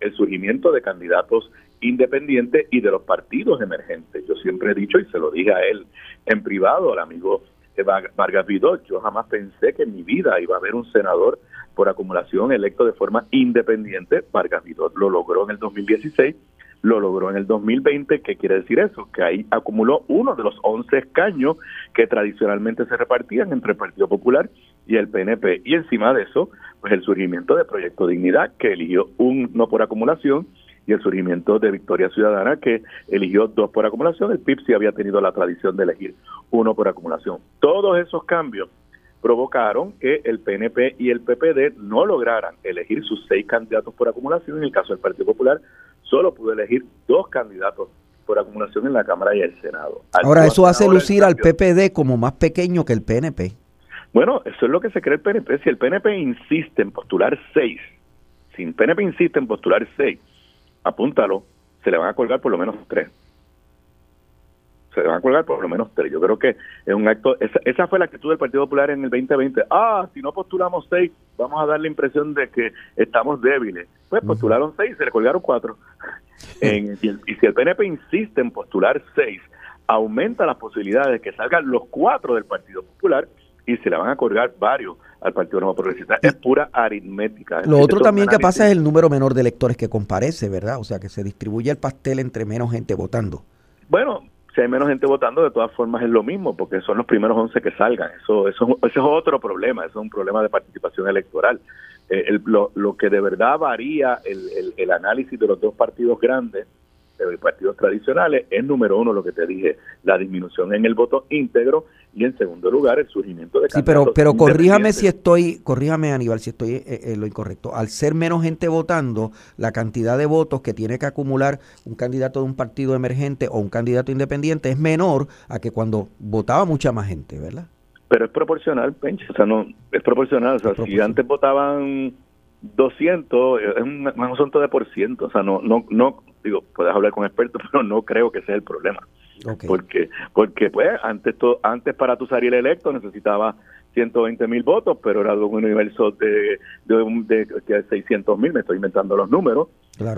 el 0.00 0.12
surgimiento 0.14 0.72
de 0.72 0.82
candidatos 0.82 1.52
independientes 1.80 2.66
y 2.70 2.80
de 2.80 2.90
los 2.90 3.02
partidos 3.02 3.60
emergentes. 3.60 4.26
Yo 4.26 4.34
siempre 4.36 4.72
he 4.72 4.74
dicho, 4.74 4.98
y 4.98 5.04
se 5.06 5.18
lo 5.18 5.30
dije 5.30 5.52
a 5.52 5.60
él 5.60 5.86
en 6.26 6.42
privado, 6.42 6.92
al 6.92 6.98
amigo 6.98 7.42
Vargas 7.82 8.46
Vidal, 8.46 8.82
yo 8.88 9.00
jamás 9.00 9.26
pensé 9.26 9.72
que 9.72 9.84
en 9.84 9.94
mi 9.94 10.02
vida 10.02 10.40
iba 10.40 10.56
a 10.56 10.58
haber 10.58 10.74
un 10.74 10.90
senador 10.92 11.38
por 11.74 11.88
acumulación 11.88 12.52
electo 12.52 12.84
de 12.84 12.92
forma 12.92 13.26
independiente. 13.30 14.24
Vargas 14.32 14.64
Vidal 14.64 14.90
lo 14.96 15.10
logró 15.10 15.44
en 15.44 15.50
el 15.50 15.58
2016, 15.58 16.34
lo 16.82 17.00
logró 17.00 17.30
en 17.30 17.36
el 17.36 17.46
2020. 17.46 18.20
¿Qué 18.22 18.36
quiere 18.36 18.56
decir 18.56 18.80
eso? 18.80 19.08
Que 19.12 19.22
ahí 19.22 19.46
acumuló 19.50 20.04
uno 20.08 20.34
de 20.34 20.42
los 20.42 20.56
11 20.62 20.98
escaños 20.98 21.56
que 21.94 22.06
tradicionalmente 22.06 22.84
se 22.86 22.96
repartían 22.96 23.52
entre 23.52 23.72
el 23.72 23.78
Partido 23.78 24.08
Popular 24.08 24.50
y 24.86 24.96
el 24.96 25.08
PNP. 25.08 25.62
Y 25.64 25.74
encima 25.74 26.12
de 26.14 26.22
eso, 26.22 26.50
pues 26.80 26.92
el 26.92 27.02
surgimiento 27.02 27.54
de 27.54 27.64
Proyecto 27.64 28.06
Dignidad, 28.06 28.52
que 28.58 28.72
eligió 28.72 29.10
un 29.18 29.50
no 29.54 29.68
por 29.68 29.82
acumulación, 29.82 30.46
y 30.88 30.94
el 30.94 31.02
surgimiento 31.02 31.58
de 31.58 31.70
Victoria 31.70 32.08
Ciudadana, 32.08 32.56
que 32.56 32.82
eligió 33.08 33.46
dos 33.46 33.70
por 33.70 33.84
acumulación. 33.84 34.32
El 34.32 34.38
PIB 34.38 34.64
sí 34.66 34.72
había 34.72 34.90
tenido 34.92 35.20
la 35.20 35.32
tradición 35.32 35.76
de 35.76 35.84
elegir 35.84 36.14
uno 36.50 36.74
por 36.74 36.88
acumulación. 36.88 37.38
Todos 37.60 37.98
esos 37.98 38.24
cambios 38.24 38.70
provocaron 39.20 39.92
que 40.00 40.22
el 40.24 40.40
PNP 40.40 40.96
y 40.98 41.10
el 41.10 41.20
PPD 41.20 41.76
no 41.76 42.06
lograran 42.06 42.54
elegir 42.64 43.04
sus 43.04 43.22
seis 43.28 43.46
candidatos 43.46 43.92
por 43.92 44.08
acumulación. 44.08 44.56
En 44.56 44.64
el 44.64 44.72
caso 44.72 44.94
del 44.94 44.98
Partido 44.98 45.26
Popular, 45.26 45.60
solo 46.02 46.32
pudo 46.32 46.52
elegir 46.52 46.86
dos 47.06 47.28
candidatos 47.28 47.90
por 48.24 48.38
acumulación 48.38 48.86
en 48.86 48.94
la 48.94 49.04
Cámara 49.04 49.36
y 49.36 49.42
el 49.42 49.60
Senado. 49.60 50.02
Ahora, 50.24 50.46
eso 50.46 50.66
hace 50.66 50.84
Ahora 50.84 50.94
lucir 50.94 51.22
al 51.22 51.36
PPD 51.36 51.92
como 51.92 52.16
más 52.16 52.32
pequeño 52.32 52.86
que 52.86 52.94
el 52.94 53.02
PNP. 53.02 53.52
Bueno, 54.14 54.40
eso 54.46 54.64
es 54.64 54.70
lo 54.70 54.80
que 54.80 54.88
se 54.88 55.02
cree 55.02 55.16
el 55.16 55.20
PNP. 55.20 55.58
Si 55.58 55.68
el 55.68 55.76
PNP 55.76 56.16
insiste 56.16 56.80
en 56.80 56.92
postular 56.92 57.38
seis, 57.52 57.78
si 58.56 58.62
el 58.62 58.72
PNP 58.72 59.02
insiste 59.02 59.38
en 59.38 59.46
postular 59.46 59.86
seis, 59.98 60.18
apúntalo, 60.88 61.44
se 61.84 61.90
le 61.90 61.98
van 61.98 62.08
a 62.08 62.14
colgar 62.14 62.40
por 62.40 62.50
lo 62.52 62.58
menos 62.58 62.76
tres. 62.88 63.08
Se 64.94 65.00
le 65.02 65.08
van 65.08 65.18
a 65.18 65.20
colgar 65.20 65.44
por 65.44 65.60
lo 65.62 65.68
menos 65.68 65.90
tres. 65.94 66.10
Yo 66.10 66.20
creo 66.20 66.38
que 66.38 66.50
es 66.86 66.94
un 66.94 67.06
acto, 67.06 67.36
esa, 67.40 67.60
esa 67.64 67.86
fue 67.86 67.98
la 67.98 68.06
actitud 68.06 68.30
del 68.30 68.38
Partido 68.38 68.64
Popular 68.64 68.90
en 68.90 69.04
el 69.04 69.10
2020. 69.10 69.62
Ah, 69.70 70.08
si 70.14 70.20
no 70.20 70.32
postulamos 70.32 70.86
seis, 70.88 71.12
vamos 71.36 71.62
a 71.62 71.66
dar 71.66 71.78
la 71.78 71.86
impresión 71.88 72.34
de 72.34 72.48
que 72.48 72.72
estamos 72.96 73.40
débiles. 73.40 73.86
Pues 74.08 74.24
postularon 74.24 74.72
seis, 74.76 74.96
se 74.96 75.04
le 75.04 75.10
colgaron 75.10 75.40
cuatro. 75.42 75.76
En- 76.60 76.96
y, 77.02 77.08
el- 77.08 77.20
y 77.26 77.34
si 77.34 77.46
el 77.46 77.52
PNP 77.54 77.84
insiste 77.84 78.40
en 78.40 78.50
postular 78.52 79.02
seis, 79.14 79.40
aumenta 79.88 80.46
las 80.46 80.56
posibilidades 80.56 81.12
de 81.12 81.20
que 81.20 81.32
salgan 81.36 81.68
los 81.68 81.86
cuatro 81.90 82.34
del 82.34 82.44
Partido 82.44 82.82
Popular 82.82 83.26
y 83.72 83.76
se 83.78 83.90
le 83.90 83.96
van 83.96 84.10
a 84.10 84.16
colgar 84.16 84.52
varios 84.58 84.96
al 85.20 85.32
Partido 85.32 85.60
Nuevo 85.60 85.74
Progresista. 85.76 86.18
Es 86.22 86.34
pura 86.34 86.70
aritmética. 86.72 87.62
Lo 87.66 87.78
otro 87.80 88.00
también 88.00 88.28
que 88.28 88.38
pasa 88.38 88.66
es 88.66 88.72
el 88.72 88.82
número 88.82 89.08
menor 89.10 89.34
de 89.34 89.40
electores 89.42 89.76
que 89.76 89.88
comparece, 89.88 90.48
¿verdad? 90.48 90.78
O 90.78 90.84
sea, 90.84 90.98
que 90.98 91.08
se 91.08 91.22
distribuye 91.22 91.70
el 91.70 91.76
pastel 91.76 92.18
entre 92.18 92.44
menos 92.44 92.70
gente 92.72 92.94
votando. 92.94 93.42
Bueno, 93.88 94.20
si 94.54 94.60
hay 94.62 94.68
menos 94.68 94.88
gente 94.88 95.06
votando, 95.06 95.42
de 95.42 95.50
todas 95.50 95.70
formas 95.72 96.02
es 96.02 96.08
lo 96.10 96.22
mismo, 96.22 96.56
porque 96.56 96.80
son 96.80 96.96
los 96.98 97.06
primeros 97.06 97.36
11 97.36 97.60
que 97.60 97.70
salgan. 97.72 98.10
Eso, 98.22 98.48
eso, 98.48 98.66
ese 98.82 98.98
es 98.98 99.04
otro 99.04 99.38
problema, 99.40 99.82
eso 99.84 99.98
es 99.98 100.02
un 100.02 100.10
problema 100.10 100.42
de 100.42 100.48
participación 100.48 101.08
electoral. 101.08 101.60
Eh, 102.10 102.24
el- 102.28 102.42
lo, 102.46 102.70
lo 102.74 102.96
que 102.96 103.10
de 103.10 103.20
verdad 103.20 103.58
varía 103.58 104.18
el, 104.24 104.48
el- 104.56 104.74
el 104.76 104.90
análisis 104.90 105.38
de 105.38 105.46
los 105.46 105.60
dos 105.60 105.74
partidos 105.74 106.18
grandes 106.20 106.66
eh, 107.18 107.38
partidos 107.38 107.76
tradicionales 107.76 108.46
es 108.50 108.64
número 108.64 108.98
uno 108.98 109.12
lo 109.12 109.22
que 109.22 109.32
te 109.32 109.46
dije, 109.46 109.78
la 110.04 110.18
disminución 110.18 110.74
en 110.74 110.84
el 110.84 110.94
voto 110.94 111.26
íntegro 111.30 111.86
y 112.14 112.24
en 112.24 112.36
segundo 112.36 112.70
lugar 112.70 112.98
el 112.98 113.08
surgimiento 113.08 113.60
de 113.60 113.68
Sí, 113.70 113.82
pero, 113.82 114.12
pero 114.14 114.34
corríjame 114.34 114.92
si 114.92 115.06
estoy, 115.06 115.60
corríjame 115.62 116.12
Aníbal, 116.12 116.40
si 116.40 116.50
estoy 116.50 116.74
eh, 116.74 117.12
en 117.12 117.20
lo 117.20 117.26
incorrecto. 117.26 117.74
Al 117.74 117.88
ser 117.88 118.14
menos 118.14 118.42
gente 118.42 118.68
votando, 118.68 119.32
la 119.56 119.72
cantidad 119.72 120.18
de 120.18 120.26
votos 120.26 120.62
que 120.62 120.74
tiene 120.74 120.98
que 120.98 121.06
acumular 121.06 121.60
un 121.84 121.94
candidato 121.94 122.40
de 122.40 122.46
un 122.46 122.56
partido 122.56 122.94
emergente 122.94 123.48
o 123.50 123.58
un 123.58 123.68
candidato 123.68 124.12
independiente 124.12 124.70
es 124.70 124.78
menor 124.78 125.26
a 125.48 125.58
que 125.58 125.70
cuando 125.70 126.08
votaba 126.18 126.64
mucha 126.64 126.92
más 126.92 127.08
gente, 127.08 127.38
¿verdad? 127.38 127.66
Pero 128.08 128.24
es 128.24 128.30
proporcional, 128.30 128.94
Pencho, 128.94 129.26
o 129.32 129.36
sea, 129.36 129.44
no, 129.44 129.66
es 129.92 130.02
proporcional, 130.02 130.56
o 130.56 130.58
sea, 130.58 130.84
si 130.86 130.98
antes 130.98 131.26
votaban 131.26 132.14
200, 132.62 133.60
es 133.76 133.82
un, 133.82 134.10
un 134.16 134.24
asunto 134.24 134.60
de 134.60 134.68
por 134.68 134.88
ciento, 134.92 135.26
o 135.26 135.30
sea, 135.30 135.42
no, 135.42 135.60
no, 135.62 135.84
no, 135.90 136.22
digo, 136.42 136.62
puedes 136.74 136.94
hablar 136.94 137.12
con 137.12 137.24
expertos, 137.24 137.62
pero 137.72 137.82
no 137.82 138.02
creo 138.02 138.30
que 138.30 138.42
sea 138.42 138.54
el 138.54 138.62
problema. 138.62 139.00
Porque, 139.68 140.08
porque 140.32 140.68
pues 140.68 140.88
antes, 141.02 141.38
to, 141.38 141.60
antes 141.62 141.94
para 141.94 142.16
tu 142.16 142.26
salir 142.26 142.52
electo 142.54 142.92
necesitaba 142.92 143.54
120 143.94 144.46
mil 144.48 144.62
votos, 144.64 144.98
pero 145.02 145.20
era 145.20 145.34
de 145.34 145.42
un 145.42 145.64
universo 145.64 146.10
de, 146.12 146.58
de, 146.86 147.46
de, 147.66 147.82
600 147.88 148.38
mil, 148.38 148.52
me 148.52 148.60
estoy 148.60 148.76
inventando 148.76 149.16
los 149.16 149.30
números, 149.30 149.68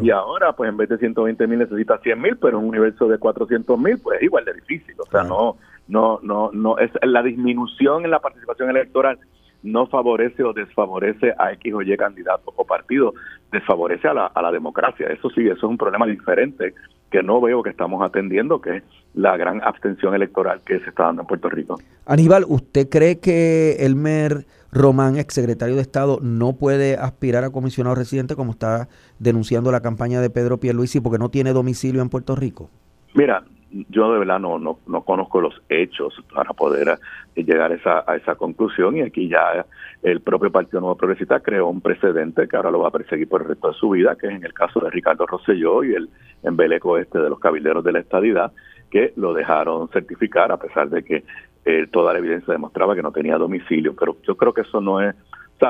y 0.02 0.10
ahora 0.10 0.52
pues 0.52 0.70
en 0.70 0.76
vez 0.76 0.88
de 0.88 0.98
120 0.98 1.46
mil 1.46 1.58
necesita 1.58 1.98
100 1.98 2.20
mil, 2.20 2.36
pero 2.36 2.58
un 2.58 2.66
universo 2.66 3.08
de 3.08 3.18
400 3.18 3.78
mil 3.78 3.98
pues 4.02 4.18
es 4.18 4.24
igual 4.24 4.44
de 4.44 4.54
difícil, 4.54 4.94
o 4.98 5.10
sea, 5.10 5.22
no, 5.22 5.56
no, 5.88 6.18
no, 6.22 6.50
no, 6.52 6.78
es 6.78 6.90
la 7.02 7.22
disminución 7.22 8.04
en 8.04 8.10
la 8.10 8.20
participación 8.20 8.70
electoral 8.70 9.18
no 9.62 9.86
favorece 9.86 10.42
o 10.42 10.52
desfavorece 10.52 11.34
a 11.38 11.52
X 11.52 11.74
o 11.74 11.82
Y 11.82 11.96
candidato 11.96 12.52
o 12.56 12.64
partido, 12.64 13.14
desfavorece 13.52 14.08
a 14.08 14.14
la, 14.14 14.26
a 14.26 14.42
la 14.42 14.52
democracia. 14.52 15.08
Eso 15.08 15.30
sí, 15.30 15.42
eso 15.42 15.54
es 15.54 15.62
un 15.64 15.78
problema 15.78 16.06
diferente 16.06 16.74
que 17.11 17.22
no 17.22 17.40
veo 17.40 17.62
que 17.62 17.70
estamos 17.70 18.02
atendiendo, 18.02 18.61
que 18.61 18.76
es 18.76 18.82
la 19.14 19.36
gran 19.36 19.61
abstención 19.62 20.14
electoral 20.14 20.61
que 20.64 20.78
se 20.80 20.90
está 20.90 21.04
dando 21.04 21.22
en 21.22 21.28
Puerto 21.28 21.48
Rico. 21.48 21.80
Aníbal, 22.06 22.44
¿usted 22.46 22.88
cree 22.88 23.18
que 23.18 23.76
Elmer 23.80 24.46
Román, 24.72 25.16
exsecretario 25.16 25.74
de 25.74 25.82
Estado, 25.82 26.20
no 26.22 26.52
puede 26.52 26.96
aspirar 26.96 27.42
a 27.42 27.50
comisionado 27.50 27.96
residente 27.96 28.36
como 28.36 28.52
está 28.52 28.88
denunciando 29.18 29.72
la 29.72 29.80
campaña 29.80 30.20
de 30.20 30.30
Pedro 30.30 30.58
Pierluisi 30.58 31.00
porque 31.00 31.18
no 31.18 31.30
tiene 31.30 31.52
domicilio 31.52 32.00
en 32.02 32.08
Puerto 32.08 32.36
Rico? 32.36 32.70
Mira, 33.14 33.42
yo 33.88 34.12
de 34.12 34.18
verdad 34.18 34.40
no, 34.40 34.58
no, 34.58 34.78
no 34.86 35.02
conozco 35.02 35.40
los 35.40 35.54
hechos 35.68 36.14
para 36.34 36.52
poder 36.52 36.98
eh, 37.36 37.44
llegar 37.44 37.70
a 37.72 37.74
esa, 37.74 38.04
a 38.06 38.16
esa 38.16 38.34
conclusión 38.34 38.96
y 38.96 39.02
aquí 39.02 39.28
ya 39.28 39.64
el 40.02 40.20
propio 40.20 40.50
Partido 40.50 40.80
Nuevo 40.80 40.96
Progresista 40.96 41.40
creó 41.40 41.68
un 41.68 41.80
precedente 41.80 42.48
que 42.48 42.56
ahora 42.56 42.70
lo 42.70 42.80
va 42.80 42.88
a 42.88 42.92
perseguir 42.92 43.28
por 43.28 43.42
el 43.42 43.48
resto 43.48 43.68
de 43.68 43.74
su 43.74 43.90
vida, 43.90 44.16
que 44.16 44.26
es 44.26 44.34
en 44.34 44.44
el 44.44 44.52
caso 44.52 44.80
de 44.80 44.90
Ricardo 44.90 45.26
Rosselló 45.26 45.84
y 45.84 45.94
el 45.94 46.08
embeleco 46.42 46.98
este 46.98 47.18
de 47.18 47.30
los 47.30 47.38
cabilderos 47.38 47.84
de 47.84 47.92
la 47.92 48.00
estadidad, 48.00 48.52
que 48.90 49.12
lo 49.16 49.32
dejaron 49.34 49.88
certificar 49.90 50.50
a 50.50 50.56
pesar 50.56 50.88
de 50.88 51.04
que 51.04 51.24
eh, 51.64 51.86
toda 51.92 52.12
la 52.12 52.18
evidencia 52.18 52.52
demostraba 52.52 52.94
que 52.94 53.02
no 53.02 53.12
tenía 53.12 53.36
domicilio. 53.36 53.94
Pero 53.94 54.16
yo 54.26 54.36
creo 54.36 54.52
que 54.52 54.62
eso 54.62 54.80
no 54.80 55.00
es, 55.00 55.14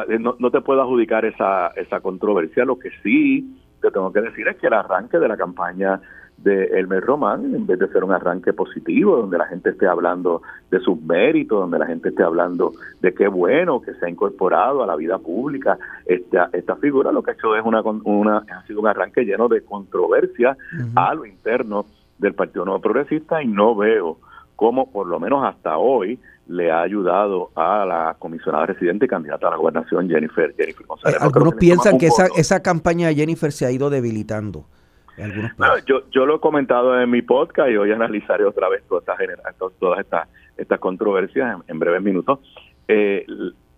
eh, 0.08 0.18
no, 0.18 0.36
no 0.38 0.50
te 0.50 0.60
puedo 0.60 0.80
adjudicar 0.80 1.24
esa, 1.24 1.68
esa 1.76 2.00
controversia. 2.00 2.64
Lo 2.64 2.78
que 2.78 2.90
sí 3.02 3.58
te 3.82 3.90
tengo 3.90 4.12
que 4.12 4.20
decir 4.20 4.46
es 4.48 4.56
que 4.56 4.68
el 4.68 4.74
arranque 4.74 5.18
de 5.18 5.28
la 5.28 5.36
campaña 5.36 6.00
de 6.42 6.64
Elmer 6.78 7.02
Román, 7.04 7.54
en 7.54 7.66
vez 7.66 7.78
de 7.78 7.88
ser 7.88 8.02
un 8.02 8.12
arranque 8.12 8.52
positivo, 8.52 9.16
donde 9.16 9.36
la 9.36 9.46
gente 9.46 9.70
esté 9.70 9.86
hablando 9.86 10.42
de 10.70 10.80
sus 10.80 11.00
méritos, 11.02 11.60
donde 11.60 11.78
la 11.78 11.86
gente 11.86 12.08
esté 12.08 12.22
hablando 12.22 12.72
de 13.00 13.12
qué 13.12 13.28
bueno 13.28 13.80
que 13.82 13.92
se 13.94 14.06
ha 14.06 14.08
incorporado 14.08 14.82
a 14.82 14.86
la 14.86 14.96
vida 14.96 15.18
pública 15.18 15.78
esta, 16.06 16.48
esta 16.52 16.76
figura, 16.76 17.12
lo 17.12 17.22
que 17.22 17.32
ha 17.32 17.34
hecho 17.34 17.54
es 17.56 17.64
una, 17.64 17.82
una 17.82 18.38
ha 18.38 18.66
sido 18.66 18.80
un 18.80 18.86
arranque 18.86 19.24
lleno 19.24 19.48
de 19.48 19.62
controversia 19.62 20.56
a 20.94 21.14
lo 21.14 21.26
interno 21.26 21.84
del 22.18 22.34
Partido 22.34 22.64
Nuevo 22.64 22.80
Progresista 22.80 23.42
y 23.42 23.46
no 23.46 23.74
veo 23.74 24.18
cómo, 24.56 24.90
por 24.90 25.06
lo 25.06 25.20
menos 25.20 25.44
hasta 25.44 25.76
hoy, 25.76 26.18
le 26.48 26.70
ha 26.70 26.80
ayudado 26.80 27.50
a 27.54 27.84
la 27.86 28.16
comisionada 28.18 28.66
residente 28.66 29.04
y 29.04 29.08
candidata 29.08 29.46
a 29.46 29.50
la 29.50 29.56
gobernación 29.56 30.08
Jennifer, 30.08 30.54
Jennifer 30.56 30.86
González. 30.86 31.16
Eh, 31.16 31.24
algunos 31.24 31.54
piensan 31.54 31.96
que 31.96 32.06
esa, 32.06 32.26
esa 32.36 32.60
campaña 32.60 33.08
de 33.08 33.14
Jennifer 33.14 33.52
se 33.52 33.66
ha 33.66 33.70
ido 33.70 33.88
debilitando 33.88 34.64
yo, 35.86 36.02
yo 36.10 36.26
lo 36.26 36.36
he 36.36 36.40
comentado 36.40 37.00
en 37.00 37.10
mi 37.10 37.22
podcast 37.22 37.70
y 37.70 37.76
hoy 37.76 37.92
analizaré 37.92 38.44
otra 38.44 38.68
vez 38.68 38.82
todas 38.88 39.04
estas, 39.20 39.56
todas 39.78 40.00
estas, 40.00 40.28
estas 40.56 40.78
controversias 40.78 41.60
en, 41.66 41.78
breves 41.78 42.02
minutos. 42.02 42.40
Eh, 42.88 43.26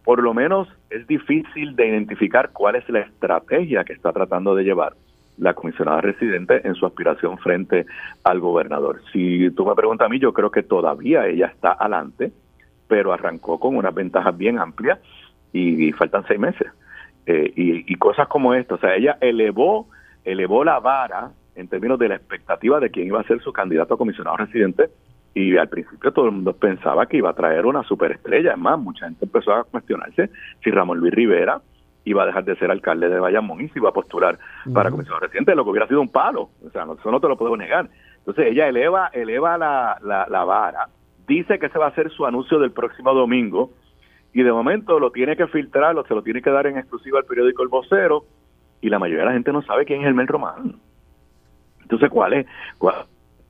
por 0.05 0.23
lo 0.23 0.35
menos 0.35 0.69
es 0.91 1.07
difícil 1.07 1.77
de 1.77 1.89
identificar 1.89 2.51
cuál 2.53 2.77
es 2.77 2.89
la 2.89 3.01
estrategia 3.01 3.85
que 3.85 3.93
está 3.93 4.13
tratando 4.13 4.55
de 4.55 4.65
llevar 4.65 4.95
la 5.39 5.55
comisionada 5.55 6.01
residente 6.01 6.67
en 6.67 6.75
su 6.75 6.87
aspiración 6.87 7.39
frente 7.39 7.87
al 8.25 8.41
gobernador. 8.41 9.01
Si 9.13 9.51
tú 9.51 9.67
me 9.67 9.75
preguntas 9.75 10.07
a 10.07 10.09
mí, 10.09 10.19
yo 10.19 10.33
creo 10.33 10.51
que 10.51 10.63
todavía 10.63 11.27
ella 11.27 11.47
está 11.47 11.73
adelante, 11.73 12.33
pero 12.89 13.13
arrancó 13.13 13.59
con 13.59 13.77
unas 13.77 13.95
ventajas 13.95 14.37
bien 14.37 14.59
amplias 14.59 14.99
y, 15.53 15.93
faltan 15.93 16.25
seis 16.27 16.41
meses. 16.41 16.69
Eh, 17.27 17.53
y, 17.55 17.93
y, 17.93 17.95
cosas 17.97 18.27
como 18.29 18.55
esto, 18.55 18.75
o 18.75 18.79
sea, 18.79 18.97
ella 18.97 19.17
elevó 19.21 19.89
elevó 20.25 20.65
la 20.65 20.79
vara 20.81 21.31
en 21.55 21.69
términos 21.69 21.99
de 21.99 22.09
la 22.09 22.17
expectativa 22.17 22.81
de 22.81 22.91
quién 22.91 23.07
iba 23.07 23.21
a 23.21 23.25
ser 23.25 23.41
su 23.43 23.53
candidato 23.53 23.95
a 23.95 23.99
comisionado 23.99 24.37
residente 24.37 24.91
y 25.35 25.57
al 25.57 25.69
principio 25.69 26.13
todo 26.13 26.27
el 26.27 26.33
mundo 26.33 26.53
pensaba 26.53 27.07
que 27.07 27.17
iba 27.17 27.31
a 27.31 27.35
traer 27.35 27.65
una 27.67 27.83
superestrella. 27.85 28.53
Es 28.53 28.59
más, 28.59 28.79
mucha 28.79 29.07
gente 29.07 29.25
empezó 29.25 29.53
a 29.53 29.65
cuestionarse 29.65 30.31
si 30.63 30.71
Ramón 30.71 30.99
Luis 30.99 31.15
Rivera 31.15 31.61
iba 32.05 32.25
a 32.25 32.27
dejar 32.27 32.45
de 32.45 32.57
ser 32.57 32.71
alcalde 32.71 33.09
de 33.09 33.21
Bayamón 33.21 33.61
y 33.61 33.69
se 33.69 33.79
iba 33.79 33.91
a 33.91 33.93
postular 33.93 34.39
para 34.73 34.91
comisionado 34.91 35.25
residente, 35.25 35.55
lo 35.55 35.65
que 35.65 35.71
hubiera 35.71 35.87
sido 35.87 36.01
un 36.01 36.11
palo. 36.11 36.51
O 36.67 36.71
sea, 36.71 36.83
eso 36.83 37.11
no 37.11 37.21
te 37.21 37.29
lo 37.29 37.37
puedo 37.37 37.57
negar. 37.57 37.89
Entonces 38.19 38.47
ella 38.51 38.69
eleva, 38.69 39.09
eleva 39.13 39.57
la, 39.57 39.99
la, 40.03 40.27
la 40.29 40.45
vara, 40.45 40.89
dice 41.27 41.59
que 41.59 41.67
ese 41.67 41.79
va 41.79 41.89
a 41.89 41.95
ser 41.95 42.11
su 42.11 42.27
anuncio 42.27 42.59
del 42.59 42.73
próximo 42.73 43.15
domingo 43.15 43.71
y 44.33 44.43
de 44.43 44.53
momento 44.53 44.99
lo 44.99 45.11
tiene 45.11 45.37
que 45.37 45.47
filtrar, 45.47 45.95
lo, 45.95 46.05
se 46.05 46.15
lo 46.15 46.23
tiene 46.23 46.43
que 46.43 46.51
dar 46.51 46.67
en 46.67 46.79
exclusiva 46.79 47.19
al 47.19 47.25
periódico 47.25 47.63
El 47.63 47.69
Vocero 47.69 48.25
y 48.83 48.91
la 48.91 48.99
mayoría 48.99 49.23
de 49.23 49.29
la 49.29 49.33
gente 49.33 49.53
no 49.53 49.63
sabe 49.63 49.87
quién 49.87 50.03
es 50.03 50.09
el 50.09 50.15
Mel 50.15 50.27
Román. 50.27 50.77
Entonces, 51.81 52.11
¿cuál 52.11 52.35
es? 52.35 52.47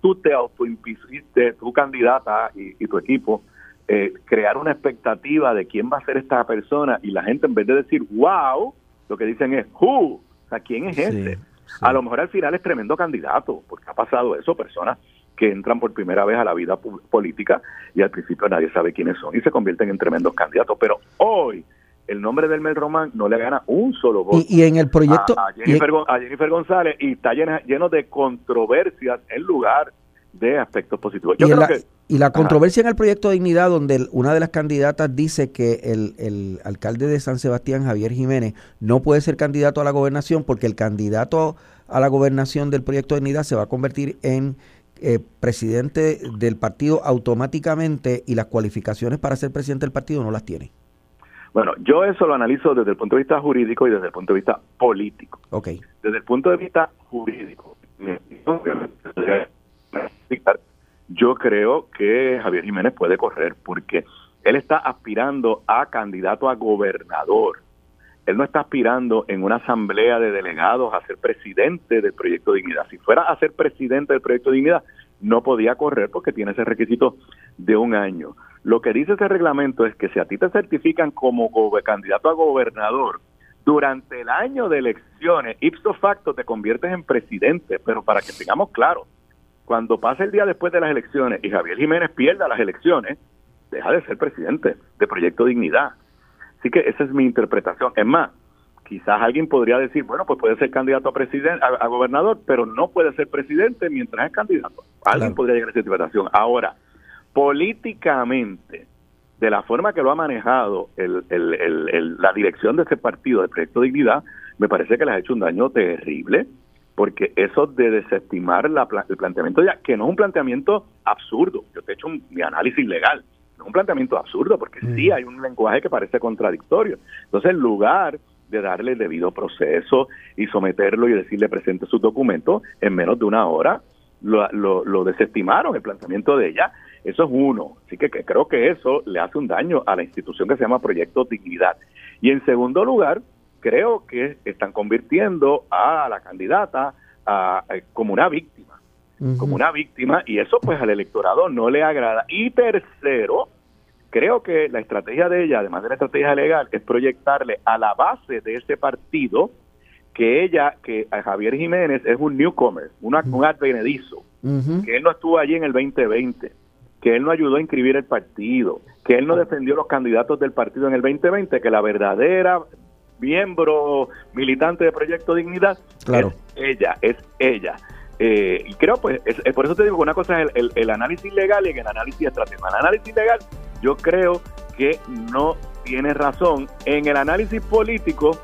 tú 0.00 0.16
te 0.16 0.32
autoimpusiste, 0.32 1.52
tu 1.54 1.72
candidata 1.72 2.50
y, 2.54 2.86
tu 2.86 2.98
equipo, 2.98 3.42
eh, 3.86 4.12
crear 4.24 4.56
una 4.56 4.72
expectativa 4.72 5.54
de 5.54 5.66
quién 5.66 5.88
va 5.90 5.98
a 5.98 6.04
ser 6.04 6.16
esta 6.16 6.44
persona 6.44 6.98
y 7.02 7.12
la 7.12 7.22
gente 7.22 7.46
en 7.46 7.54
vez 7.54 7.68
de 7.68 7.76
decir, 7.76 8.02
wow, 8.10 8.74
lo 9.08 9.16
que 9.16 9.24
dicen 9.24 9.54
es, 9.54 9.66
who, 9.80 10.14
o 10.14 10.48
sea, 10.48 10.58
¿quién 10.58 10.88
es 10.88 10.98
ese? 10.98 11.38
A 11.80 11.92
lo 11.92 12.02
mejor 12.02 12.20
al 12.20 12.28
final 12.28 12.52
es 12.54 12.62
tremendo 12.62 12.96
candidato, 12.96 13.62
porque 13.68 13.88
ha 13.88 13.94
pasado 13.94 14.34
eso, 14.34 14.56
personas 14.56 14.98
que 15.36 15.50
entran 15.50 15.80
por 15.80 15.92
primera 15.92 16.24
vez 16.24 16.36
a 16.36 16.44
la 16.44 16.52
vida 16.52 16.76
política 16.76 17.62
y 17.94 18.02
al 18.02 18.10
principio 18.10 18.48
nadie 18.48 18.70
sabe 18.72 18.92
quiénes 18.92 19.16
son 19.18 19.34
y 19.36 19.40
se 19.40 19.50
convierten 19.50 19.88
en 19.88 19.98
tremendos 19.98 20.34
candidatos. 20.34 20.76
Pero 20.78 21.00
hoy 21.18 21.64
el 22.12 22.20
nombre 22.20 22.46
del 22.46 22.60
Mel 22.60 22.76
Román 22.76 23.10
no 23.14 23.28
le 23.28 23.38
gana 23.38 23.62
un 23.66 23.94
solo 23.94 24.24
voto. 24.24 24.44
Y, 24.48 24.62
en 24.62 24.76
el 24.76 24.88
proyecto. 24.90 25.34
A, 25.38 25.52
Jennifer, 25.54 26.50
González 26.50 26.96
y 27.00 27.12
está 27.12 27.32
lleno, 27.32 27.88
de 27.88 28.06
controversias 28.06 29.20
en 29.28 29.42
lugar 29.42 29.92
de 30.32 30.58
aspectos 30.58 31.00
positivos. 31.00 31.36
y, 31.38 31.46
la, 31.46 31.68
y 32.08 32.18
la 32.18 32.30
controversia 32.30 32.82
en 32.82 32.88
el 32.88 32.94
proyecto 32.94 33.28
de 33.28 33.34
Dignidad, 33.34 33.70
donde 33.70 34.06
una 34.12 34.34
de 34.34 34.40
las 34.40 34.50
candidatas 34.50 35.14
dice 35.14 35.52
que 35.52 35.80
el, 35.84 36.14
el, 36.18 36.60
alcalde 36.64 37.06
de 37.06 37.18
San 37.20 37.38
Sebastián, 37.38 37.84
Javier 37.84 38.12
Jiménez, 38.12 38.54
no 38.80 39.02
puede 39.02 39.20
ser 39.20 39.36
candidato 39.36 39.80
a 39.80 39.84
la 39.84 39.90
gobernación 39.90 40.44
porque 40.44 40.66
el 40.66 40.74
candidato 40.74 41.56
a 41.88 42.00
la 42.00 42.08
gobernación 42.08 42.70
del 42.70 42.82
proyecto 42.82 43.14
de 43.14 43.20
Dignidad 43.20 43.42
se 43.44 43.56
va 43.56 43.62
a 43.62 43.66
convertir 43.66 44.18
en 44.22 44.56
eh, 45.00 45.18
presidente 45.40 46.20
del 46.38 46.56
partido 46.56 47.02
automáticamente 47.04 48.22
y 48.26 48.34
las 48.34 48.46
cualificaciones 48.46 49.18
para 49.18 49.36
ser 49.36 49.50
presidente 49.50 49.86
del 49.86 49.92
partido 49.92 50.22
no 50.22 50.30
las 50.30 50.44
tiene. 50.44 50.70
Bueno, 51.52 51.72
yo 51.78 52.04
eso 52.04 52.26
lo 52.26 52.34
analizo 52.34 52.74
desde 52.74 52.92
el 52.92 52.96
punto 52.96 53.16
de 53.16 53.22
vista 53.22 53.40
jurídico 53.40 53.86
y 53.86 53.90
desde 53.90 54.06
el 54.06 54.12
punto 54.12 54.32
de 54.32 54.38
vista 54.38 54.58
político. 54.78 55.40
Okay. 55.50 55.80
Desde 56.02 56.18
el 56.18 56.24
punto 56.24 56.50
de 56.50 56.56
vista 56.56 56.90
jurídico, 57.10 57.76
yo 61.08 61.34
creo 61.34 61.88
que 61.96 62.40
Javier 62.42 62.64
Jiménez 62.64 62.94
puede 62.94 63.16
correr 63.18 63.54
porque 63.62 64.04
él 64.44 64.56
está 64.56 64.78
aspirando 64.78 65.62
a 65.66 65.86
candidato 65.86 66.48
a 66.48 66.54
gobernador. 66.54 67.58
Él 68.24 68.36
no 68.36 68.44
está 68.44 68.60
aspirando 68.60 69.24
en 69.28 69.42
una 69.42 69.56
asamblea 69.56 70.18
de 70.20 70.30
delegados 70.30 70.94
a 70.94 71.04
ser 71.06 71.18
presidente 71.18 72.00
del 72.00 72.12
Proyecto 72.12 72.52
de 72.52 72.58
Dignidad. 72.58 72.86
Si 72.88 72.96
fuera 72.98 73.22
a 73.22 73.38
ser 73.38 73.52
presidente 73.52 74.12
del 74.12 74.22
Proyecto 74.22 74.50
de 74.50 74.56
Dignidad, 74.56 74.84
no 75.20 75.42
podía 75.42 75.74
correr 75.74 76.08
porque 76.08 76.32
tiene 76.32 76.52
ese 76.52 76.64
requisito 76.64 77.16
de 77.58 77.76
un 77.76 77.94
año. 77.94 78.34
Lo 78.64 78.80
que 78.80 78.92
dice 78.92 79.14
ese 79.14 79.28
reglamento 79.28 79.86
es 79.86 79.94
que 79.96 80.08
si 80.10 80.20
a 80.20 80.24
ti 80.24 80.38
te 80.38 80.48
certifican 80.50 81.10
como 81.10 81.50
candidato 81.82 82.28
a 82.28 82.34
gobernador 82.34 83.20
durante 83.64 84.20
el 84.20 84.28
año 84.28 84.68
de 84.68 84.78
elecciones, 84.78 85.56
ipso 85.60 85.94
facto 85.94 86.34
te 86.34 86.44
conviertes 86.44 86.92
en 86.92 87.02
presidente, 87.02 87.78
pero 87.84 88.02
para 88.02 88.20
que 88.20 88.32
tengamos 88.32 88.70
claro, 88.70 89.06
cuando 89.64 89.98
pase 89.98 90.24
el 90.24 90.30
día 90.30 90.46
después 90.46 90.72
de 90.72 90.80
las 90.80 90.90
elecciones 90.90 91.40
y 91.42 91.50
Javier 91.50 91.76
Jiménez 91.76 92.10
pierda 92.10 92.48
las 92.48 92.60
elecciones, 92.60 93.18
deja 93.70 93.90
de 93.90 94.02
ser 94.02 94.18
presidente 94.18 94.76
de 94.98 95.06
Proyecto 95.06 95.44
Dignidad. 95.44 95.92
Así 96.58 96.70
que 96.70 96.80
esa 96.80 97.04
es 97.04 97.10
mi 97.10 97.24
interpretación. 97.24 97.92
Es 97.96 98.06
más, 98.06 98.30
quizás 98.86 99.20
alguien 99.20 99.48
podría 99.48 99.78
decir, 99.78 100.04
bueno, 100.04 100.26
pues 100.26 100.38
puede 100.38 100.56
ser 100.56 100.70
candidato 100.70 101.08
a 101.08 101.12
presidente, 101.12 101.64
a, 101.64 101.86
gobernador, 101.86 102.38
pero 102.46 102.66
no 102.66 102.88
puede 102.88 103.12
ser 103.14 103.28
presidente 103.28 103.88
mientras 103.90 104.26
es 104.26 104.32
candidato. 104.32 104.84
Alguien 105.04 105.34
podría 105.34 105.54
llegar 105.54 105.68
a 105.68 105.70
esa 105.70 105.80
interpretación. 105.80 106.28
Ahora, 106.32 106.76
políticamente, 107.32 108.86
de 109.38 109.50
la 109.50 109.62
forma 109.62 109.92
que 109.92 110.02
lo 110.02 110.10
ha 110.10 110.14
manejado 110.14 110.88
la 110.96 112.32
dirección 112.32 112.76
de 112.76 112.82
ese 112.82 112.96
partido, 112.96 113.40
del 113.40 113.50
Proyecto 113.50 113.80
Dignidad, 113.80 114.22
me 114.58 114.68
parece 114.68 114.96
que 114.96 115.04
les 115.04 115.14
ha 115.14 115.18
hecho 115.18 115.32
un 115.32 115.40
daño 115.40 115.70
terrible, 115.70 116.46
porque 116.94 117.32
eso 117.36 117.66
de 117.66 117.90
desestimar 117.90 118.70
la, 118.70 118.86
el 119.08 119.16
planteamiento 119.16 119.62
ya, 119.64 119.78
que 119.82 119.96
no 119.96 120.04
es 120.04 120.10
un 120.10 120.16
planteamiento 120.16 120.86
absurdo, 121.04 121.64
yo 121.74 121.82
te 121.82 121.92
he 121.92 121.94
hecho 121.94 122.06
un, 122.06 122.22
mi 122.30 122.42
análisis 122.42 122.86
legal, 122.86 123.24
no 123.56 123.64
es 123.64 123.66
un 123.66 123.72
planteamiento 123.72 124.18
absurdo, 124.18 124.58
porque 124.58 124.80
sí 124.94 125.10
hay 125.10 125.24
un 125.24 125.40
lenguaje 125.40 125.80
que 125.80 125.90
parece 125.90 126.20
contradictorio. 126.20 126.98
Entonces, 127.24 127.50
en 127.50 127.58
lugar 127.58 128.18
de 128.48 128.60
darle 128.60 128.92
el 128.92 128.98
debido 128.98 129.32
proceso 129.32 130.08
y 130.36 130.46
someterlo 130.46 131.08
y 131.08 131.14
decirle 131.14 131.48
presente 131.48 131.86
sus 131.86 132.00
documentos 132.00 132.62
en 132.80 132.94
menos 132.94 133.18
de 133.18 133.24
una 133.24 133.46
hora, 133.46 133.80
lo, 134.22 134.84
lo, 134.84 135.04
desestimaron 135.04 135.74
el 135.74 135.82
planteamiento 135.82 136.36
de 136.36 136.50
ella. 136.50 136.72
Eso 137.04 137.24
es 137.24 137.30
uno. 137.32 137.76
Así 137.86 137.96
que, 137.98 138.08
creo 138.10 138.46
que 138.46 138.70
eso 138.70 139.02
le 139.06 139.20
hace 139.20 139.38
un 139.38 139.48
daño 139.48 139.82
a 139.86 139.96
la 139.96 140.02
institución 140.02 140.48
que 140.48 140.56
se 140.56 140.62
llama 140.62 140.80
Proyecto 140.80 141.24
Dignidad. 141.24 141.76
Y 142.20 142.30
en 142.30 142.44
segundo 142.44 142.84
lugar, 142.84 143.22
creo 143.60 144.06
que 144.06 144.38
están 144.44 144.72
convirtiendo 144.72 145.64
a 145.70 146.08
la 146.08 146.20
candidata 146.20 146.94
a, 147.26 147.64
como 147.92 148.12
una 148.12 148.28
víctima, 148.28 148.80
como 149.38 149.54
una 149.54 149.70
víctima, 149.70 150.24
y 150.26 150.38
eso 150.38 150.58
pues 150.60 150.80
al 150.80 150.90
electorado 150.90 151.48
no 151.48 151.70
le 151.70 151.82
agrada. 151.84 152.24
Y 152.28 152.50
tercero, 152.50 153.48
creo 154.10 154.42
que 154.42 154.68
la 154.68 154.80
estrategia 154.80 155.28
de 155.28 155.44
ella, 155.44 155.60
además 155.60 155.84
de 155.84 155.90
la 155.90 155.94
estrategia 155.94 156.34
legal, 156.34 156.68
es 156.72 156.82
proyectarle 156.82 157.60
a 157.64 157.78
la 157.78 157.94
base 157.94 158.40
de 158.40 158.56
ese 158.56 158.76
partido 158.76 159.50
que 160.12 160.44
ella, 160.44 160.74
que 160.82 161.06
a 161.10 161.22
Javier 161.22 161.56
Jiménez 161.56 162.02
es 162.04 162.16
un 162.18 162.36
newcomer, 162.36 162.90
un 163.00 163.14
advenedizo, 163.14 164.24
que 164.84 164.96
él 164.96 165.02
no 165.02 165.12
estuvo 165.12 165.38
allí 165.38 165.54
en 165.54 165.64
el 165.64 165.72
2020, 165.72 166.52
que 167.02 167.16
él 167.16 167.24
no 167.24 167.32
ayudó 167.32 167.56
a 167.56 167.60
inscribir 167.60 167.96
el 167.96 168.04
partido, 168.04 168.80
que 169.04 169.18
él 169.18 169.26
no 169.26 169.36
defendió 169.36 169.74
los 169.74 169.88
candidatos 169.88 170.38
del 170.38 170.52
partido 170.52 170.86
en 170.86 170.94
el 170.94 171.02
2020, 171.02 171.60
que 171.60 171.70
la 171.70 171.80
verdadera 171.80 172.60
miembro 173.18 174.08
militante 174.32 174.84
de 174.84 174.92
Proyecto 174.92 175.34
Dignidad 175.34 175.78
es 176.08 176.26
ella, 176.56 176.96
es 177.02 177.16
ella. 177.38 177.76
Eh, 178.18 178.62
y 178.66 178.74
creo, 178.74 178.96
pues, 178.96 179.20
es, 179.24 179.36
por 179.52 179.64
eso 179.64 179.74
te 179.74 179.82
digo 179.82 179.96
que 179.96 180.02
una 180.02 180.14
cosa 180.14 180.42
es 180.42 180.50
el, 180.54 180.70
el, 180.76 180.90
análisis 180.90 181.32
legal 181.34 181.66
y 181.66 181.70
el 181.70 181.86
análisis 181.86 182.28
estratégico. 182.28 182.68
El 182.68 182.74
análisis 182.76 183.14
legal, 183.14 183.38
yo 183.80 183.96
creo 183.96 184.40
que 184.76 184.98
no 185.32 185.56
tiene 185.84 186.14
razón. 186.14 186.68
En 186.84 187.06
el 187.08 187.16
análisis 187.16 187.60
político, 187.62 188.38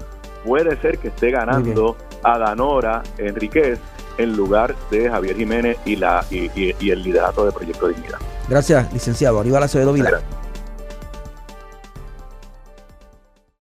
puede 0.44 0.76
ser 0.78 0.98
que 0.98 1.09
esté 1.09 1.30
ganando 1.30 1.96
a 2.24 2.38
Danora 2.38 3.02
Enríquez 3.18 3.80
en 4.18 4.36
lugar 4.36 4.74
de 4.90 5.08
Javier 5.08 5.36
Jiménez 5.36 5.78
y, 5.84 5.96
la, 5.96 6.24
y, 6.30 6.90
el 6.90 7.02
liderato 7.02 7.46
de 7.46 7.52
Proyecto 7.52 7.88
Dignidad. 7.88 8.18
Gracias, 8.48 8.92
licenciado. 8.92 9.40
Aníbal 9.40 9.62
Acevedo 9.62 9.92
Vila. 9.92 10.20